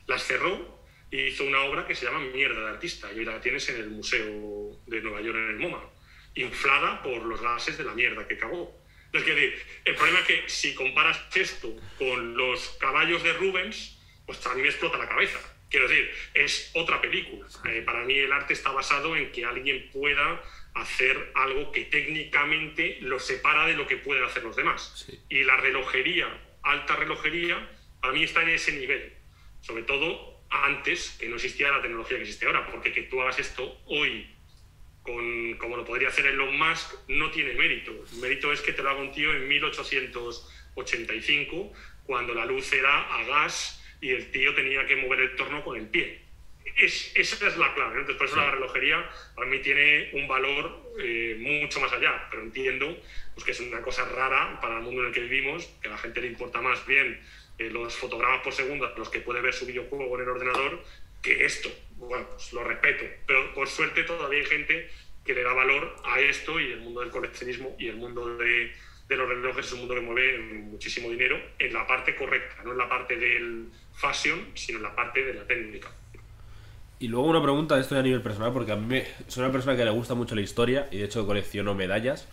las 0.07 0.23
cerró 0.23 0.83
y 1.11 1.27
hizo 1.27 1.45
una 1.45 1.61
obra 1.62 1.87
que 1.87 1.95
se 1.95 2.07
llama 2.07 2.21
Mierda 2.21 2.61
de 2.61 2.71
Artista 2.71 3.12
y 3.12 3.19
hoy 3.19 3.25
la 3.25 3.41
tienes 3.41 3.69
en 3.69 3.77
el 3.77 3.91
Museo 3.91 4.81
de 4.87 5.01
Nueva 5.01 5.21
York 5.21 5.37
en 5.37 5.51
el 5.51 5.59
MoMA, 5.59 5.91
inflada 6.37 7.03
por 7.03 7.23
los 7.25 7.41
gases 7.41 7.77
de 7.77 7.85
la 7.85 7.95
mierda 7.95 8.27
que 8.27 8.39
cagó. 8.39 8.75
Es 9.12 9.25
decir, 9.25 9.62
el 9.85 9.95
problema 9.95 10.21
es 10.21 10.27
que 10.27 10.49
si 10.49 10.75
comparas 10.75 11.21
esto 11.35 11.75
con 11.99 12.37
los 12.37 12.71
caballos 12.81 13.23
de 13.23 13.33
Rubens, 13.35 14.01
pues 14.27 14.45
a 14.47 14.55
mí 14.55 14.62
me 14.62 14.69
explota 14.69 14.99
la 14.99 15.09
cabeza. 15.09 15.39
Quiero 15.75 15.89
decir, 15.89 16.09
es 16.35 16.70
otra 16.75 17.01
película. 17.01 17.49
Eh, 17.64 17.83
para 17.85 18.05
mí 18.05 18.16
el 18.16 18.31
arte 18.31 18.53
está 18.53 18.70
basado 18.70 19.16
en 19.16 19.33
que 19.33 19.45
alguien 19.45 19.91
pueda 19.93 20.41
hacer 20.72 21.33
algo 21.35 21.72
que 21.72 21.87
técnicamente 21.87 22.99
lo 23.01 23.18
separa 23.18 23.66
de 23.66 23.75
lo 23.75 23.85
que 23.85 23.97
pueden 23.97 24.22
hacer 24.22 24.45
los 24.45 24.55
demás. 24.55 25.05
Sí. 25.05 25.18
Y 25.31 25.43
la 25.43 25.57
relojería, 25.57 26.29
alta 26.62 26.95
relojería, 26.95 27.68
para 28.01 28.12
mí 28.12 28.22
está 28.22 28.43
en 28.43 28.51
ese 28.51 28.70
nivel. 28.70 29.14
Sobre 29.62 29.83
todo 29.83 30.45
antes 30.49 31.16
que 31.18 31.29
no 31.29 31.35
existía 31.35 31.72
la 31.72 31.83
tecnología 31.83 32.18
que 32.18 32.22
existe 32.22 32.47
ahora, 32.47 32.70
porque 32.70 32.93
que 32.93 33.03
tú 33.03 33.20
hagas 33.20 33.41
esto 33.41 33.77
hoy 33.87 34.29
con, 35.03 35.55
como 35.55 35.77
lo 35.77 35.85
podría 35.85 36.07
hacer 36.07 36.27
Elon 36.27 36.57
Musk, 36.57 36.95
no 37.09 37.33
tiene 37.33 37.53
mérito. 37.55 37.91
El 38.12 38.18
mérito 38.20 38.53
es 38.53 38.61
que 38.61 38.75
te 38.75 38.83
lo 38.85 38.91
haga 38.91 39.01
un 39.01 39.11
tío 39.11 39.35
en 39.35 39.49
1885, 39.49 41.72
cuando 42.07 42.33
la 42.33 42.47
luz 42.47 42.72
era 42.72 43.12
a 43.12 43.25
gas 43.25 43.81
y 44.05 44.11
el 44.11 44.30
tío 44.30 44.55
tenía 44.55 44.84
que 44.86 44.96
mover 44.96 45.18
el 45.20 45.34
torno 45.34 45.64
con 45.64 45.78
el 45.78 45.88
pie. 45.88 46.20
Es, 46.76 47.11
esa 47.14 47.48
es 47.48 47.57
la 47.57 47.72
clave. 47.72 47.94
¿no? 47.94 48.00
Entonces, 48.00 48.18
por 48.18 48.26
eso 48.26 48.36
la 48.36 48.50
relojería 48.50 49.11
para 49.34 49.48
mí 49.48 49.61
tiene 49.61 50.11
un 50.12 50.28
valor 50.28 50.92
eh, 51.00 51.36
mucho 51.38 51.80
más 51.80 51.90
allá, 51.90 52.28
pero 52.30 52.42
entiendo 52.42 52.98
pues, 53.32 53.46
que 53.46 53.52
es 53.52 53.61
una 53.61 53.80
cosa 53.80 54.05
rara 54.05 54.61
para 54.61 54.76
el 54.76 54.82
mundo 54.82 55.00
en 55.00 55.09
el 55.09 55.14
que 55.14 55.20
vivimos, 55.20 55.64
que 55.80 55.88
a 55.88 55.92
la 55.92 55.96
gente 55.96 56.20
le 56.20 56.26
importa 56.26 56.61
más 56.61 56.86
bien 56.86 57.18
eh, 57.57 57.70
los 57.70 57.96
fotogramas 57.96 58.42
por 58.42 58.52
segundo 58.52 58.92
los 58.98 59.09
que 59.09 59.20
puede 59.20 59.40
ver 59.40 59.55
su 59.55 59.64
videojuego 59.64 60.16
en 60.16 60.22
el 60.24 60.28
ordenador 60.28 60.84
que 61.22 61.46
esto. 61.46 61.70
Bueno, 61.96 62.28
pues 62.28 62.52
lo 62.52 62.62
respeto, 62.62 63.07
pero 63.26 63.55
por 63.55 63.68
suerte 63.68 64.02
todavía 64.02 64.40
hay 64.40 64.44
gente 64.44 64.90
que 65.24 65.32
le 65.32 65.44
da 65.44 65.55
valor 65.55 65.96
a 66.05 66.20
esto 66.20 66.61
y 66.61 66.72
el 66.72 66.80
mundo 66.80 67.00
del 67.00 67.11
coleccionismo 67.11 67.74
y 67.78 67.88
el 67.88 67.96
mundo 67.96 68.36
de, 68.36 68.70
de 69.09 69.16
los 69.16 69.26
relojes 69.26 69.64
es 69.64 69.72
un 69.72 69.78
mundo 69.78 69.94
que 69.94 70.02
mueve 70.02 70.38
muchísimo 70.38 71.09
dinero 71.09 71.40
en 71.59 71.72
la 71.72 71.86
parte 71.86 72.14
correcta, 72.14 72.62
no 72.64 72.72
en 72.72 72.78
la 72.78 72.88
parte 72.90 73.16
del 73.16 73.70
fashion, 73.95 74.51
sino 74.55 74.78
en 74.78 74.84
la 74.84 74.95
parte 74.95 75.24
de 75.24 75.34
la 75.34 75.47
técnica. 75.47 75.90
Y 76.99 77.09
luego 77.09 77.26
una 77.26 77.42
pregunta 77.42 77.74
de 77.74 77.82
esto 77.82 77.95
ya 77.95 78.01
a 78.01 78.05
nivel 78.05 78.22
personal, 78.22 78.53
porque 78.53 78.72
a 78.72 78.76
mí 78.76 78.86
me, 78.86 79.07
soy 79.28 79.42
una 79.42 79.53
persona 79.53 79.76
que 79.76 79.84
le 79.84 79.90
gusta 79.90 80.14
mucho 80.14 80.34
la 80.34 80.40
historia 80.40 80.88
y 80.90 80.99
de 80.99 81.05
hecho 81.05 81.26
colecciono 81.26 81.74
medallas. 81.74 82.28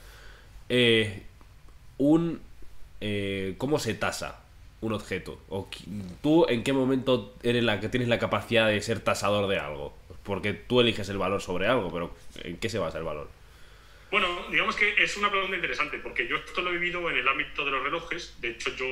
Eh, 0.69 1.23
un 1.97 2.41
eh, 3.01 3.55
¿Cómo 3.57 3.79
se 3.79 3.95
tasa 3.95 4.43
un 4.79 4.93
objeto? 4.93 5.41
¿O 5.49 5.67
tú 6.21 6.45
en 6.47 6.63
qué 6.63 6.71
momento 6.71 7.35
eres 7.41 7.63
la 7.63 7.79
que 7.79 7.89
tienes 7.89 8.07
la 8.07 8.19
capacidad 8.19 8.67
de 8.67 8.79
ser 8.81 8.99
tasador 8.99 9.47
de 9.47 9.57
algo? 9.57 9.97
Porque 10.23 10.53
tú 10.53 10.81
eliges 10.81 11.09
el 11.09 11.17
valor 11.17 11.41
sobre 11.41 11.67
algo, 11.67 11.91
pero 11.91 12.15
¿en 12.43 12.57
qué 12.57 12.69
se 12.69 12.77
basa 12.77 12.99
el 12.99 13.03
valor? 13.03 13.27
Bueno, 14.11 14.27
digamos 14.51 14.75
que 14.75 14.93
es 15.03 15.17
una 15.17 15.31
pregunta 15.31 15.55
interesante, 15.55 15.97
porque 15.97 16.27
yo 16.27 16.35
esto 16.35 16.61
lo 16.61 16.69
he 16.69 16.73
vivido 16.73 17.09
en 17.09 17.17
el 17.17 17.27
ámbito 17.27 17.65
de 17.65 17.71
los 17.71 17.83
relojes. 17.83 18.35
De 18.39 18.49
hecho, 18.51 18.69
yo 18.75 18.85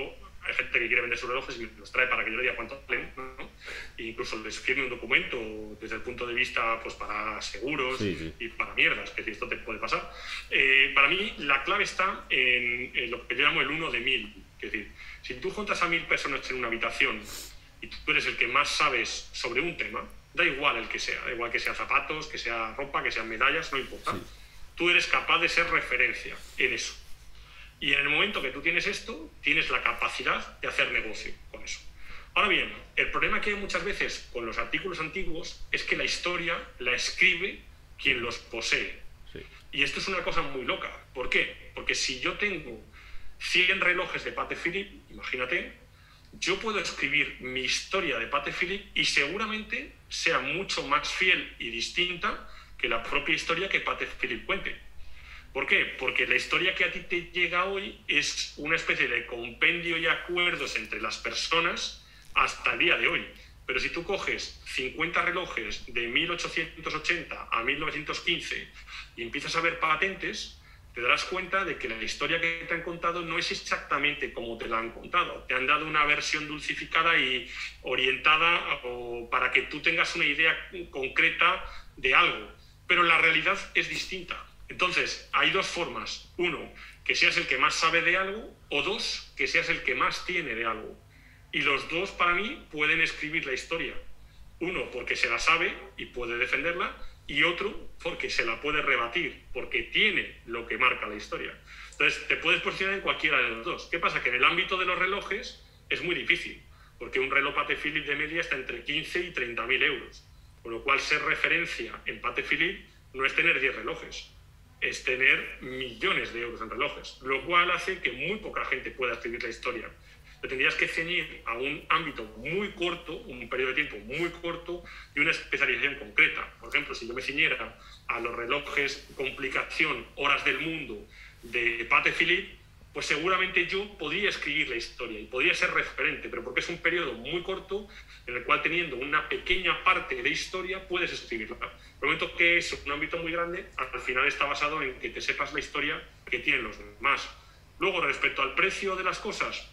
hay 0.50 0.56
gente 0.56 0.80
que 0.80 0.88
quiere 0.88 1.02
vender 1.02 1.18
sus 1.18 1.30
relojes 1.30 1.58
y 1.60 1.70
los 1.78 1.92
trae 1.92 2.08
para 2.08 2.24
que 2.26 2.32
yo 2.32 2.38
le 2.38 2.44
diga 2.44 2.56
cuánto 2.56 2.82
valen, 2.88 3.12
¿no? 3.16 3.50
E 3.98 4.04
incluso 4.04 4.38
les 4.44 4.60
firme 4.60 4.84
un 4.84 4.90
documento 4.90 5.38
desde 5.80 5.96
el 5.96 6.02
punto 6.02 6.26
de 6.26 6.34
vista 6.34 6.80
pues 6.82 6.96
para 6.96 7.42
seguros 7.42 7.98
Sí, 8.00 8.16
sí. 8.18 8.34
y 8.40 8.48
para 8.50 8.74
mierdas, 8.74 9.12
que 9.12 9.30
esto 9.30 9.48
te 9.48 9.58
puede 9.58 9.80
pasar. 9.80 10.12
Eh, 10.50 10.92
para 10.96 11.08
mí 11.08 11.34
la 11.40 11.64
clave 11.64 11.84
está 11.84 12.26
en, 12.30 12.92
en 12.96 13.12
lo 13.12 13.28
que 13.28 13.36
yo 13.36 13.44
llamo 13.46 13.62
el 13.62 13.68
uno 13.70 13.92
de 13.92 14.00
mil. 14.00 14.44
Es 14.62 14.72
decir, 14.72 14.92
si 15.22 15.36
tú 15.36 15.50
juntas 15.52 15.82
a 15.84 15.88
mil 15.88 16.02
personas 16.04 16.50
en 16.50 16.58
una 16.58 16.68
habitación 16.68 17.22
y 17.82 17.88
tú 17.88 18.12
eres 18.12 18.26
el 18.26 18.36
que 18.38 18.48
más 18.48 18.70
sabes 18.70 19.30
sobre 19.32 19.62
un 19.62 19.78
tema, 19.78 20.04
da 20.34 20.44
igual 20.46 20.78
el 20.78 20.88
que 20.88 21.00
sea, 21.00 21.20
da 21.26 21.32
igual 21.32 21.52
que 21.52 21.60
sea 21.60 21.74
zapatos, 21.74 22.28
que 22.28 22.38
sea 22.38 22.74
ropa, 22.76 23.02
que 23.04 23.12
sean 23.12 23.30
medallas, 23.30 23.72
no 23.72 23.80
importa. 23.80 24.12
Sí. 24.14 24.22
Tú 24.76 24.90
eres 24.90 25.08
capaz 25.08 25.40
de 25.40 25.50
ser 25.50 25.70
referencia 25.70 26.36
en 26.58 26.74
eso. 26.74 26.94
Y 27.80 27.94
en 27.94 28.00
el 28.02 28.10
momento 28.10 28.42
que 28.42 28.50
tú 28.50 28.62
tienes 28.62 28.88
esto, 28.88 29.32
tienes 29.42 29.70
la 29.70 29.82
capacidad 29.82 30.60
de 30.60 30.68
hacer 30.68 30.92
negocio 30.92 31.34
con 31.52 31.64
eso. 31.64 31.80
Ahora 32.34 32.50
bien, 32.50 32.72
el 32.96 33.10
problema 33.12 33.42
que 33.42 33.52
hay 33.52 33.56
muchas 33.56 33.84
veces 33.84 34.30
con 34.34 34.46
los 34.46 34.58
artículos 34.58 35.00
antiguos 35.00 35.66
es 35.72 35.84
que 35.84 35.96
la 35.98 36.04
historia 36.04 36.58
la 36.80 36.94
escribe 36.94 37.62
quien 38.02 38.22
los 38.22 38.38
posee. 38.38 39.00
Sí. 39.32 39.40
Y 39.72 39.84
esto 39.84 40.00
es 40.00 40.08
una 40.08 40.24
cosa 40.24 40.42
muy 40.42 40.64
loca. 40.64 40.92
¿Por 41.14 41.30
qué? 41.30 41.72
Porque 41.74 41.96
si 41.96 42.20
yo 42.20 42.34
tengo 42.34 42.82
100 43.40 43.82
relojes 43.82 44.24
de 44.24 44.32
Pate 44.32 44.56
Philippe, 44.56 44.92
imagínate, 45.10 45.74
yo 46.34 46.60
puedo 46.60 46.80
escribir 46.80 47.38
mi 47.40 47.62
historia 47.62 48.20
de 48.20 48.28
Pate 48.28 48.52
Philippe 48.52 48.90
y 48.94 49.06
seguramente 49.06 49.94
sea 50.10 50.40
mucho 50.40 50.86
más 50.86 51.12
fiel 51.12 51.56
y 51.60 51.70
distinta 51.70 52.48
que 52.78 52.88
la 52.88 53.04
propia 53.04 53.36
historia 53.36 53.70
que 53.70 53.80
Pate 53.80 54.06
Philippe 54.06 54.46
cuente. 54.46 54.89
¿Por 55.54 55.66
qué? 55.66 55.86
Porque 55.98 56.28
la 56.28 56.36
historia 56.36 56.76
que 56.76 56.86
a 56.86 56.92
ti 56.92 57.02
te 57.02 57.32
llega 57.32 57.66
hoy 57.66 58.00
es 58.08 58.54
una 58.58 58.76
especie 58.76 59.08
de 59.08 59.26
compendio 59.26 59.98
y 59.98 60.06
acuerdos 60.06 60.76
entre 60.76 61.02
las 61.02 61.18
personas 61.18 62.06
hasta 62.36 62.74
el 62.74 62.80
día 62.80 62.98
de 62.98 63.08
hoy. 63.08 63.26
Pero 63.66 63.80
si 63.80 63.90
tú 63.90 64.04
coges 64.04 64.62
50 64.66 65.22
relojes 65.24 65.86
de 65.94 66.08
1880 66.08 67.50
a 67.52 67.64
1915 67.64 68.68
y 69.16 69.22
empiezas 69.24 69.56
a 69.56 69.62
ver 69.62 69.80
patentes, 69.80 70.60
te 70.94 71.02
darás 71.02 71.24
cuenta 71.26 71.64
de 71.66 71.78
que 71.78 71.88
la 71.88 72.02
historia 72.02 72.42
que 72.42 72.66
te 72.68 72.74
han 72.74 72.82
contado 72.82 73.22
no 73.22 73.38
es 73.38 73.52
exactamente 73.52 74.34
como 74.34 74.58
te 74.58 74.68
la 74.68 74.80
han 74.80 74.92
contado. 74.92 75.46
Te 75.48 75.54
han 75.54 75.68
dado 75.68 75.86
una 75.86 76.06
versión 76.06 76.48
dulcificada 76.48 77.18
y 77.18 77.50
orientada 77.84 78.82
para 79.30 79.52
que 79.52 79.64
tú 79.64 79.82
tengas 79.82 80.16
una 80.16 80.26
idea 80.26 80.56
concreta 80.90 81.64
de 81.96 82.16
algo. 82.16 82.52
Pero 82.88 83.04
la 83.04 83.20
realidad 83.20 83.58
es 83.76 83.88
distinta. 83.88 84.49
Entonces, 84.70 85.28
hay 85.34 85.50
dos 85.52 85.68
formas. 85.68 86.32
Uno, 86.38 86.72
que 87.04 87.16
seas 87.16 87.36
el 87.38 87.48
que 87.48 87.58
más 87.58 87.74
sabe 87.74 88.02
de 88.02 88.18
algo, 88.18 88.56
o 88.70 88.84
dos, 88.84 89.34
que 89.36 89.48
seas 89.48 89.70
el 89.70 89.84
que 89.84 89.96
más 89.96 90.26
tiene 90.26 90.56
de 90.56 90.66
algo. 90.66 90.96
Y 91.52 91.62
los 91.62 91.90
dos, 91.90 92.12
para 92.12 92.36
mí, 92.36 92.66
pueden 92.72 93.02
escribir 93.02 93.46
la 93.46 93.54
historia. 93.54 93.96
Uno, 94.60 94.92
porque 94.92 95.16
se 95.16 95.30
la 95.30 95.40
sabe 95.40 95.76
y 95.98 96.06
puede 96.06 96.38
defenderla, 96.38 96.96
y 97.26 97.44
otro, 97.44 97.90
porque 98.02 98.30
se 98.30 98.46
la 98.46 98.60
puede 98.62 98.82
rebatir, 98.82 99.44
porque 99.54 99.84
tiene 99.84 100.40
lo 100.46 100.68
que 100.68 100.78
marca 100.78 101.08
la 101.08 101.16
historia. 101.16 101.56
Entonces, 101.92 102.28
te 102.28 102.36
puedes 102.38 102.62
posicionar 102.62 102.96
en 102.96 103.02
cualquiera 103.02 103.38
de 103.38 103.50
los 103.50 103.66
dos. 103.66 103.88
¿Qué 103.92 104.00
pasa? 104.00 104.22
Que 104.22 104.30
en 104.30 104.36
el 104.36 104.44
ámbito 104.44 104.78
de 104.78 104.86
los 104.86 104.98
relojes 104.98 105.64
es 105.90 106.04
muy 106.04 106.16
difícil, 106.16 106.62
porque 106.98 107.20
un 107.20 107.30
reloj 107.30 107.56
Pate 107.56 107.76
Philippe 107.76 108.08
de 108.08 108.16
media 108.16 108.42
está 108.42 108.56
entre 108.56 108.84
15 108.84 109.20
y 109.20 109.32
30 109.32 109.66
mil 109.68 109.82
euros. 109.82 110.26
Con 110.64 110.74
lo 110.74 110.84
cual, 110.84 111.00
ser 111.00 111.22
referencia 111.24 112.00
en 112.06 112.20
Pate 112.20 112.44
Philippe 112.44 112.84
no 113.14 113.26
es 113.26 113.36
tener 113.36 113.60
10 113.60 113.76
relojes, 113.76 114.32
es 114.82 115.04
tener 115.04 115.58
millones 115.62 116.34
de 116.34 116.42
euros 116.42 116.62
en 116.62 116.70
relojes, 116.70 117.20
lo 117.22 117.46
cual 117.46 117.72
hace 117.72 118.00
que 118.00 118.12
muy 118.12 118.38
poca 118.38 118.66
gente 118.66 118.92
pueda 118.92 119.14
escribir 119.14 119.44
la 119.44 119.50
historia. 119.50 119.90
Te 120.42 120.48
tendrías 120.48 120.76
que 120.76 120.88
ceñir 120.88 121.42
a 121.46 121.58
un 121.58 121.84
ámbito 121.90 122.24
muy 122.38 122.70
corto, 122.70 123.14
un 123.14 123.50
periodo 123.50 123.74
de 123.74 123.84
tiempo 123.84 123.98
muy 124.06 124.30
corto 124.30 124.84
y 125.14 125.20
una 125.20 125.32
especialización 125.32 125.96
concreta. 125.96 126.50
Por 126.62 126.70
ejemplo, 126.70 126.96
si 126.96 127.08
yo 127.08 127.14
me 127.14 127.22
ciñera 127.22 127.78
a 128.08 128.20
los 128.22 128.34
relojes 128.36 129.06
complicación, 129.18 130.06
horas 130.16 130.46
del 130.46 130.62
mundo 130.62 131.06
de 131.44 131.86
Pate 131.90 132.14
Philippe, 132.14 132.58
pues 132.94 133.06
seguramente 133.06 133.68
yo 133.68 133.98
podría 133.98 134.30
escribir 134.30 134.70
la 134.70 134.78
historia 134.78 135.20
y 135.20 135.26
podría 135.26 135.54
ser 135.54 135.72
referente, 135.72 136.30
pero 136.30 136.44
porque 136.44 136.62
es 136.62 136.70
un 136.70 136.78
periodo 136.78 137.14
muy 137.14 137.44
corto 137.44 137.88
en 138.30 138.38
el 138.38 138.44
cual 138.44 138.62
teniendo 138.62 138.96
una 138.96 139.28
pequeña 139.28 139.84
parte 139.84 140.22
de 140.22 140.30
historia 140.30 140.88
puedes 140.88 141.12
escribirla. 141.12 141.58
El 142.02 142.06
momento 142.06 142.36
que 142.36 142.58
es 142.58 142.74
un 142.86 142.92
ámbito 142.92 143.18
muy 143.18 143.32
grande, 143.32 143.66
al 143.76 144.00
final 144.00 144.28
está 144.28 144.46
basado 144.46 144.82
en 144.82 145.00
que 145.00 145.10
te 145.10 145.22
sepas 145.22 145.54
la 145.54 145.60
historia 145.60 146.02
que 146.30 146.40
tienen 146.40 146.64
los 146.64 146.78
demás. 146.78 147.28
Luego, 147.80 148.02
respecto 148.02 148.42
al 148.42 148.56
precio 148.56 148.96
de 148.96 149.04
las 149.04 149.20
cosas, 149.20 149.70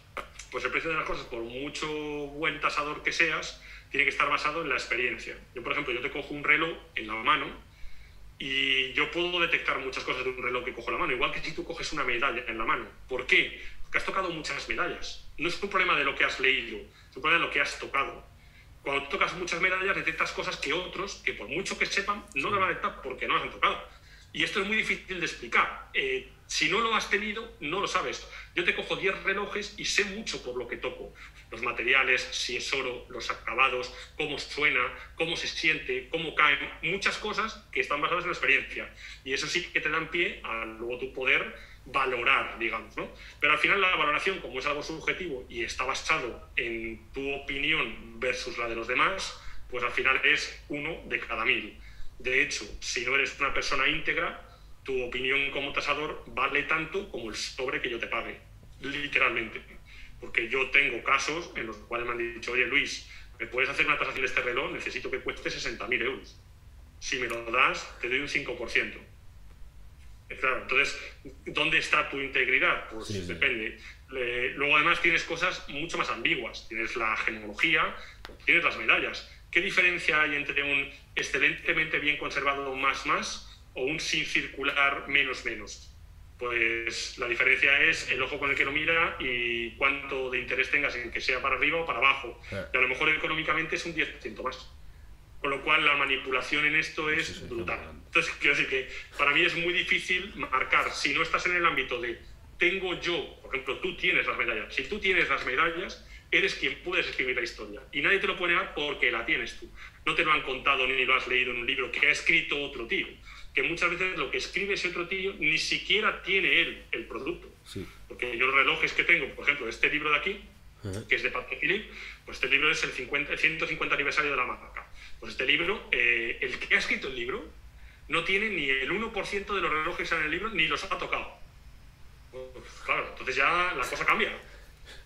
pues 0.51 0.63
el 0.63 0.71
precio 0.71 0.89
de 0.89 0.95
las 0.95 1.05
cosas, 1.05 1.25
por 1.25 1.41
mucho 1.41 1.87
buen 1.87 2.59
tasador 2.59 3.03
que 3.03 3.11
seas, 3.11 3.61
tiene 3.91 4.05
que 4.05 4.09
estar 4.09 4.29
basado 4.29 4.61
en 4.61 4.69
la 4.69 4.75
experiencia. 4.75 5.37
Yo, 5.53 5.63
por 5.63 5.71
ejemplo, 5.71 5.93
yo 5.93 6.01
te 6.01 6.11
cojo 6.11 6.33
un 6.33 6.43
reloj 6.43 6.77
en 6.95 7.07
la 7.07 7.15
mano 7.15 7.45
y 8.39 8.93
yo 8.93 9.09
puedo 9.11 9.39
detectar 9.39 9.79
muchas 9.79 10.03
cosas 10.03 10.23
de 10.23 10.31
un 10.31 10.41
reloj 10.41 10.63
que 10.63 10.73
cojo 10.73 10.89
en 10.89 10.93
la 10.95 10.99
mano, 10.99 11.13
igual 11.13 11.31
que 11.31 11.39
si 11.39 11.53
tú 11.53 11.63
coges 11.63 11.93
una 11.93 12.03
medalla 12.03 12.43
en 12.47 12.57
la 12.57 12.65
mano. 12.65 12.85
¿Por 13.07 13.25
qué? 13.25 13.61
Porque 13.83 13.97
has 13.97 14.05
tocado 14.05 14.29
muchas 14.29 14.67
medallas. 14.69 15.29
No 15.37 15.47
es 15.47 15.61
un 15.61 15.69
problema 15.69 15.97
de 15.97 16.03
lo 16.03 16.15
que 16.15 16.25
has 16.25 16.39
leído, 16.39 16.77
es 16.77 17.15
un 17.15 17.21
problema 17.21 17.41
de 17.41 17.47
lo 17.47 17.51
que 17.51 17.61
has 17.61 17.79
tocado. 17.79 18.25
Cuando 18.87 19.09
tocas 19.09 19.33
muchas 19.33 19.59
medallas 19.59 19.97
detectas 19.97 20.31
cosas 20.31 20.55
que 20.55 20.71
otros, 20.71 21.15
que 21.15 21.33
por 21.33 21.49
mucho 21.49 21.77
que 21.77 21.85
sepan, 21.85 22.23
no 22.35 22.49
lo 22.49 22.55
van 22.57 22.63
a 22.63 22.67
detectar 22.69 23.01
porque 23.01 23.27
no 23.27 23.33
las 23.33 23.43
han 23.43 23.51
tocado. 23.51 23.85
Y 24.31 24.45
esto 24.45 24.61
es 24.61 24.65
muy 24.65 24.77
difícil 24.77 25.19
de 25.19 25.25
explicar. 25.25 25.89
Eh, 25.93 26.29
si 26.45 26.69
no 26.69 26.79
lo 26.79 26.95
has 26.95 27.09
tenido, 27.09 27.53
no 27.59 27.81
lo 27.81 27.87
sabes. 27.89 28.25
Yo 28.55 28.63
te 28.63 28.73
cojo 28.73 28.95
10 28.95 29.23
relojes 29.23 29.75
y 29.77 29.83
sé 29.83 30.05
mucho 30.05 30.41
por 30.41 30.55
lo 30.55 30.69
que 30.69 30.77
toco. 30.77 31.13
Los 31.51 31.61
materiales, 31.63 32.21
si 32.31 32.55
es 32.55 32.71
oro, 32.71 33.05
los 33.09 33.29
acabados, 33.29 33.93
cómo 34.15 34.39
suena, 34.39 34.79
cómo 35.15 35.35
se 35.35 35.49
siente, 35.49 36.07
cómo 36.09 36.33
caen, 36.33 36.59
muchas 36.83 37.17
cosas 37.17 37.61
que 37.73 37.81
están 37.81 37.99
basadas 37.99 38.23
en 38.23 38.29
la 38.29 38.35
experiencia. 38.35 38.93
Y 39.25 39.33
eso 39.33 39.47
sí 39.47 39.63
que 39.65 39.81
te 39.81 39.89
dan 39.89 40.09
pie 40.09 40.39
a 40.45 40.63
luego 40.63 40.97
tu 40.97 41.11
poder 41.11 41.57
valorar, 41.87 42.59
digamos, 42.59 42.95
¿no? 42.97 43.09
Pero 43.39 43.53
al 43.53 43.59
final 43.59 43.81
la 43.81 43.95
valoración, 43.95 44.39
como 44.39 44.59
es 44.59 44.65
algo 44.65 44.83
subjetivo 44.83 45.45
y 45.49 45.63
está 45.63 45.85
basado 45.85 46.49
en 46.55 47.11
tu 47.13 47.33
opinión 47.33 48.19
versus 48.19 48.57
la 48.57 48.67
de 48.67 48.75
los 48.75 48.87
demás, 48.87 49.39
pues 49.69 49.83
al 49.83 49.91
final 49.91 50.19
es 50.23 50.63
uno 50.69 51.01
de 51.05 51.19
cada 51.19 51.45
mil. 51.45 51.79
De 52.19 52.41
hecho, 52.41 52.65
si 52.81 53.05
no 53.05 53.15
eres 53.15 53.39
una 53.39 53.53
persona 53.53 53.87
íntegra, 53.87 54.43
tu 54.83 55.03
opinión 55.03 55.51
como 55.51 55.71
tasador 55.71 56.23
vale 56.27 56.63
tanto 56.63 57.09
como 57.09 57.29
el 57.29 57.35
sobre 57.35 57.81
que 57.81 57.89
yo 57.89 57.99
te 57.99 58.07
pague, 58.07 58.39
literalmente. 58.81 59.61
Porque 60.19 60.49
yo 60.49 60.69
tengo 60.71 61.03
casos 61.03 61.51
en 61.55 61.67
los 61.67 61.77
cuales 61.77 62.07
me 62.07 62.13
han 62.13 62.33
dicho, 62.35 62.51
oye 62.51 62.65
Luis, 62.65 63.09
¿me 63.39 63.47
puedes 63.47 63.69
hacer 63.69 63.85
una 63.85 63.97
tasación 63.97 64.21
de 64.21 64.27
este 64.27 64.41
reloj? 64.41 64.71
Necesito 64.71 65.11
que 65.11 65.19
cueste 65.19 65.49
60.000 65.49 66.01
euros. 66.01 66.39
Si 66.99 67.19
me 67.19 67.27
lo 67.27 67.49
das, 67.51 67.97
te 68.01 68.09
doy 68.09 68.19
un 68.19 68.27
5%. 68.27 68.97
Claro, 70.27 70.61
entonces, 70.61 70.99
¿dónde 71.45 71.77
está 71.77 72.09
tu 72.09 72.19
integridad? 72.19 72.89
Pues 72.89 73.27
depende. 73.27 73.79
luego 74.09 74.75
además 74.75 75.01
tienes 75.01 75.23
cosas 75.23 75.67
mucho 75.69 75.97
más 75.97 76.09
ambiguas. 76.09 76.67
Tienes 76.67 76.95
la 76.95 77.15
gemología, 77.17 77.95
tienes 78.45 78.63
las 78.63 78.77
medallas. 78.77 79.29
¿Qué 79.51 79.61
diferencia 79.61 80.21
hay 80.21 80.35
entre 80.35 80.61
un 80.63 80.89
excelentemente 81.15 81.99
bien 81.99 82.17
conservado 82.17 82.75
más 82.75 83.05
más 83.05 83.59
o 83.73 83.83
un 83.83 83.99
sin 83.99 84.25
circular 84.25 85.07
menos 85.07 85.45
menos? 85.45 85.93
Pues 86.37 87.17
la 87.17 87.27
diferencia 87.27 87.81
es 87.83 88.11
el 88.11 88.21
ojo 88.21 88.37
con 88.37 88.51
el 88.51 88.55
que 88.55 88.65
lo 88.65 88.71
mira 88.71 89.15
y 89.19 89.71
cuánto 89.71 90.29
de 90.29 90.39
interés 90.39 90.69
tengas 90.69 90.95
en 90.95 91.09
que 91.09 91.21
sea 91.21 91.41
para 91.41 91.55
arriba 91.55 91.79
o 91.79 91.85
para 91.85 91.99
abajo. 91.99 92.39
Y 92.51 92.77
a 92.77 92.81
lo 92.81 92.87
mejor 92.87 93.09
económicamente 93.09 93.77
es 93.77 93.85
un 93.85 93.95
10% 93.95 94.43
más. 94.43 94.69
Con 95.39 95.51
lo 95.51 95.61
cual 95.63 95.85
la 95.85 95.95
manipulación 95.95 96.65
en 96.65 96.75
esto 96.75 97.09
es 97.09 97.47
brutal. 97.47 97.79
Entonces, 98.05 98.33
quiero 98.39 98.55
decir 98.55 98.69
que 98.69 98.89
para 99.17 99.31
mí 99.31 99.41
es 99.41 99.55
muy 99.55 99.71
difícil 99.71 100.33
marcar, 100.35 100.91
si 100.91 101.13
no 101.13 101.21
estás 101.21 101.45
en 101.45 101.55
el 101.55 101.65
ámbito 101.65 102.01
de 102.01 102.19
tengo 102.57 102.99
yo, 102.99 103.39
por 103.41 103.53
ejemplo, 103.53 103.77
tú 103.77 103.95
tienes 103.95 104.25
las 104.25 104.37
medallas, 104.37 104.73
si 104.73 104.83
tú 104.83 104.99
tienes 104.99 105.29
las 105.29 105.45
medallas, 105.45 106.03
eres 106.31 106.55
quien 106.55 106.75
puedes 106.83 107.07
escribir 107.07 107.35
la 107.35 107.43
historia. 107.43 107.81
Y 107.91 108.01
nadie 108.01 108.19
te 108.19 108.27
lo 108.27 108.35
puede 108.35 108.53
negar 108.53 108.73
porque 108.73 109.11
la 109.11 109.25
tienes 109.25 109.57
tú. 109.59 109.69
No 110.05 110.15
te 110.15 110.23
lo 110.23 110.33
han 110.33 110.41
contado 110.41 110.85
ni 110.87 111.05
lo 111.05 111.15
has 111.15 111.27
leído 111.27 111.51
en 111.51 111.59
un 111.59 111.67
libro 111.67 111.91
que 111.91 112.07
ha 112.07 112.11
escrito 112.11 112.61
otro 112.61 112.87
tío. 112.87 113.07
Que 113.53 113.63
muchas 113.63 113.89
veces 113.91 114.17
lo 114.17 114.29
que 114.29 114.37
escribe 114.37 114.73
ese 114.73 114.89
otro 114.89 115.07
tío 115.07 115.33
ni 115.39 115.57
siquiera 115.57 116.21
tiene 116.21 116.61
él 116.61 116.83
el 116.91 117.05
producto. 117.05 117.49
Porque 118.07 118.37
yo 118.37 118.47
los 118.47 118.55
relojes 118.55 118.93
que 118.93 119.03
tengo, 119.03 119.27
por 119.35 119.45
ejemplo, 119.45 119.69
este 119.69 119.89
libro 119.89 120.11
de 120.11 120.17
aquí, 120.17 120.41
que 121.07 121.15
es 121.15 121.23
de 121.23 121.31
Patrick 121.31 121.59
Philippe, 121.59 121.89
pues 122.25 122.37
este 122.37 122.49
libro 122.49 122.71
es 122.71 122.83
el 122.83 122.91
50, 122.91 123.37
150 123.37 123.95
aniversario 123.95 124.31
de 124.31 124.37
la 124.37 124.45
marca. 124.45 124.86
Pues 125.19 125.31
este 125.33 125.45
libro, 125.45 125.87
eh, 125.91 126.37
el 126.41 126.59
que 126.59 126.75
ha 126.75 126.79
escrito 126.79 127.07
el 127.07 127.15
libro, 127.15 127.43
no 128.07 128.23
tiene 128.23 128.49
ni 128.49 128.69
el 128.69 128.89
1% 128.91 129.55
de 129.55 129.61
los 129.61 129.71
relojes 129.71 130.11
en 130.11 130.23
el 130.23 130.31
libro, 130.31 130.49
ni 130.49 130.67
los 130.67 130.83
ha 130.83 130.97
tocado. 130.97 131.37
Pues, 132.31 132.45
claro, 132.85 133.07
entonces 133.09 133.35
ya 133.35 133.73
la 133.75 133.85
cosa 133.85 134.05
cambia. 134.05 134.31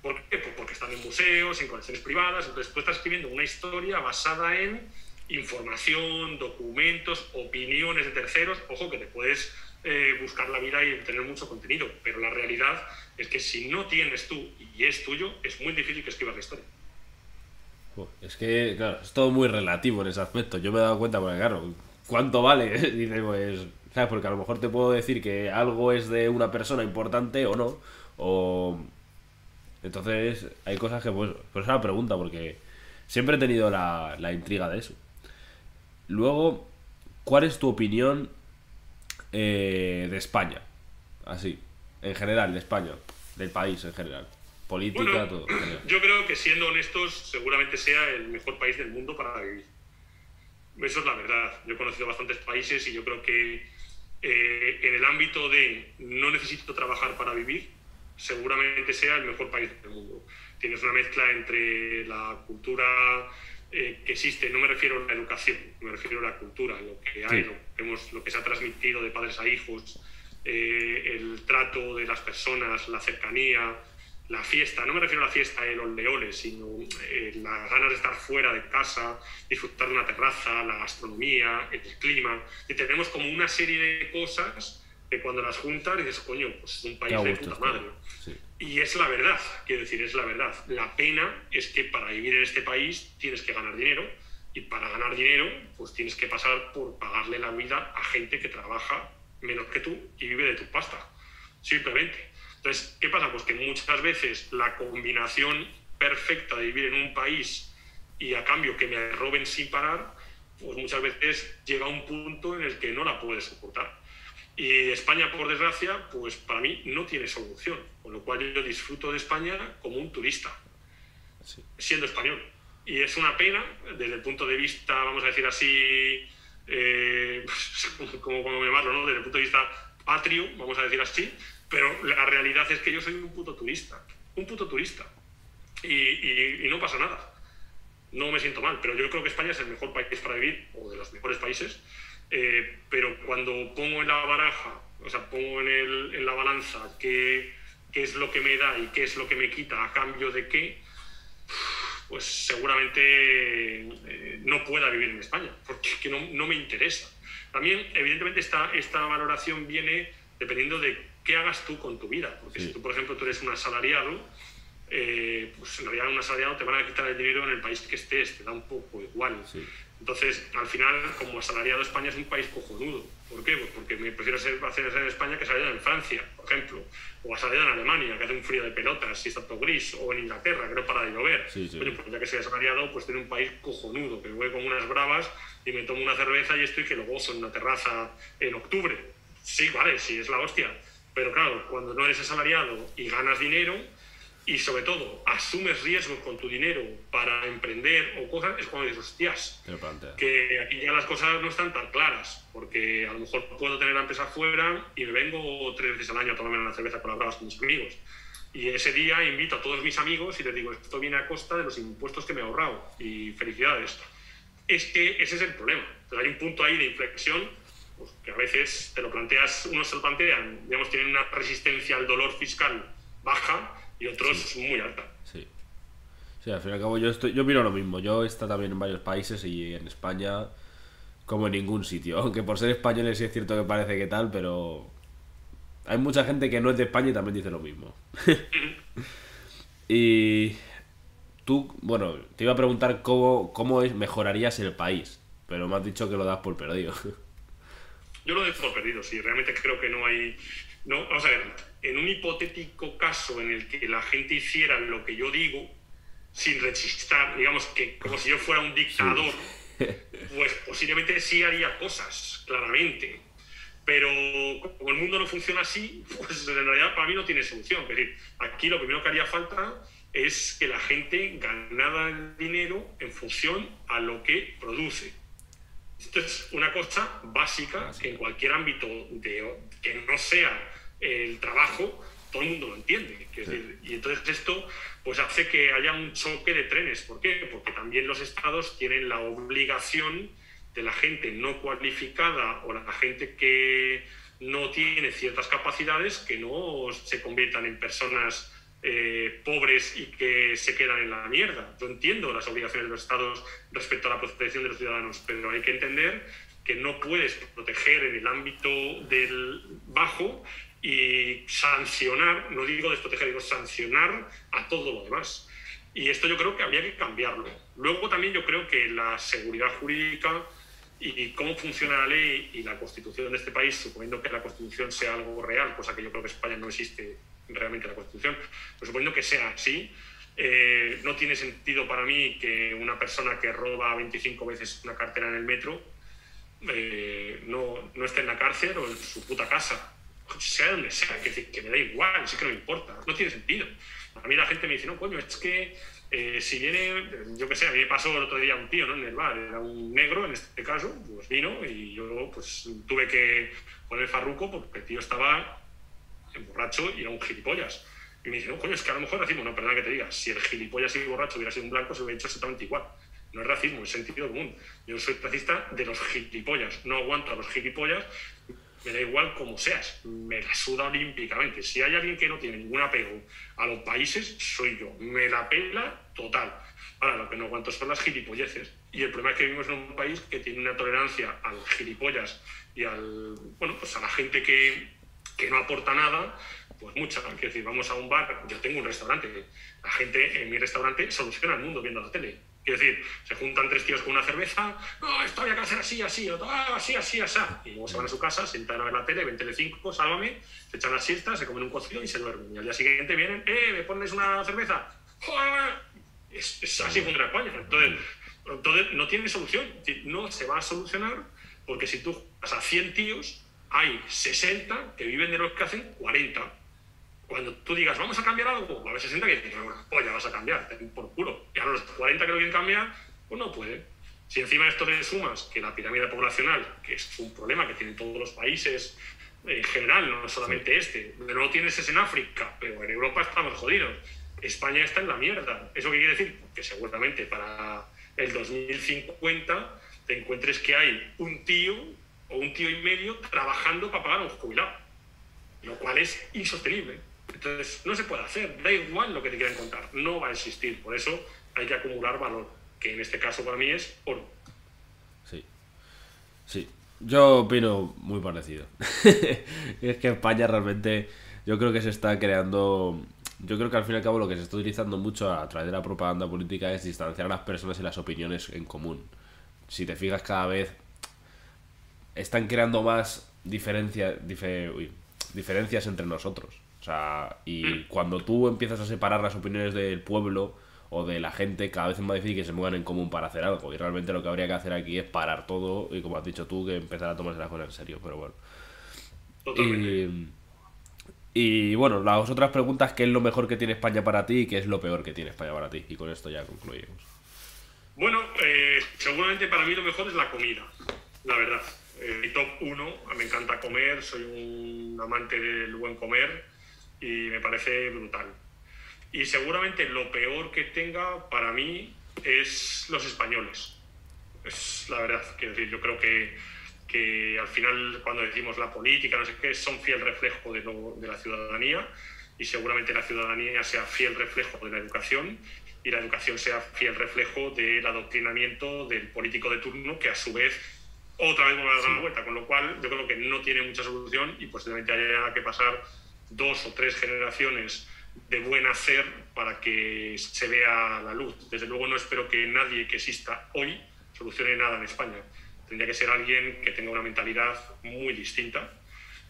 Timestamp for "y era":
356.96-357.10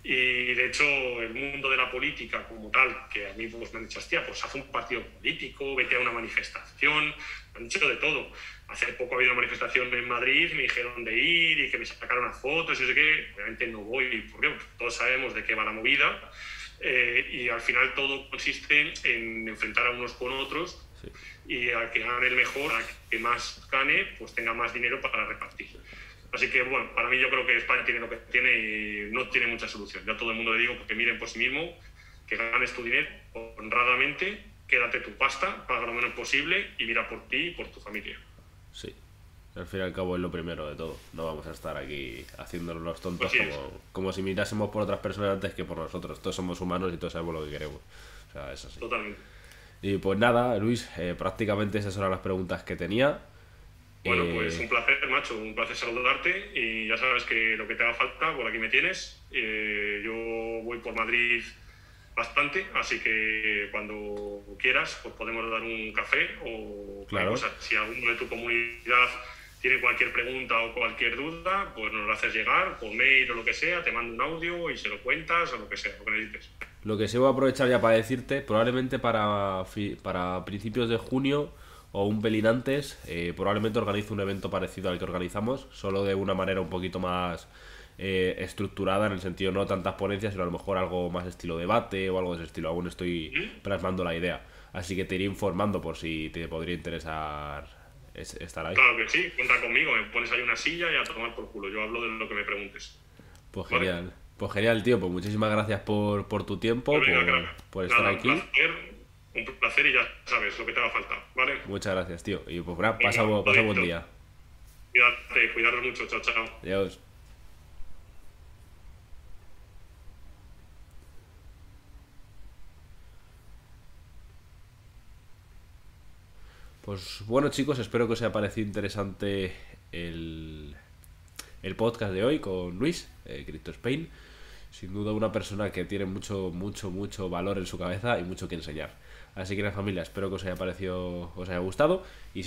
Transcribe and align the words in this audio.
Y 0.04 0.54
de 0.56 0.66
hecho, 0.66 0.84
el 1.22 1.34
mundo 1.34 1.70
de 1.70 1.78
la 1.78 1.92
política 1.92 2.48
como 2.48 2.72
tal, 2.72 3.08
que 3.14 3.28
a 3.28 3.34
mí 3.34 3.48
pues, 3.48 3.72
me 3.72 3.80
han 3.80 3.88
dicho, 3.88 4.00
hostia, 4.00 4.26
pues 4.26 4.44
haz 4.44 4.56
un 4.56 4.64
partido 4.72 5.04
político, 5.04 5.76
vete 5.76 5.96
a 5.96 6.00
una 6.00 6.12
manifestación, 6.12 7.10
me 7.54 7.58
han 7.58 7.64
dicho 7.70 7.88
de 7.88 7.98
todo. 7.98 8.32
Hace 8.68 8.94
poco 8.94 9.14
ha 9.14 9.18
habido 9.18 9.34
una 9.34 9.42
manifestación 9.42 9.94
en 9.94 10.08
Madrid, 10.08 10.54
me 10.54 10.64
dijeron 10.64 11.04
de 11.04 11.18
ir 11.18 11.60
y 11.60 11.70
que 11.70 11.78
me 11.78 11.86
sacaron 11.86 12.24
unas 12.24 12.42
fotos 12.42 12.80
y 12.80 12.84
no 12.84 12.88
sé 12.88 12.96
qué. 12.96 13.28
Obviamente 13.36 13.68
no 13.68 13.82
voy, 13.82 14.28
porque 14.32 14.56
todos 14.78 14.96
sabemos 14.96 15.36
de 15.36 15.44
qué 15.44 15.54
va 15.54 15.66
la 15.66 15.72
movida 15.72 16.32
eh, 16.80 17.28
y 17.32 17.50
al 17.50 17.62
final 17.62 17.94
todo 17.94 18.28
consiste 18.30 18.94
en 19.04 19.48
enfrentar 19.48 19.86
a 19.86 19.92
unos 19.92 20.14
con 20.14 20.32
otros 20.32 20.88
y 21.48 21.70
a 21.70 21.92
que 21.92 22.00
gane 22.00 22.28
el 22.28 22.36
mejor, 22.36 22.72
a 22.74 22.82
que 23.10 23.20
más 23.20 23.68
gane, 23.72 24.06
pues 24.18 24.34
tenga 24.34 24.54
más 24.54 24.74
dinero 24.74 25.00
para 25.00 25.26
repartir. 25.28 25.68
Así 26.34 26.50
que, 26.50 26.64
bueno, 26.64 26.94
para 26.96 27.10
mí 27.10 27.20
yo 27.20 27.30
creo 27.30 27.46
que 27.46 27.58
España 27.58 27.84
tiene 27.84 28.00
lo 28.00 28.10
que 28.10 28.16
tiene 28.16 28.52
y 28.52 29.10
no 29.12 29.28
tiene 29.30 29.48
mucha 29.48 29.68
solución. 29.68 30.06
Yo 30.06 30.14
a 30.14 30.18
todo 30.18 30.32
el 30.32 30.38
mundo 30.38 30.54
le 30.54 30.62
digo 30.62 30.76
que 30.88 30.96
miren 30.96 31.20
por 31.20 31.28
sí 31.28 31.40
mismo, 31.40 31.78
que 32.28 32.38
ganes 32.38 32.74
tu 32.74 32.84
dinero 32.84 33.08
honradamente, 33.34 34.42
quédate 34.68 35.02
tu 35.02 35.12
pasta, 35.12 35.68
paga 35.68 35.86
lo 35.86 35.94
menos 35.94 36.14
posible 36.14 36.72
y 36.78 36.86
mira 36.86 37.08
por 37.10 37.28
ti 37.28 37.48
y 37.48 37.52
por 37.52 37.68
tu 37.68 37.80
familia. 37.82 38.18
Sí, 38.72 38.94
al 39.56 39.68
fin 39.68 39.82
y 39.82 39.84
al 39.84 39.94
cabo 39.94 40.16
es 40.16 40.22
lo 40.22 40.32
primero 40.32 40.70
de 40.70 40.76
todo. 40.76 40.98
No 41.14 41.26
vamos 41.26 41.46
a 41.48 41.52
estar 41.52 41.76
aquí 41.76 42.26
haciéndonos 42.38 42.82
los 42.82 43.02
tontos 43.02 43.32
como, 43.32 43.82
como, 43.92 44.14
si 44.14 44.22
mirásemos 44.22 44.70
por 44.70 44.84
otras 44.84 45.00
personas 45.00 45.32
antes 45.32 45.54
que 45.54 45.66
por 45.66 45.78
nosotros. 45.78 46.22
Todos 46.22 46.36
somos 46.36 46.62
humanos 46.62 46.94
y 46.94 46.98
todos 46.98 47.14
sabemos 47.14 47.36
lo 47.36 47.46
que 47.46 47.52
queremos. 47.52 47.82
O 48.30 48.32
sea, 48.32 48.54
es 48.54 48.64
así. 48.64 48.80
Totalmente. 48.80 49.20
Y 49.82 49.98
pues 49.98 50.18
nada, 50.18 50.58
Luis, 50.58 50.90
eh, 50.98 51.16
prácticamente 51.18 51.80
esas 51.80 51.98
eran 51.98 52.12
las 52.12 52.20
preguntas 52.20 52.64
que 52.64 52.76
tenía. 52.76 53.20
Bueno, 54.04 54.24
eh, 54.24 54.32
pues 54.34 54.60
un 54.60 54.68
placer, 54.68 55.08
macho, 55.10 55.38
un 55.38 55.54
placer 55.54 55.76
saludarte 55.76 56.52
y 56.56 56.88
ya 56.88 56.98
sabes 56.98 57.24
que 57.24 57.56
lo 57.56 57.68
que 57.68 57.76
te 57.76 57.84
haga 57.84 57.94
falta, 57.94 58.36
por 58.36 58.48
aquí 58.48 58.58
me 58.58 58.70
tienes. 58.70 59.22
Eh, 59.32 60.02
yo 60.04 60.14
voy 60.64 60.80
por 60.80 60.96
Madrid 60.96 61.44
bastante, 62.16 62.66
así 62.76 63.00
que 63.00 63.70
cuando 63.72 64.42
quieras, 64.60 65.00
pues 65.04 65.14
podemos 65.16 65.50
dar 65.50 65.62
un 65.62 65.94
café 65.94 66.30
o 66.44 67.06
claro. 67.08 67.36
si 67.60 67.76
alguno 67.76 68.12
de 68.12 68.18
tu 68.18 68.28
comunidad 68.28 69.08
tiene 69.62 69.80
cualquier 69.80 70.12
pregunta 70.12 70.60
o 70.60 70.74
cualquier 70.74 71.16
duda, 71.16 71.72
pues 71.76 71.94
nos 71.94 72.08
lo 72.08 72.14
haces 72.14 72.34
llegar 72.34 72.80
por 72.80 72.92
mail 72.94 73.30
o 73.32 73.36
lo 73.36 73.46
que 73.46 73.54
sea, 73.54 73.84
te 73.84 73.92
mando 73.92 74.14
un 74.16 74.34
audio 74.34 74.72
y 74.72 74.78
se 74.78 74.90
lo 74.90 75.00
cuentas 75.02 75.54
o 75.54 75.58
lo 75.58 75.70
que 75.70 75.78
sea, 75.78 75.96
lo 76.00 76.06
que 76.06 76.12
necesites. 76.12 76.50
Lo 76.84 76.98
que 76.98 77.08
sí 77.08 77.20
voy 77.20 77.28
a 77.28 77.32
aprovechar 77.32 77.70
ya 77.70 77.80
para 77.80 77.96
decirte, 77.96 78.42
probablemente 78.42 78.98
para, 78.98 79.64
para 80.02 80.44
principios 80.44 80.90
de 80.90 80.98
junio 80.98 81.54
o 81.92 82.06
un 82.06 82.22
pelín 82.22 82.48
antes, 82.48 83.02
eh, 83.08 83.34
probablemente 83.36 83.80
organice 83.80 84.14
un 84.14 84.22
evento 84.22 84.50
parecido 84.50 84.90
al 84.90 84.98
que 84.98 85.04
organizamos, 85.04 85.68
solo 85.72 86.04
de 86.04 86.16
una 86.16 86.34
manera 86.34 86.62
un 86.62 86.70
poquito 86.70 87.00
más 87.00 87.48
eh, 87.98 88.36
estructurada, 88.40 89.08
en 89.08 89.12
el 89.14 89.20
sentido 89.20 89.52
no 89.52 89.66
tantas 89.66 89.96
ponencias, 89.96 90.34
sino 90.34 90.44
a 90.44 90.46
lo 90.46 90.52
mejor 90.52 90.78
algo 90.78 91.10
más 91.10 91.28
estilo 91.28 91.58
debate 91.58 92.10
o 92.10 92.18
algo 92.18 92.32
de 92.32 92.44
ese 92.44 92.48
estilo. 92.48 92.70
Aún 92.70 92.88
estoy 92.88 93.52
plasmando 93.62 94.04
la 94.04 94.16
idea. 94.16 94.46
Así 94.74 94.96
que 94.96 95.06
te 95.06 95.16
iré 95.16 95.26
informando 95.26 95.82
por 95.82 95.98
si 95.98 96.30
te 96.30 96.48
podría 96.48 96.76
interesar 96.76 97.68
estar 98.16 98.66
ahí. 98.66 98.76
Claro 98.76 98.98
que 98.98 99.10
sí, 99.10 99.32
cuenta 99.36 99.60
conmigo, 99.62 99.92
me 99.96 100.04
pones 100.04 100.32
ahí 100.32 100.42
una 100.42 100.56
silla 100.56 100.92
y 100.92 100.96
a 100.96 101.04
tomar 101.04 101.36
por 101.36 101.52
culo. 101.52 101.70
Yo 101.70 101.82
hablo 101.82 102.02
de 102.02 102.08
lo 102.08 102.28
que 102.28 102.34
me 102.34 102.44
preguntes. 102.44 103.00
Pues 103.52 103.68
genial. 103.68 104.14
Pues 104.38 104.52
genial, 104.54 104.82
tío. 104.82 105.00
Pues 105.00 105.12
muchísimas 105.12 105.52
gracias 105.52 105.82
por, 105.82 106.28
por 106.28 106.46
tu 106.46 106.58
tiempo, 106.58 106.94
pues 106.94 107.08
por, 107.70 107.86
estar 107.86 108.06
aquí. 108.08 108.30
Un 108.30 108.42
placer, 108.42 108.91
un 109.34 109.46
placer 109.46 109.86
y 109.86 109.94
ya 109.94 110.08
sabes 110.26 110.58
lo 110.60 110.66
que 110.66 110.74
te 110.74 110.80
haga 110.80 110.90
falta, 110.90 111.16
¿vale? 111.36 111.62
Muchas 111.66 111.94
gracias, 111.94 112.24
tío. 112.24 112.42
Y 112.48 112.62
pues 112.62 112.78
pasa, 112.78 113.26
pasa 113.44 113.62
buen 113.62 113.82
día. 113.82 114.06
Cuídate, 114.92 115.54
cuidado 115.54 115.82
mucho. 115.82 116.06
Chao, 116.08 116.22
chao. 116.22 116.46
Adiós. 116.62 117.00
Pues 126.82 127.24
bueno 127.28 127.50
chicos, 127.50 127.78
espero 127.78 128.08
que 128.08 128.14
os 128.14 128.22
haya 128.22 128.32
parecido 128.32 128.66
interesante 128.66 129.56
el, 129.92 130.76
el 131.62 131.76
podcast 131.76 132.12
de 132.12 132.26
hoy 132.26 132.40
con 132.40 132.80
Luis, 132.80 133.08
eh, 133.26 133.44
Crypto 133.46 133.72
Spain. 133.72 134.10
Sin 134.72 134.92
duda 134.94 135.12
una 135.12 135.32
persona 135.32 135.72
que 135.72 135.86
tiene 135.86 136.06
mucho, 136.06 136.50
mucho, 136.50 136.90
mucho 136.90 137.30
valor 137.30 137.60
en 137.60 137.66
su 137.66 137.78
cabeza 137.78 138.20
y 138.20 138.24
mucho 138.24 138.48
que 138.48 138.56
enseñar. 138.56 138.92
Así 139.36 139.56
que 139.56 139.64
la 139.64 139.72
familia, 139.72 140.02
espero 140.02 140.30
que 140.30 140.36
os 140.36 140.44
haya 140.44 140.56
parecido, 140.56 141.32
os 141.36 141.50
haya 141.50 141.60
gustado 141.60 142.04
y 142.34 142.44